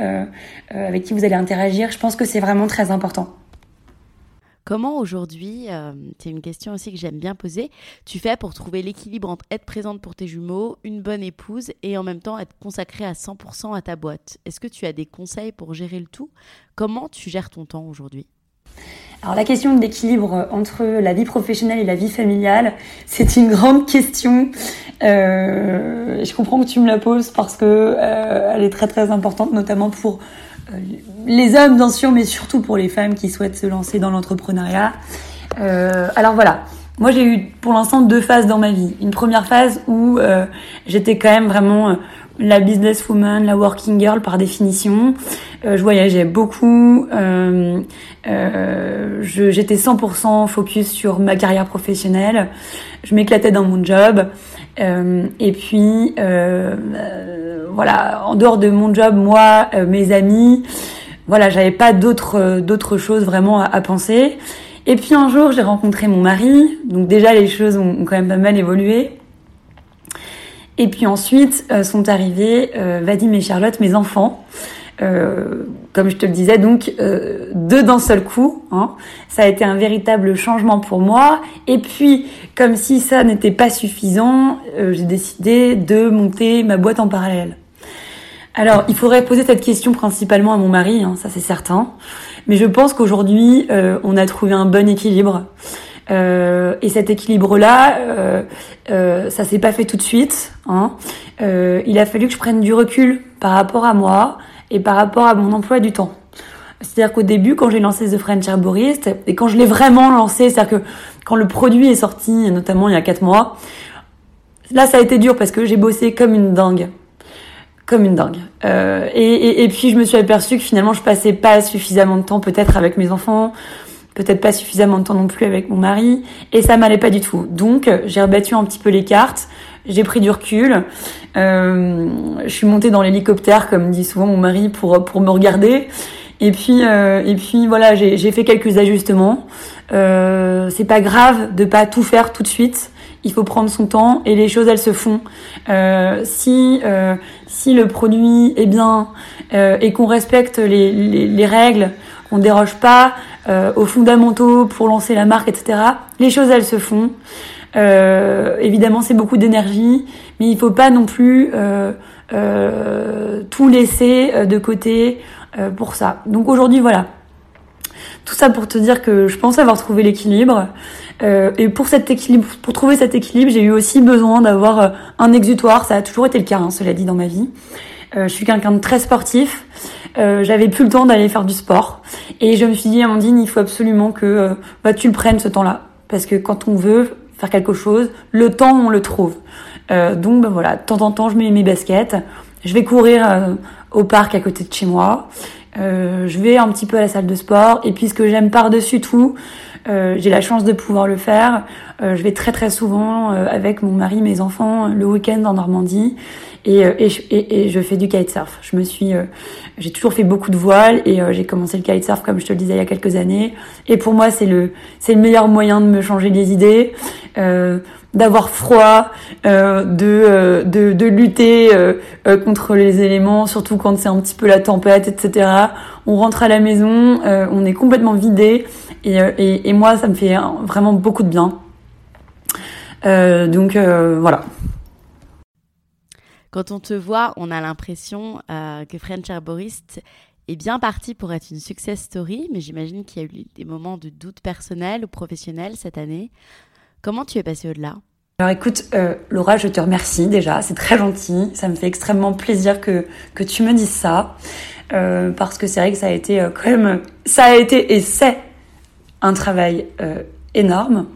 avec 0.69 1.03
qui 1.03 1.13
vous 1.13 1.23
allez 1.23 1.35
interagir. 1.35 1.91
Je 1.91 1.99
pense 1.99 2.15
que 2.15 2.25
c'est 2.25 2.39
vraiment 2.39 2.67
très 2.67 2.91
important 2.91 3.34
Comment 4.65 4.97
aujourd'hui, 4.97 5.67
euh, 5.69 5.93
c'est 6.17 6.31
une 6.31 6.41
question 6.41 6.73
aussi 6.73 6.91
que 6.91 6.97
j'aime 6.97 7.19
bien 7.19 7.35
poser, 7.35 7.69
tu 8.03 8.17
fais 8.17 8.35
pour 8.35 8.55
trouver 8.55 8.81
l'équilibre 8.81 9.29
entre 9.29 9.45
être 9.51 9.63
présente 9.63 10.01
pour 10.01 10.15
tes 10.15 10.25
jumeaux, 10.25 10.77
une 10.83 11.03
bonne 11.03 11.21
épouse 11.21 11.71
et 11.83 11.99
en 11.99 12.03
même 12.03 12.19
temps 12.19 12.39
être 12.39 12.55
consacrée 12.59 13.05
à 13.05 13.13
100% 13.13 13.77
à 13.77 13.83
ta 13.83 13.95
boîte. 13.95 14.39
Est-ce 14.43 14.59
que 14.59 14.67
tu 14.67 14.87
as 14.87 14.91
des 14.91 15.05
conseils 15.05 15.51
pour 15.51 15.75
gérer 15.75 15.99
le 15.99 16.07
tout? 16.07 16.31
Comment 16.73 17.09
tu 17.09 17.29
gères 17.29 17.51
ton 17.51 17.65
temps 17.65 17.85
aujourd'hui? 17.85 18.25
Alors 19.21 19.35
la 19.35 19.43
question 19.43 19.75
de 19.75 19.81
l'équilibre 19.81 20.47
entre 20.49 20.83
la 20.83 21.13
vie 21.13 21.25
professionnelle 21.25 21.77
et 21.77 21.83
la 21.83 21.95
vie 21.95 22.09
familiale, 22.09 22.73
c'est 23.05 23.35
une 23.35 23.51
grande 23.51 23.87
question. 23.87 24.49
Euh, 25.03 26.25
je 26.25 26.33
comprends 26.33 26.59
que 26.59 26.65
tu 26.65 26.79
me 26.79 26.87
la 26.87 26.97
poses 26.97 27.29
parce 27.29 27.55
que 27.55 27.65
euh, 27.65 28.53
elle 28.55 28.63
est 28.63 28.71
très 28.71 28.87
très 28.87 29.11
importante, 29.11 29.53
notamment 29.53 29.91
pour 29.91 30.17
les 31.25 31.55
hommes 31.55 31.75
bien 31.75 31.89
sûr, 31.89 32.11
mais 32.11 32.25
surtout 32.25 32.61
pour 32.61 32.77
les 32.77 32.89
femmes 32.89 33.15
qui 33.15 33.29
souhaitent 33.29 33.57
se 33.57 33.67
lancer 33.67 33.99
dans 33.99 34.09
l'entrepreneuriat. 34.09 34.93
Euh, 35.59 36.07
alors 36.15 36.33
voilà, 36.33 36.63
moi 36.99 37.11
j'ai 37.11 37.23
eu 37.23 37.51
pour 37.61 37.73
l'instant 37.73 38.01
deux 38.01 38.21
phases 38.21 38.47
dans 38.47 38.57
ma 38.57 38.71
vie. 38.71 38.95
Une 39.01 39.11
première 39.11 39.47
phase 39.47 39.81
où 39.87 40.17
euh, 40.17 40.45
j'étais 40.87 41.17
quand 41.17 41.29
même 41.29 41.47
vraiment 41.47 41.89
euh, 41.89 41.95
la 42.39 42.59
businesswoman, 42.59 43.45
la 43.45 43.55
working 43.55 43.99
girl 43.99 44.21
par 44.21 44.37
définition. 44.37 45.13
Euh, 45.65 45.77
je 45.77 45.83
voyageais 45.83 46.25
beaucoup. 46.25 47.07
Euh, 47.11 47.81
euh, 48.27 49.19
j'étais 49.21 49.75
100% 49.75 50.47
focus 50.47 50.91
sur 50.91 51.19
ma 51.19 51.35
carrière 51.35 51.65
professionnelle. 51.65 52.49
Je 53.03 53.15
m'éclatais 53.15 53.51
dans 53.51 53.63
mon 53.63 53.83
job. 53.83 54.27
Et 54.77 55.51
puis 55.51 56.15
voilà, 57.71 58.23
en 58.25 58.35
dehors 58.35 58.57
de 58.57 58.69
mon 58.69 58.93
job, 58.93 59.15
moi, 59.15 59.69
mes 59.87 60.11
amis, 60.11 60.63
voilà, 61.27 61.49
j'avais 61.49 61.71
pas 61.71 61.93
d'autres 61.93 62.59
d'autres 62.59 62.97
choses 62.97 63.25
vraiment 63.25 63.61
à, 63.61 63.81
penser. 63.81 64.37
Et 64.85 64.95
puis 64.95 65.15
un 65.15 65.29
jour, 65.29 65.51
j'ai 65.51 65.63
rencontré 65.63 66.07
mon 66.07 66.21
mari. 66.21 66.77
Donc 66.85 67.07
déjà, 67.07 67.33
les 67.33 67.47
choses 67.47 67.77
ont, 67.77 68.05
quand 68.05 68.15
même 68.15 68.27
pas 68.27 68.37
mal 68.37 68.57
évolué. 68.57 69.11
Et 70.77 70.87
puis 70.87 71.07
ensuite 71.07 71.65
euh, 71.71 71.83
sont 71.83 72.09
arrivés 72.09 72.71
euh, 72.75 73.01
Vadim 73.03 73.31
et 73.33 73.41
Charlotte, 73.41 73.79
mes 73.79 73.95
enfants. 73.95 74.45
Euh, 75.01 75.65
comme 75.91 76.09
je 76.09 76.15
te 76.15 76.25
le 76.25 76.31
disais, 76.31 76.57
donc 76.57 76.93
euh, 76.99 77.51
deux 77.53 77.83
d'un 77.83 77.99
seul 77.99 78.23
coup. 78.23 78.63
Hein. 78.71 78.91
Ça 79.27 79.43
a 79.43 79.47
été 79.47 79.65
un 79.65 79.75
véritable 79.75 80.35
changement 80.35 80.79
pour 80.79 80.99
moi. 80.99 81.41
Et 81.67 81.79
puis, 81.79 82.27
comme 82.55 82.75
si 82.75 83.01
ça 83.01 83.23
n'était 83.23 83.51
pas 83.51 83.69
suffisant, 83.69 84.59
euh, 84.77 84.93
j'ai 84.93 85.03
décidé 85.03 85.75
de 85.75 86.09
monter 86.09 86.63
ma 86.63 86.77
boîte 86.77 86.99
en 86.99 87.07
parallèle. 87.07 87.57
Alors, 88.53 88.85
il 88.87 88.95
faudrait 88.95 89.25
poser 89.25 89.43
cette 89.43 89.61
question 89.61 89.91
principalement 89.91 90.53
à 90.53 90.57
mon 90.57 90.69
mari, 90.69 91.03
hein, 91.03 91.15
ça 91.17 91.29
c'est 91.29 91.41
certain. 91.41 91.91
Mais 92.47 92.55
je 92.55 92.65
pense 92.65 92.93
qu'aujourd'hui, 92.93 93.67
on 94.03 94.15
a 94.15 94.25
trouvé 94.27 94.53
un 94.53 94.65
bon 94.65 94.87
équilibre. 94.87 95.47
Et 96.09 96.89
cet 96.89 97.09
équilibre-là, 97.09 97.97
euh, 97.97 98.43
euh, 98.91 99.29
ça 99.31 99.43
s'est 99.43 99.57
pas 99.57 99.71
fait 99.71 99.85
tout 99.85 99.97
de 99.97 100.03
suite. 100.03 100.53
Hein. 100.67 100.91
Il 101.39 101.97
a 101.97 102.05
fallu 102.05 102.27
que 102.27 102.33
je 102.33 102.37
prenne 102.37 102.61
du 102.61 102.73
recul 102.73 103.23
par 103.39 103.51
rapport 103.51 103.85
à 103.85 103.95
moi 103.95 104.37
et 104.71 104.79
par 104.79 104.95
rapport 104.95 105.27
à 105.27 105.35
mon 105.35 105.51
emploi 105.53 105.79
du 105.79 105.91
temps. 105.91 106.13
C'est-à-dire 106.81 107.13
qu'au 107.13 107.23
début, 107.23 107.55
quand 107.55 107.69
j'ai 107.69 107.79
lancé 107.79 108.09
The 108.09 108.17
French 108.17 108.47
Herborist, 108.47 109.09
et 109.27 109.35
quand 109.35 109.47
je 109.47 109.57
l'ai 109.57 109.65
vraiment 109.65 110.11
lancé, 110.11 110.49
c'est-à-dire 110.49 110.79
que 110.79 110.85
quand 111.25 111.35
le 111.35 111.47
produit 111.47 111.87
est 111.87 111.95
sorti, 111.95 112.51
notamment 112.51 112.89
il 112.89 112.93
y 112.93 112.97
a 112.97 113.01
quatre 113.01 113.21
mois, 113.21 113.57
là 114.71 114.85
ça 114.85 114.97
a 114.97 115.01
été 115.01 115.17
dur 115.17 115.35
parce 115.35 115.51
que 115.51 115.65
j'ai 115.65 115.77
bossé 115.77 116.13
comme 116.13 116.33
une 116.33 116.53
dingue 116.53 116.89
comme 117.85 118.03
une 118.03 118.15
dingue. 118.15 118.37
Euh, 118.63 119.07
et, 119.13 119.63
et, 119.63 119.67
puis 119.67 119.91
je 119.91 119.95
me 119.95 120.05
suis 120.05 120.17
aperçue 120.17 120.57
que 120.57 120.63
finalement 120.63 120.93
je 120.93 121.01
passais 121.01 121.33
pas 121.33 121.61
suffisamment 121.61 122.17
de 122.17 122.23
temps 122.23 122.39
peut-être 122.39 122.77
avec 122.77 122.97
mes 122.97 123.11
enfants, 123.11 123.53
peut-être 124.15 124.41
pas 124.41 124.51
suffisamment 124.51 124.97
de 124.97 125.03
temps 125.03 125.13
non 125.13 125.27
plus 125.27 125.45
avec 125.45 125.69
mon 125.69 125.77
mari, 125.77 126.23
et 126.51 126.61
ça 126.61 126.77
m'allait 126.77 126.97
pas 126.97 127.11
du 127.11 127.21
tout. 127.21 127.45
Donc 127.49 127.89
j'ai 128.05 128.21
rebattu 128.21 128.55
un 128.55 128.63
petit 128.63 128.79
peu 128.79 128.89
les 128.89 129.05
cartes, 129.05 129.47
j'ai 129.87 130.03
pris 130.03 130.19
du 130.19 130.29
recul, 130.29 130.83
euh, 131.37 132.07
je 132.43 132.49
suis 132.49 132.67
montée 132.67 132.91
dans 132.91 133.01
l'hélicoptère 133.01 133.69
comme 133.69 133.91
dit 133.91 134.03
souvent 134.03 134.25
mon 134.25 134.37
mari 134.37 134.69
pour 134.69 135.05
pour 135.05 135.21
me 135.21 135.29
regarder. 135.29 135.87
Et 136.41 136.51
puis 136.51 136.83
euh, 136.83 137.23
et 137.25 137.35
puis 137.35 137.67
voilà, 137.67 137.95
j'ai 137.95 138.31
fait 138.31 138.43
quelques 138.43 138.77
ajustements. 138.77 139.47
Euh, 139.91 140.69
c'est 140.69 140.85
pas 140.85 141.01
grave 141.01 141.55
de 141.55 141.65
pas 141.65 141.85
tout 141.85 142.03
faire 142.03 142.33
tout 142.33 142.43
de 142.43 142.47
suite 142.47 142.91
il 143.25 143.33
faut 143.33 143.43
prendre 143.43 143.69
son 143.69 143.87
temps 143.87 144.21
et 144.25 144.35
les 144.35 144.47
choses 144.47 144.67
elles 144.69 144.79
se 144.79 144.93
font. 144.93 145.19
Euh, 145.67 146.21
si 146.23 146.79
euh, 146.85 147.15
si 147.47 147.73
le 147.73 147.87
produit 147.87 148.53
est 148.55 148.67
bien 148.67 149.09
euh, 149.53 149.77
et 149.81 149.91
qu'on 149.91 150.05
respecte 150.05 150.59
les, 150.59 150.91
les, 150.91 151.27
les 151.27 151.45
règles, 151.45 151.89
qu'on 152.29 152.37
déroge 152.37 152.75
pas 152.75 153.13
aux 153.75 153.85
fondamentaux 153.85 154.65
pour 154.65 154.87
lancer 154.87 155.13
la 155.13 155.25
marque, 155.25 155.47
etc. 155.47 155.77
Les 156.19 156.31
choses 156.31 156.49
elles 156.49 156.65
se 156.65 156.79
font. 156.79 157.11
Euh, 157.75 158.57
évidemment 158.59 159.01
c'est 159.01 159.13
beaucoup 159.13 159.37
d'énergie, 159.37 160.05
mais 160.39 160.47
il 160.47 160.57
faut 160.57 160.71
pas 160.71 160.89
non 160.89 161.05
plus 161.05 161.51
tout 163.49 163.69
laisser 163.69 164.45
de 164.45 164.57
côté 164.57 165.19
pour 165.75 165.95
ça. 165.95 166.21
Donc 166.25 166.47
aujourd'hui 166.49 166.79
voilà. 166.79 167.05
Tout 168.25 168.33
ça 168.33 168.49
pour 168.49 168.67
te 168.67 168.77
dire 168.77 169.01
que 169.01 169.27
je 169.27 169.37
pense 169.37 169.59
avoir 169.59 169.77
trouvé 169.77 170.03
l'équilibre. 170.03 170.67
Euh, 171.23 171.51
et 171.57 171.69
pour 171.69 171.87
cet 171.87 172.09
équilibre, 172.09 172.45
pour 172.61 172.73
trouver 172.73 172.97
cet 172.97 173.15
équilibre, 173.15 173.51
j'ai 173.51 173.61
eu 173.61 173.71
aussi 173.71 174.01
besoin 174.01 174.41
d'avoir 174.41 174.79
euh, 174.79 174.89
un 175.19 175.31
exutoire. 175.31 175.85
Ça 175.85 175.95
a 175.95 176.01
toujours 176.01 176.25
été 176.25 176.39
le 176.39 176.43
cas, 176.43 176.57
hein, 176.57 176.71
cela 176.71 176.93
dit, 176.93 177.05
dans 177.05 177.13
ma 177.13 177.27
vie. 177.27 177.49
Euh, 178.17 178.27
je 178.27 178.33
suis 178.33 178.45
quelqu'un 178.45 178.71
de 178.71 178.79
très 178.79 178.99
sportif. 178.99 179.65
Euh, 180.17 180.43
J'avais 180.43 180.67
plus 180.69 180.85
le 180.85 180.89
temps 180.89 181.05
d'aller 181.05 181.29
faire 181.29 181.45
du 181.45 181.53
sport. 181.53 182.01
Et 182.41 182.57
je 182.57 182.65
me 182.65 182.73
suis 182.73 182.89
dit, 182.89 183.03
Amandine, 183.03 183.39
il 183.39 183.47
faut 183.47 183.59
absolument 183.59 184.11
que 184.11 184.25
euh, 184.25 184.53
bah, 184.83 184.93
tu 184.93 185.07
le 185.07 185.13
prennes 185.13 185.39
ce 185.39 185.47
temps-là. 185.47 185.83
Parce 186.07 186.25
que 186.25 186.35
quand 186.35 186.67
on 186.67 186.75
veut 186.75 187.15
quelque 187.49 187.73
chose, 187.73 188.09
le 188.31 188.51
temps, 188.51 188.75
on 188.85 188.89
le 188.89 189.01
trouve. 189.01 189.35
Euh, 189.91 190.15
donc 190.15 190.41
bah, 190.41 190.49
voilà, 190.51 190.75
de 190.75 190.81
temps 190.81 191.01
en 191.01 191.11
temps, 191.11 191.29
je 191.29 191.37
mets 191.37 191.51
mes 191.51 191.63
baskets. 191.63 192.15
Je 192.63 192.73
vais 192.73 192.83
courir 192.83 193.55
au 193.91 194.03
parc 194.03 194.33
à 194.33 194.39
côté 194.39 194.63
de 194.63 194.73
chez 194.73 194.87
moi. 194.87 195.29
je 195.75 196.39
vais 196.39 196.57
un 196.57 196.67
petit 196.69 196.87
peu 196.87 196.97
à 196.97 197.01
la 197.01 197.07
salle 197.07 197.27
de 197.27 197.35
sport. 197.35 197.81
Et 197.83 197.91
puis 197.91 198.09
ce 198.09 198.15
que 198.15 198.27
j'aime 198.27 198.49
par-dessus 198.49 199.01
tout, 199.01 199.35
euh, 199.87 200.15
j'ai 200.17 200.29
la 200.29 200.41
chance 200.41 200.63
de 200.63 200.73
pouvoir 200.73 201.07
le 201.07 201.15
faire. 201.15 201.63
Euh, 202.01 202.15
je 202.15 202.23
vais 202.23 202.33
très 202.33 202.51
très 202.51 202.69
souvent 202.69 203.31
euh, 203.31 203.45
avec 203.49 203.83
mon 203.83 203.91
mari, 203.91 204.21
mes 204.21 204.41
enfants, 204.41 204.87
le 204.87 205.05
week-end 205.05 205.43
en 205.45 205.53
Normandie, 205.53 206.15
et, 206.65 206.79
et, 206.79 207.07
et, 207.29 207.65
et, 207.65 207.69
je 207.69 207.79
fais 207.81 207.97
du 207.97 208.07
kitesurf. 208.07 208.57
Je 208.61 208.75
me 208.75 208.83
suis, 208.83 209.13
j'ai 209.77 209.91
toujours 209.91 210.13
fait 210.13 210.23
beaucoup 210.23 210.51
de 210.51 210.57
voile 210.57 211.01
et 211.05 211.19
j'ai 211.31 211.45
commencé 211.45 211.77
le 211.77 211.83
kitesurf 211.83 212.21
comme 212.23 212.39
je 212.39 212.45
te 212.45 212.53
le 212.53 212.57
disais 212.57 212.73
il 212.73 212.77
y 212.77 212.81
a 212.81 212.85
quelques 212.85 213.15
années. 213.15 213.53
Et 213.87 213.97
pour 213.97 214.13
moi, 214.13 214.31
c'est 214.31 214.45
le 214.45 214.71
c'est 214.99 215.13
le 215.13 215.21
meilleur 215.21 215.47
moyen 215.47 215.81
de 215.81 215.85
me 215.85 216.01
changer 216.01 216.29
les 216.29 216.51
idées. 216.51 216.93
d'avoir 218.13 218.49
froid, 218.49 219.11
euh, 219.45 219.83
de, 219.83 220.63
de, 220.63 220.93
de 220.93 221.05
lutter 221.05 221.75
euh, 221.75 221.95
contre 222.45 222.73
les 222.75 223.01
éléments, 223.01 223.45
surtout 223.45 223.75
quand 223.75 223.97
c'est 223.99 224.07
un 224.07 224.21
petit 224.21 224.35
peu 224.35 224.47
la 224.47 224.61
tempête, 224.61 225.09
etc. 225.09 225.49
On 226.05 226.15
rentre 226.15 226.41
à 226.41 226.47
la 226.47 226.61
maison, 226.61 227.19
on 227.25 227.65
est 227.65 227.73
complètement 227.73 228.13
vidé 228.13 228.65
euh, 229.07 229.31
et, 229.37 229.73
moi, 229.73 229.97
ça 229.97 230.07
me 230.07 230.13
fait 230.13 230.35
vraiment 230.63 230.93
beaucoup 230.93 231.23
de 231.23 231.29
bien. 231.29 231.59
Euh, 233.05 233.47
donc 233.47 233.75
euh, 233.75 234.17
voilà. 234.19 234.41
Quand 236.55 236.71
on 236.71 236.79
te 236.79 236.93
voit, 236.93 237.33
on 237.35 237.51
a 237.51 237.59
l'impression 237.59 238.39
euh, 238.49 238.85
que 238.85 238.97
French 238.97 239.29
Herborist 239.29 240.01
est 240.47 240.55
bien 240.55 240.79
parti 240.79 241.13
pour 241.13 241.33
être 241.33 241.51
une 241.51 241.59
success 241.59 242.03
story, 242.03 242.47
mais 242.53 242.61
j'imagine 242.61 243.03
qu'il 243.03 243.21
y 243.21 243.25
a 243.25 243.27
eu 243.27 243.43
des 243.55 243.65
moments 243.65 243.97
de 243.97 244.07
doute 244.07 244.39
personnel 244.39 245.03
ou 245.03 245.09
professionnel 245.09 245.73
cette 245.75 245.97
année. 245.97 246.31
Comment 247.01 247.25
tu 247.25 247.39
es 247.39 247.43
passée 247.43 247.69
au-delà? 247.69 247.97
Alors 248.39 248.53
écoute, 248.53 248.85
euh, 248.93 249.15
Laura, 249.29 249.57
je 249.57 249.67
te 249.67 249.81
remercie 249.81 250.27
déjà, 250.27 250.61
c'est 250.61 250.75
très 250.75 250.97
gentil, 250.97 251.51
ça 251.53 251.67
me 251.67 251.75
fait 251.75 251.87
extrêmement 251.87 252.31
plaisir 252.31 252.79
que, 252.79 253.05
que 253.33 253.43
tu 253.43 253.61
me 253.61 253.73
dises 253.73 253.89
ça, 253.89 254.37
euh, 254.93 255.31
parce 255.31 255.57
que 255.57 255.67
c'est 255.67 255.81
vrai 255.81 255.91
que 255.91 255.97
ça 255.97 256.07
a 256.07 256.11
été 256.11 256.47
quand 256.55 256.69
même, 256.69 257.01
ça 257.25 257.43
a 257.43 257.55
été 257.57 257.95
et 257.95 257.99
c'est 257.99 258.37
un 259.21 259.33
travail 259.33 259.87
énorme. 260.53 261.07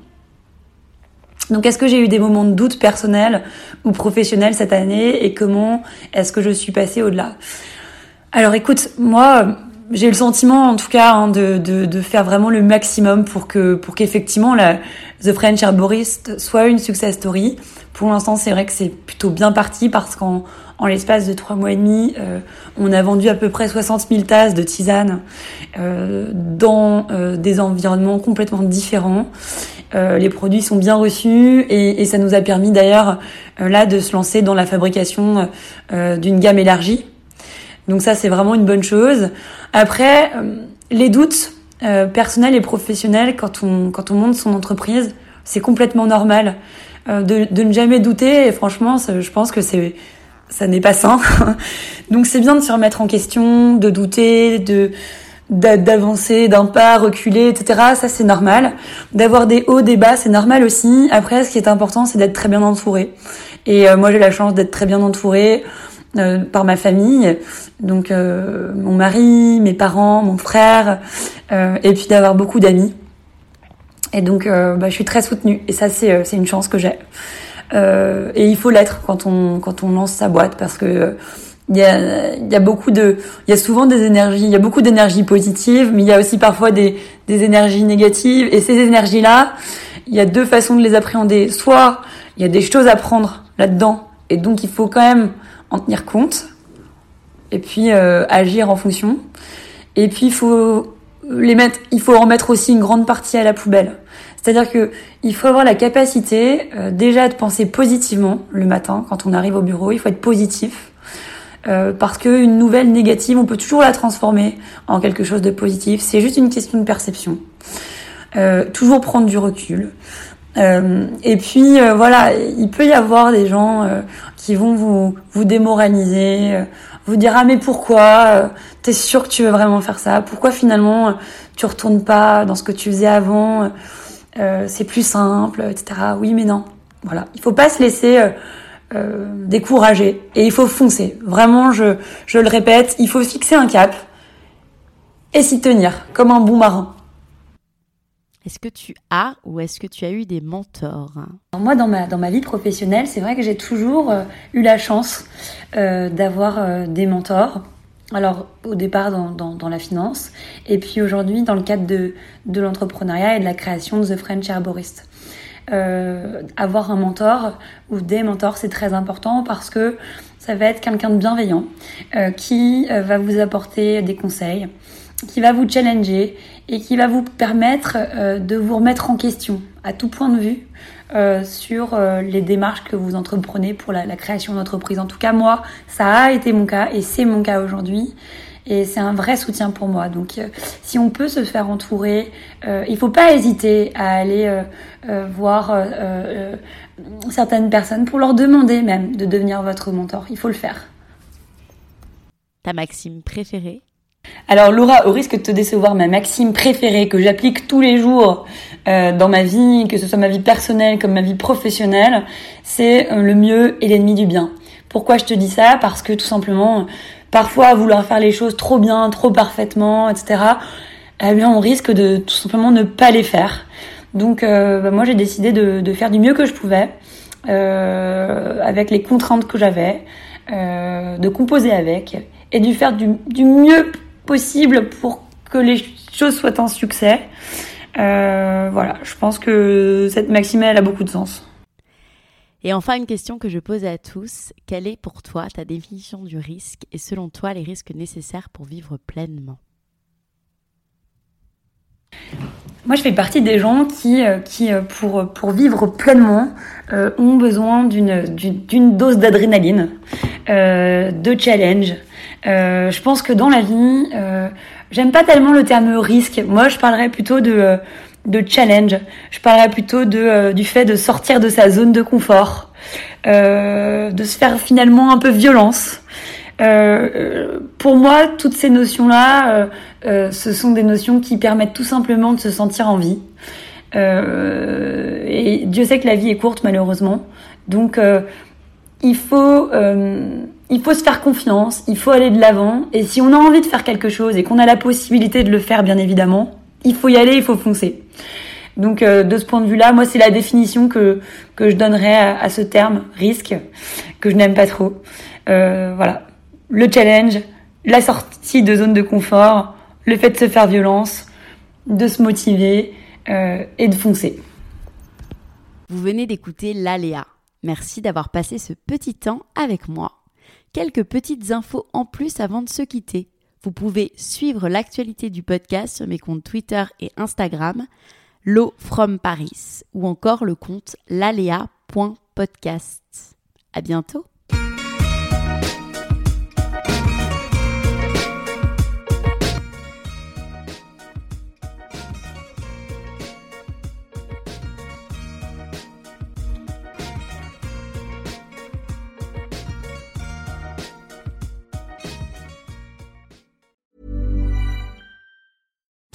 Donc 1.50 1.66
est-ce 1.66 1.78
que 1.78 1.88
j'ai 1.88 2.00
eu 2.00 2.08
des 2.08 2.20
moments 2.20 2.44
de 2.44 2.54
doute 2.54 2.80
personnel 2.80 3.44
ou 3.84 3.92
professionnel 3.92 4.54
cette 4.54 4.74
année 4.74 5.26
et 5.26 5.34
comment 5.34 5.84
est-ce 6.14 6.32
que 6.32 6.42
je 6.42 6.50
suis 6.50 6.72
passée 6.72 7.02
au-delà? 7.02 7.36
Alors 8.32 8.54
écoute, 8.54 8.90
moi 9.00 9.58
j'ai 9.92 10.08
le 10.08 10.14
sentiment 10.14 10.70
en 10.70 10.76
tout 10.76 10.90
cas 10.90 11.14
hein, 11.14 11.28
de, 11.30 12.02
faire 12.02 12.24
vraiment 12.24 12.50
le 12.50 12.62
maximum 12.62 13.26
pour 13.26 13.48
que 13.48 13.74
pour 13.74 13.96
qu'effectivement 13.96 14.54
la 14.54 14.78
The 15.24 15.34
French 15.34 15.64
Herborist 15.64 16.40
soit 16.40 16.68
une 16.68 16.78
success 16.78 17.16
story. 17.16 17.56
Pour 17.94 18.10
l'instant 18.10 18.36
c'est 18.36 18.52
vrai 18.52 18.66
que 18.66 18.72
c'est 18.72 18.90
plutôt 18.90 19.32
bien 19.32 19.52
parti 19.52 19.90
parce 19.90 20.16
qu'en 20.16 20.44
en 20.80 20.88
l'espace 20.88 21.28
de 21.28 21.34
trois 21.34 21.58
mois 21.58 21.74
et 21.74 21.76
demi, 21.76 22.16
euh, 22.18 22.40
on 22.78 22.94
a 22.94 23.02
vendu 23.02 23.28
à 23.28 23.36
peu 23.36 23.50
près 23.50 23.68
60 23.68 24.08
000 24.10 24.22
tasses 24.22 24.54
de 24.54 24.64
tisane 24.64 25.20
euh, 25.78 26.32
dans 26.34 27.08
euh, 27.12 27.36
des 27.36 27.60
environnements 27.60 28.18
complètement 28.20 28.64
différents. 28.64 29.28
Euh, 29.96 30.18
les 30.18 30.30
produits 30.30 30.62
sont 30.62 30.76
bien 30.76 30.96
reçus 30.96 31.62
et, 31.70 32.02
et 32.02 32.06
ça 32.06 32.18
nous 32.18 32.34
a 32.34 32.42
permis 32.42 32.72
d'ailleurs 32.72 33.20
euh, 33.60 33.70
là 33.70 33.86
de 33.86 34.00
se 34.00 34.14
lancer 34.14 34.42
dans 34.42 34.54
la 34.54 34.66
fabrication 34.66 35.50
d'une 35.92 36.40
gamme 36.40 36.60
élargie. 36.60 37.06
Donc 37.88 38.02
ça 38.02 38.16
c'est 38.16 38.30
vraiment 38.30 38.56
une 38.56 38.66
bonne 38.66 38.84
chose. 38.84 39.30
Après, 39.74 40.32
les 40.92 41.10
doutes 41.10 41.54
personnels 42.14 42.54
et 42.56 42.62
professionnels 42.62 43.36
quand 43.36 43.64
on 43.64 43.90
quand 43.90 44.12
on 44.12 44.16
monte 44.16 44.36
son 44.36 44.54
entreprise, 44.54 45.16
c'est 45.44 45.62
complètement 45.62 46.06
normal. 46.06 46.56
De, 47.08 47.52
de, 47.52 47.64
ne 47.64 47.72
jamais 47.74 48.00
douter 48.00 48.46
et 48.48 48.52
franchement 48.52 48.98
je 48.98 49.32
pense 49.32 49.52
que 49.52 49.62
c'est 49.62 49.96
ça 50.50 50.68
n'est 50.68 50.82
pas 50.82 50.94
sain. 50.94 51.20
Donc 52.12 52.26
c'est 52.26 52.40
bien 52.40 52.56
de 52.56 52.60
se 52.60 52.72
remettre 52.72 53.02
en 53.02 53.08
question, 53.08 53.76
de 53.76 53.90
douter, 53.90 54.60
de 54.60 54.92
d'avancer 55.50 56.48
d'un 56.48 56.66
pas, 56.66 56.98
reculer, 56.98 57.48
etc. 57.48 57.80
Ça 57.96 58.08
c'est 58.08 58.24
normal. 58.24 58.74
D'avoir 59.14 59.48
des 59.48 59.64
hauts, 59.68 59.82
des 59.82 59.98
bas, 59.98 60.16
c'est 60.16 60.30
normal 60.30 60.64
aussi. 60.64 61.10
Après, 61.12 61.44
ce 61.44 61.52
qui 61.52 61.58
est 61.58 61.68
important, 61.68 62.06
c'est 62.06 62.18
d'être 62.18 62.34
très 62.34 62.50
bien 62.50 62.62
entouré. 62.62 63.14
Et 63.66 63.90
euh, 63.90 63.98
moi, 63.98 64.12
j'ai 64.12 64.20
la 64.20 64.32
chance 64.32 64.54
d'être 64.54 64.72
très 64.72 64.86
bien 64.86 65.02
entourée 65.02 65.64
euh, 66.18 66.40
par 66.40 66.64
ma 66.64 66.76
famille, 66.76 67.38
donc 67.80 68.10
euh, 68.10 68.72
mon 68.74 68.94
mari, 68.94 69.60
mes 69.62 69.74
parents, 69.74 70.24
mon 70.24 70.38
frère, 70.38 71.00
euh, 71.52 71.78
et 71.84 71.94
puis 71.94 72.08
d'avoir 72.08 72.36
beaucoup 72.36 72.60
d'amis. 72.60 72.94
Et 74.12 74.24
donc, 74.24 74.48
bah, 74.48 74.90
je 74.90 74.94
suis 74.94 75.06
très 75.06 75.22
soutenue. 75.22 75.62
Et 75.68 75.72
ça, 75.72 75.88
c'est 75.88 76.26
c'est 76.26 76.36
une 76.36 76.48
chance 76.48 76.68
que 76.68 76.80
j'ai. 76.80 76.98
Euh, 77.74 78.32
et 78.36 78.48
il 78.48 78.58
faut 78.58 78.70
l'être 78.70 79.02
quand 79.06 79.26
on 79.26 79.60
quand 79.60 79.84
on 79.84 79.92
lance 79.92 80.12
sa 80.12 80.28
boîte 80.28 80.56
parce 80.58 80.78
que 80.78 81.18
il 81.70 81.78
y 81.78 81.84
a, 81.84 82.36
y 82.36 82.56
a 82.56 82.60
beaucoup 82.60 82.92
de 82.92 83.18
il 83.48 83.52
y 83.52 83.54
a 83.54 83.58
souvent 83.58 83.86
des 83.86 84.04
énergies 84.04 84.46
il 84.46 84.50
y 84.50 84.56
a 84.56 84.60
beaucoup 84.60 84.82
d'énergie 84.82 85.24
positive 85.24 85.92
mais 85.94 86.02
il 86.02 86.08
y 86.08 86.12
a 86.12 86.20
aussi 86.20 86.38
parfois 86.38 86.72
des 86.72 86.98
des 87.28 87.44
énergies 87.44 87.84
négatives. 87.84 88.50
Et 88.52 88.62
ces 88.62 88.78
énergies 88.78 89.22
là 89.22 89.54
il 90.08 90.16
y 90.16 90.20
a 90.20 90.26
deux 90.26 90.46
façons 90.46 90.76
de 90.76 90.82
les 90.82 90.96
appréhender. 90.96 91.50
Soit 91.50 92.02
il 92.38 92.42
y 92.42 92.46
a 92.46 92.50
des 92.50 92.62
choses 92.62 92.88
à 92.88 92.96
prendre 92.96 93.44
là-dedans 93.58 94.08
et 94.30 94.38
donc 94.38 94.64
il 94.64 94.70
faut 94.70 94.88
quand 94.88 95.02
même 95.02 95.32
en 95.70 95.80
tenir 95.80 96.06
compte 96.06 96.48
et 97.52 97.60
puis 97.60 97.92
euh, 97.92 98.26
agir 98.30 98.70
en 98.70 98.76
fonction. 98.76 99.18
Et 99.96 100.08
puis 100.08 100.28
il 100.28 100.34
faut 100.34 100.96
les 101.30 101.54
mettre 101.54 101.80
il 101.92 102.02
faut 102.02 102.16
en 102.16 102.26
mettre 102.26 102.50
aussi 102.50 102.72
une 102.72 102.80
grande 102.80 103.06
partie 103.06 103.38
à 103.38 103.44
la 103.44 103.54
poubelle. 103.54 103.98
C'est-à-dire 104.42 104.72
que 104.72 104.92
il 105.22 105.36
faut 105.36 105.48
avoir 105.48 105.66
la 105.66 105.76
capacité 105.76 106.70
euh, 106.76 106.90
déjà 106.90 107.28
de 107.28 107.36
penser 107.36 107.68
positivement 107.68 108.40
le 108.50 108.66
matin 108.66 109.06
quand 109.08 109.28
on 109.28 109.34
arrive 109.34 109.56
au 109.56 109.62
bureau. 109.62 109.92
Il 109.92 110.00
faut 110.00 110.10
être 110.10 110.22
positif 110.22 110.92
euh, 111.68 111.92
parce 111.92 112.18
qu'une 112.18 112.58
nouvelle 112.58 112.92
négative, 112.92 113.38
on 113.38 113.46
peut 113.46 113.58
toujours 113.58 113.82
la 113.82 113.92
transformer 113.92 114.58
en 114.88 115.00
quelque 115.00 115.24
chose 115.24 115.42
de 115.42 115.52
positif. 115.52 116.02
C'est 116.02 116.22
juste 116.22 116.38
une 116.38 116.50
question 116.50 116.80
de 116.80 116.86
perception. 116.86 117.38
Euh, 118.36 118.66
toujours 118.66 119.02
prendre 119.02 119.26
du 119.26 119.38
recul. 119.38 119.92
Euh, 120.58 121.08
et 121.24 121.38
puis 121.38 121.80
voilà, 121.96 122.34
il 122.34 122.70
peut 122.70 122.86
y 122.86 122.94
avoir 122.94 123.32
des 123.32 123.48
gens 123.48 123.88
qui 124.36 124.56
vont 124.56 124.74
vous 124.76 125.16
vous 125.32 125.46
démoraliser 125.46 126.64
vous 127.06 127.16
dire 127.16 127.34
ah 127.36 127.44
mais 127.44 127.58
pourquoi 127.58 128.52
T'es 128.82 128.94
sûr 128.94 129.24
que 129.24 129.30
tu 129.30 129.44
veux 129.44 129.50
vraiment 129.50 129.82
faire 129.82 130.00
ça? 130.00 130.22
Pourquoi 130.22 130.52
finalement 130.52 131.16
tu 131.56 131.66
retournes 131.66 132.04
pas 132.04 132.46
dans 132.46 132.56
ce 132.56 132.64
que 132.64 132.72
tu 132.72 132.92
faisais 132.92 133.08
avant? 133.08 133.72
C'est 134.68 134.86
plus 134.86 135.06
simple, 135.06 135.64
etc. 135.70 136.02
Oui 136.20 136.34
mais 136.34 136.46
non. 136.46 136.66
Voilà, 137.04 137.26
il 137.36 137.42
faut 137.42 137.54
pas 137.54 137.70
se 137.70 137.82
laisser 137.82 138.20
décourager 139.46 140.22
et 140.36 140.46
il 140.46 140.52
faut 140.52 140.66
foncer. 140.66 141.18
Vraiment, 141.24 141.72
je, 141.72 141.96
je 142.26 142.40
le 142.40 142.48
répète, 142.48 142.96
il 142.98 143.08
faut 143.08 143.24
fixer 143.24 143.56
un 143.56 143.68
cap 143.68 143.96
et 145.34 145.44
s'y 145.44 145.62
tenir 145.62 146.08
comme 146.14 146.32
un 146.32 146.40
bon 146.40 146.58
marin. 146.58 146.96
Est-ce 148.46 148.58
que 148.58 148.70
tu 148.70 148.96
as 149.10 149.36
ou 149.46 149.60
est-ce 149.60 149.80
que 149.80 149.88
tu 149.88 150.06
as 150.06 150.12
eu 150.12 150.26
des 150.26 150.42
mentors? 150.42 151.14
Moi, 151.58 151.76
dans 151.76 151.88
ma, 151.88 152.08
dans 152.08 152.18
ma 152.18 152.32
vie 152.32 152.42
professionnelle, 152.42 153.06
c'est 153.06 153.20
vrai 153.20 153.36
que 153.36 153.42
j'ai 153.42 153.56
toujours 153.56 154.10
euh, 154.10 154.24
eu 154.54 154.62
la 154.62 154.78
chance 154.78 155.26
euh, 155.76 156.10
d'avoir 156.10 156.58
euh, 156.58 156.88
des 156.88 157.06
mentors. 157.06 157.62
Alors, 158.12 158.48
au 158.66 158.76
départ 158.76 159.12
dans, 159.12 159.30
dans, 159.30 159.54
dans, 159.54 159.70
la 159.70 159.78
finance, 159.78 160.32
et 160.68 160.80
puis 160.80 161.00
aujourd'hui 161.02 161.44
dans 161.44 161.54
le 161.54 161.62
cadre 161.62 161.86
de, 161.86 162.16
de 162.48 162.62
l'entrepreneuriat 162.62 163.36
et 163.36 163.40
de 163.40 163.46
la 163.46 163.54
création 163.54 164.00
de 164.00 164.06
The 164.08 164.16
French 164.16 164.50
Herborist. 164.50 165.08
Avoir 166.58 166.92
un 166.92 166.96
mentor 166.96 167.58
ou 167.90 168.02
des 168.02 168.24
mentors, 168.24 168.58
c'est 168.58 168.70
très 168.70 168.94
important 168.94 169.44
parce 169.44 169.70
que 169.70 169.98
ça 170.40 170.56
va 170.56 170.66
être 170.66 170.82
quelqu'un 170.82 171.10
de 171.10 171.18
bienveillant 171.18 171.66
qui 172.38 172.88
va 172.88 173.18
vous 173.18 173.40
apporter 173.40 174.02
des 174.02 174.16
conseils, 174.16 174.68
qui 175.28 175.42
va 175.42 175.54
vous 175.54 175.68
challenger 175.68 176.38
et 176.68 176.80
qui 176.80 176.96
va 176.96 177.08
vous 177.08 177.24
permettre 177.24 177.98
euh, 177.98 178.40
de 178.40 178.56
vous 178.56 178.76
remettre 178.76 179.10
en 179.10 179.18
question 179.18 179.62
à 179.84 179.94
tout 179.94 180.08
point 180.08 180.30
de 180.30 180.40
vue 180.40 180.68
euh, 181.16 181.44
sur 181.44 181.94
euh, 181.94 182.22
les 182.22 182.42
démarches 182.42 182.84
que 182.84 182.96
vous 182.96 183.16
entreprenez 183.16 183.74
pour 183.74 183.92
la, 183.92 184.06
la 184.06 184.16
création 184.16 184.54
d'entreprise. 184.54 185.00
En 185.00 185.08
tout 185.08 185.18
cas, 185.18 185.34
moi, 185.34 185.64
ça 185.88 186.08
a 186.08 186.32
été 186.32 186.54
mon 186.54 186.66
cas 186.66 186.90
et 186.94 187.02
c'est 187.02 187.26
mon 187.26 187.42
cas 187.42 187.62
aujourd'hui. 187.62 188.14
Et 188.66 188.86
c'est 188.86 189.00
un 189.00 189.14
vrai 189.14 189.36
soutien 189.36 189.72
pour 189.72 189.88
moi. 189.88 190.10
Donc, 190.10 190.40
si 190.84 191.00
on 191.00 191.10
peut 191.10 191.28
se 191.28 191.44
faire 191.44 191.70
entourer, 191.70 192.32
il 192.88 192.98
faut 192.98 193.10
pas 193.10 193.34
hésiter 193.34 193.92
à 193.96 194.16
aller 194.16 194.64
voir 195.32 195.74
certaines 197.30 197.70
personnes 197.70 198.06
pour 198.06 198.20
leur 198.20 198.34
demander 198.34 198.82
même 198.82 199.16
de 199.16 199.26
devenir 199.26 199.64
votre 199.64 199.92
mentor. 199.92 200.26
Il 200.30 200.38
faut 200.38 200.50
le 200.50 200.54
faire. 200.54 200.88
Ta 202.64 202.74
maxime 202.74 203.22
préférée? 203.24 203.82
Alors 204.48 204.72
Laura, 204.72 205.08
au 205.08 205.14
risque 205.14 205.38
de 205.38 205.42
te 205.42 205.52
décevoir, 205.52 205.96
ma 205.96 206.08
maxime 206.08 206.54
préférée 206.54 207.08
que 207.08 207.20
j'applique 207.20 207.68
tous 207.68 207.82
les 207.82 207.98
jours 207.98 208.46
euh, 208.88 209.18
dans 209.18 209.30
ma 209.30 209.44
vie, 209.44 209.88
que 209.88 209.98
ce 209.98 210.08
soit 210.08 210.18
ma 210.18 210.28
vie 210.28 210.42
personnelle 210.42 211.00
comme 211.00 211.14
ma 211.14 211.22
vie 211.22 211.36
professionnelle, 211.36 212.26
c'est 212.64 213.12
euh, 213.12 213.22
le 213.22 213.34
mieux 213.34 213.84
et 213.84 213.88
l'ennemi 213.88 214.16
du 214.16 214.26
bien. 214.26 214.52
Pourquoi 214.90 215.18
je 215.18 215.26
te 215.26 215.34
dis 215.34 215.50
ça? 215.50 215.78
Parce 215.80 216.02
que 216.02 216.14
tout 216.14 216.26
simplement, 216.26 216.88
parfois 217.32 217.74
vouloir 217.74 218.06
faire 218.06 218.20
les 218.20 218.32
choses 218.32 218.58
trop 218.58 218.80
bien, 218.80 219.10
trop 219.10 219.32
parfaitement, 219.32 220.10
etc., 220.10 220.42
eh 221.22 221.34
bien 221.34 221.50
on 221.50 221.60
risque 221.60 221.92
de 221.92 222.18
tout 222.18 222.34
simplement 222.34 222.72
ne 222.72 222.84
pas 222.84 223.12
les 223.12 223.24
faire. 223.24 223.66
Donc 224.14 224.44
euh, 224.44 224.82
bah, 224.82 224.92
moi 224.92 225.04
j'ai 225.04 225.16
décidé 225.16 225.52
de, 225.52 225.94
faire 225.94 226.10
du 226.10 226.20
mieux 226.20 226.34
que 226.34 226.46
je 226.46 226.54
pouvais, 226.54 226.90
avec 227.46 228.90
les 228.92 229.02
contraintes 229.02 229.48
que 229.48 229.58
j'avais, 229.58 230.02
de 230.50 231.30
composer 231.30 231.72
avec 231.72 232.18
et 232.52 232.60
de 232.60 232.74
faire 232.74 232.94
du, 232.94 233.10
du 233.28 233.46
mieux 233.46 233.92
possible 234.26 234.90
pour 234.90 235.24
que 235.50 235.58
les 235.58 235.84
choses 236.12 236.38
soient 236.38 236.60
un 236.62 236.68
succès. 236.68 237.20
Euh, 237.98 238.70
voilà, 238.72 238.98
je 239.04 239.16
pense 239.16 239.40
que 239.40 240.08
cette 240.12 240.30
maxime, 240.30 240.64
elle 240.64 240.78
a 240.78 240.82
beaucoup 240.82 241.04
de 241.04 241.10
sens. 241.10 241.49
Et 242.64 242.74
enfin, 242.74 242.96
une 242.96 243.06
question 243.06 243.38
que 243.38 243.50
je 243.50 243.60
pose 243.60 243.86
à 243.86 243.98
tous. 243.98 244.54
Quelle 244.66 244.88
est 244.88 245.00
pour 245.00 245.22
toi 245.24 245.48
ta 245.54 245.66
définition 245.66 246.24
du 246.24 246.38
risque 246.38 246.82
et 246.92 246.98
selon 246.98 247.30
toi 247.30 247.54
les 247.54 247.64
risques 247.64 247.92
nécessaires 247.96 248.50
pour 248.50 248.66
vivre 248.66 248.98
pleinement? 248.98 249.60
Moi, 252.86 252.96
je 252.96 253.02
fais 253.02 253.12
partie 253.12 253.42
des 253.42 253.60
gens 253.60 253.86
qui, 253.86 254.24
euh, 254.24 254.40
euh, 254.62 254.82
pour, 255.26 255.52
vivre 255.52 255.88
pleinement, 255.88 256.54
ont 257.18 257.36
besoin 257.36 257.84
d'une 257.86 258.98
dose 258.98 259.18
d'adrénaline, 259.18 259.92
de 260.48 261.40
challenge, 261.40 261.94
euh, 262.48 262.90
je 262.92 263.02
pense 263.02 263.22
que 263.22 263.34
dans 263.34 263.50
la 263.50 263.62
vie, 263.62 264.10
euh, 264.14 264.48
j'aime 264.92 265.12
pas 265.12 265.24
tellement 265.24 265.52
le 265.52 265.64
terme 265.64 265.98
risque. 265.98 266.42
Moi, 266.48 266.70
je 266.70 266.78
parlerais 266.78 267.10
plutôt 267.10 267.42
de, 267.42 267.52
euh, 267.52 267.78
de 268.26 268.44
challenge. 268.46 268.98
Je 269.32 269.40
parlerais 269.40 269.70
plutôt 269.70 270.06
de, 270.06 270.20
euh, 270.20 270.54
du 270.54 270.66
fait 270.66 270.86
de 270.86 270.96
sortir 270.96 271.40
de 271.40 271.50
sa 271.50 271.70
zone 271.70 271.92
de 271.92 272.02
confort, 272.02 272.72
euh, 273.28 274.12
de 274.12 274.24
se 274.24 274.38
faire 274.38 274.60
finalement 274.60 275.12
un 275.12 275.18
peu 275.18 275.30
violence. 275.30 276.02
pour 277.78 277.96
moi, 277.96 278.28
toutes 278.38 278.54
ces 278.54 278.70
notions-là, 278.70 279.70
ce 280.04 280.52
sont 280.52 280.72
des 280.72 280.84
notions 280.84 281.22
qui 281.22 281.38
permettent 281.38 281.72
tout 281.72 281.86
simplement 281.86 282.34
de 282.34 282.40
se 282.42 282.52
sentir 282.52 282.90
en 282.90 282.98
vie. 282.98 283.20
et 283.96 285.64
Dieu 285.66 285.86
sait 285.86 286.00
que 286.02 286.08
la 286.08 286.16
vie 286.16 286.30
est 286.30 286.36
courte, 286.36 286.66
malheureusement. 286.66 287.26
Donc, 287.70 287.98
il 289.02 289.16
faut 289.16 289.70
il 290.70 290.82
faut 290.82 290.94
se 290.94 291.04
faire 291.04 291.22
confiance, 291.22 291.84
il 291.88 291.98
faut 291.98 292.12
aller 292.12 292.30
de 292.30 292.40
l'avant, 292.40 292.84
et 292.94 293.04
si 293.04 293.22
on 293.22 293.34
a 293.34 293.38
envie 293.38 293.62
de 293.62 293.66
faire 293.66 293.84
quelque 293.84 294.10
chose 294.10 294.38
et 294.38 294.44
qu'on 294.44 294.60
a 294.60 294.66
la 294.66 294.76
possibilité 294.76 295.44
de 295.44 295.50
le 295.50 295.60
faire, 295.60 295.84
bien 295.84 295.98
évidemment, 295.98 296.59
il 296.84 296.96
faut 296.96 297.10
y 297.10 297.18
aller, 297.18 297.34
il 297.34 297.44
faut 297.44 297.58
foncer. 297.58 298.04
Donc 298.78 299.02
euh, 299.02 299.24
de 299.24 299.38
ce 299.38 299.46
point 299.46 299.62
de 299.62 299.68
vue-là, 299.68 299.92
moi 299.92 300.06
c'est 300.06 300.20
la 300.20 300.30
définition 300.30 300.88
que 300.88 301.20
que 301.56 301.70
je 301.70 301.76
donnerais 301.76 302.16
à, 302.16 302.50
ce 302.50 302.62
terme 302.62 303.06
risque 303.16 303.56
que 304.20 304.30
je 304.30 304.36
n'aime 304.36 304.54
pas 304.54 304.68
trop. 304.68 305.02
Euh, 305.50 305.94
voilà, 305.96 306.28
le 306.70 306.90
challenge, 306.92 307.40
la 307.86 308.02
sortie 308.02 308.64
de 308.64 308.76
zone 308.76 308.94
de 308.94 309.02
confort, 309.02 309.76
le 310.06 310.18
fait 310.18 310.30
de 310.30 310.38
se 310.38 310.48
faire 310.48 310.68
violence, 310.68 311.26
de 311.88 312.08
se 312.08 312.22
motiver 312.22 312.94
euh, 313.30 313.64
et 313.78 313.88
de 313.88 313.96
foncer. 313.96 314.40
Vous 315.90 316.02
venez 316.02 316.28
d'écouter 316.28 316.74
l'aléa. 316.74 317.26
Merci 317.64 318.02
d'avoir 318.02 318.30
passé 318.30 318.58
ce 318.58 318.74
petit 318.74 319.16
temps 319.16 319.42
avec 319.56 319.90
moi 319.90 320.20
quelques 320.74 321.04
petites 321.04 321.52
infos 321.52 321.88
en 321.94 322.06
plus 322.06 322.40
avant 322.40 322.62
de 322.62 322.70
se 322.70 322.82
quitter. 322.82 323.30
Vous 323.64 323.72
pouvez 323.72 324.12
suivre 324.16 324.70
l'actualité 324.70 325.30
du 325.30 325.44
podcast 325.44 325.98
sur 325.98 326.08
mes 326.08 326.20
comptes 326.20 326.44
Twitter 326.44 326.86
et 327.00 327.12
Instagram, 327.18 327.86
Lo 328.44 328.74
from 328.78 329.20
Paris, 329.20 329.82
ou 329.94 330.08
encore 330.08 330.46
le 330.46 330.56
compte 330.56 330.96
lalea.podcast. 331.10 333.36
À 333.74 333.82
bientôt! 333.82 334.26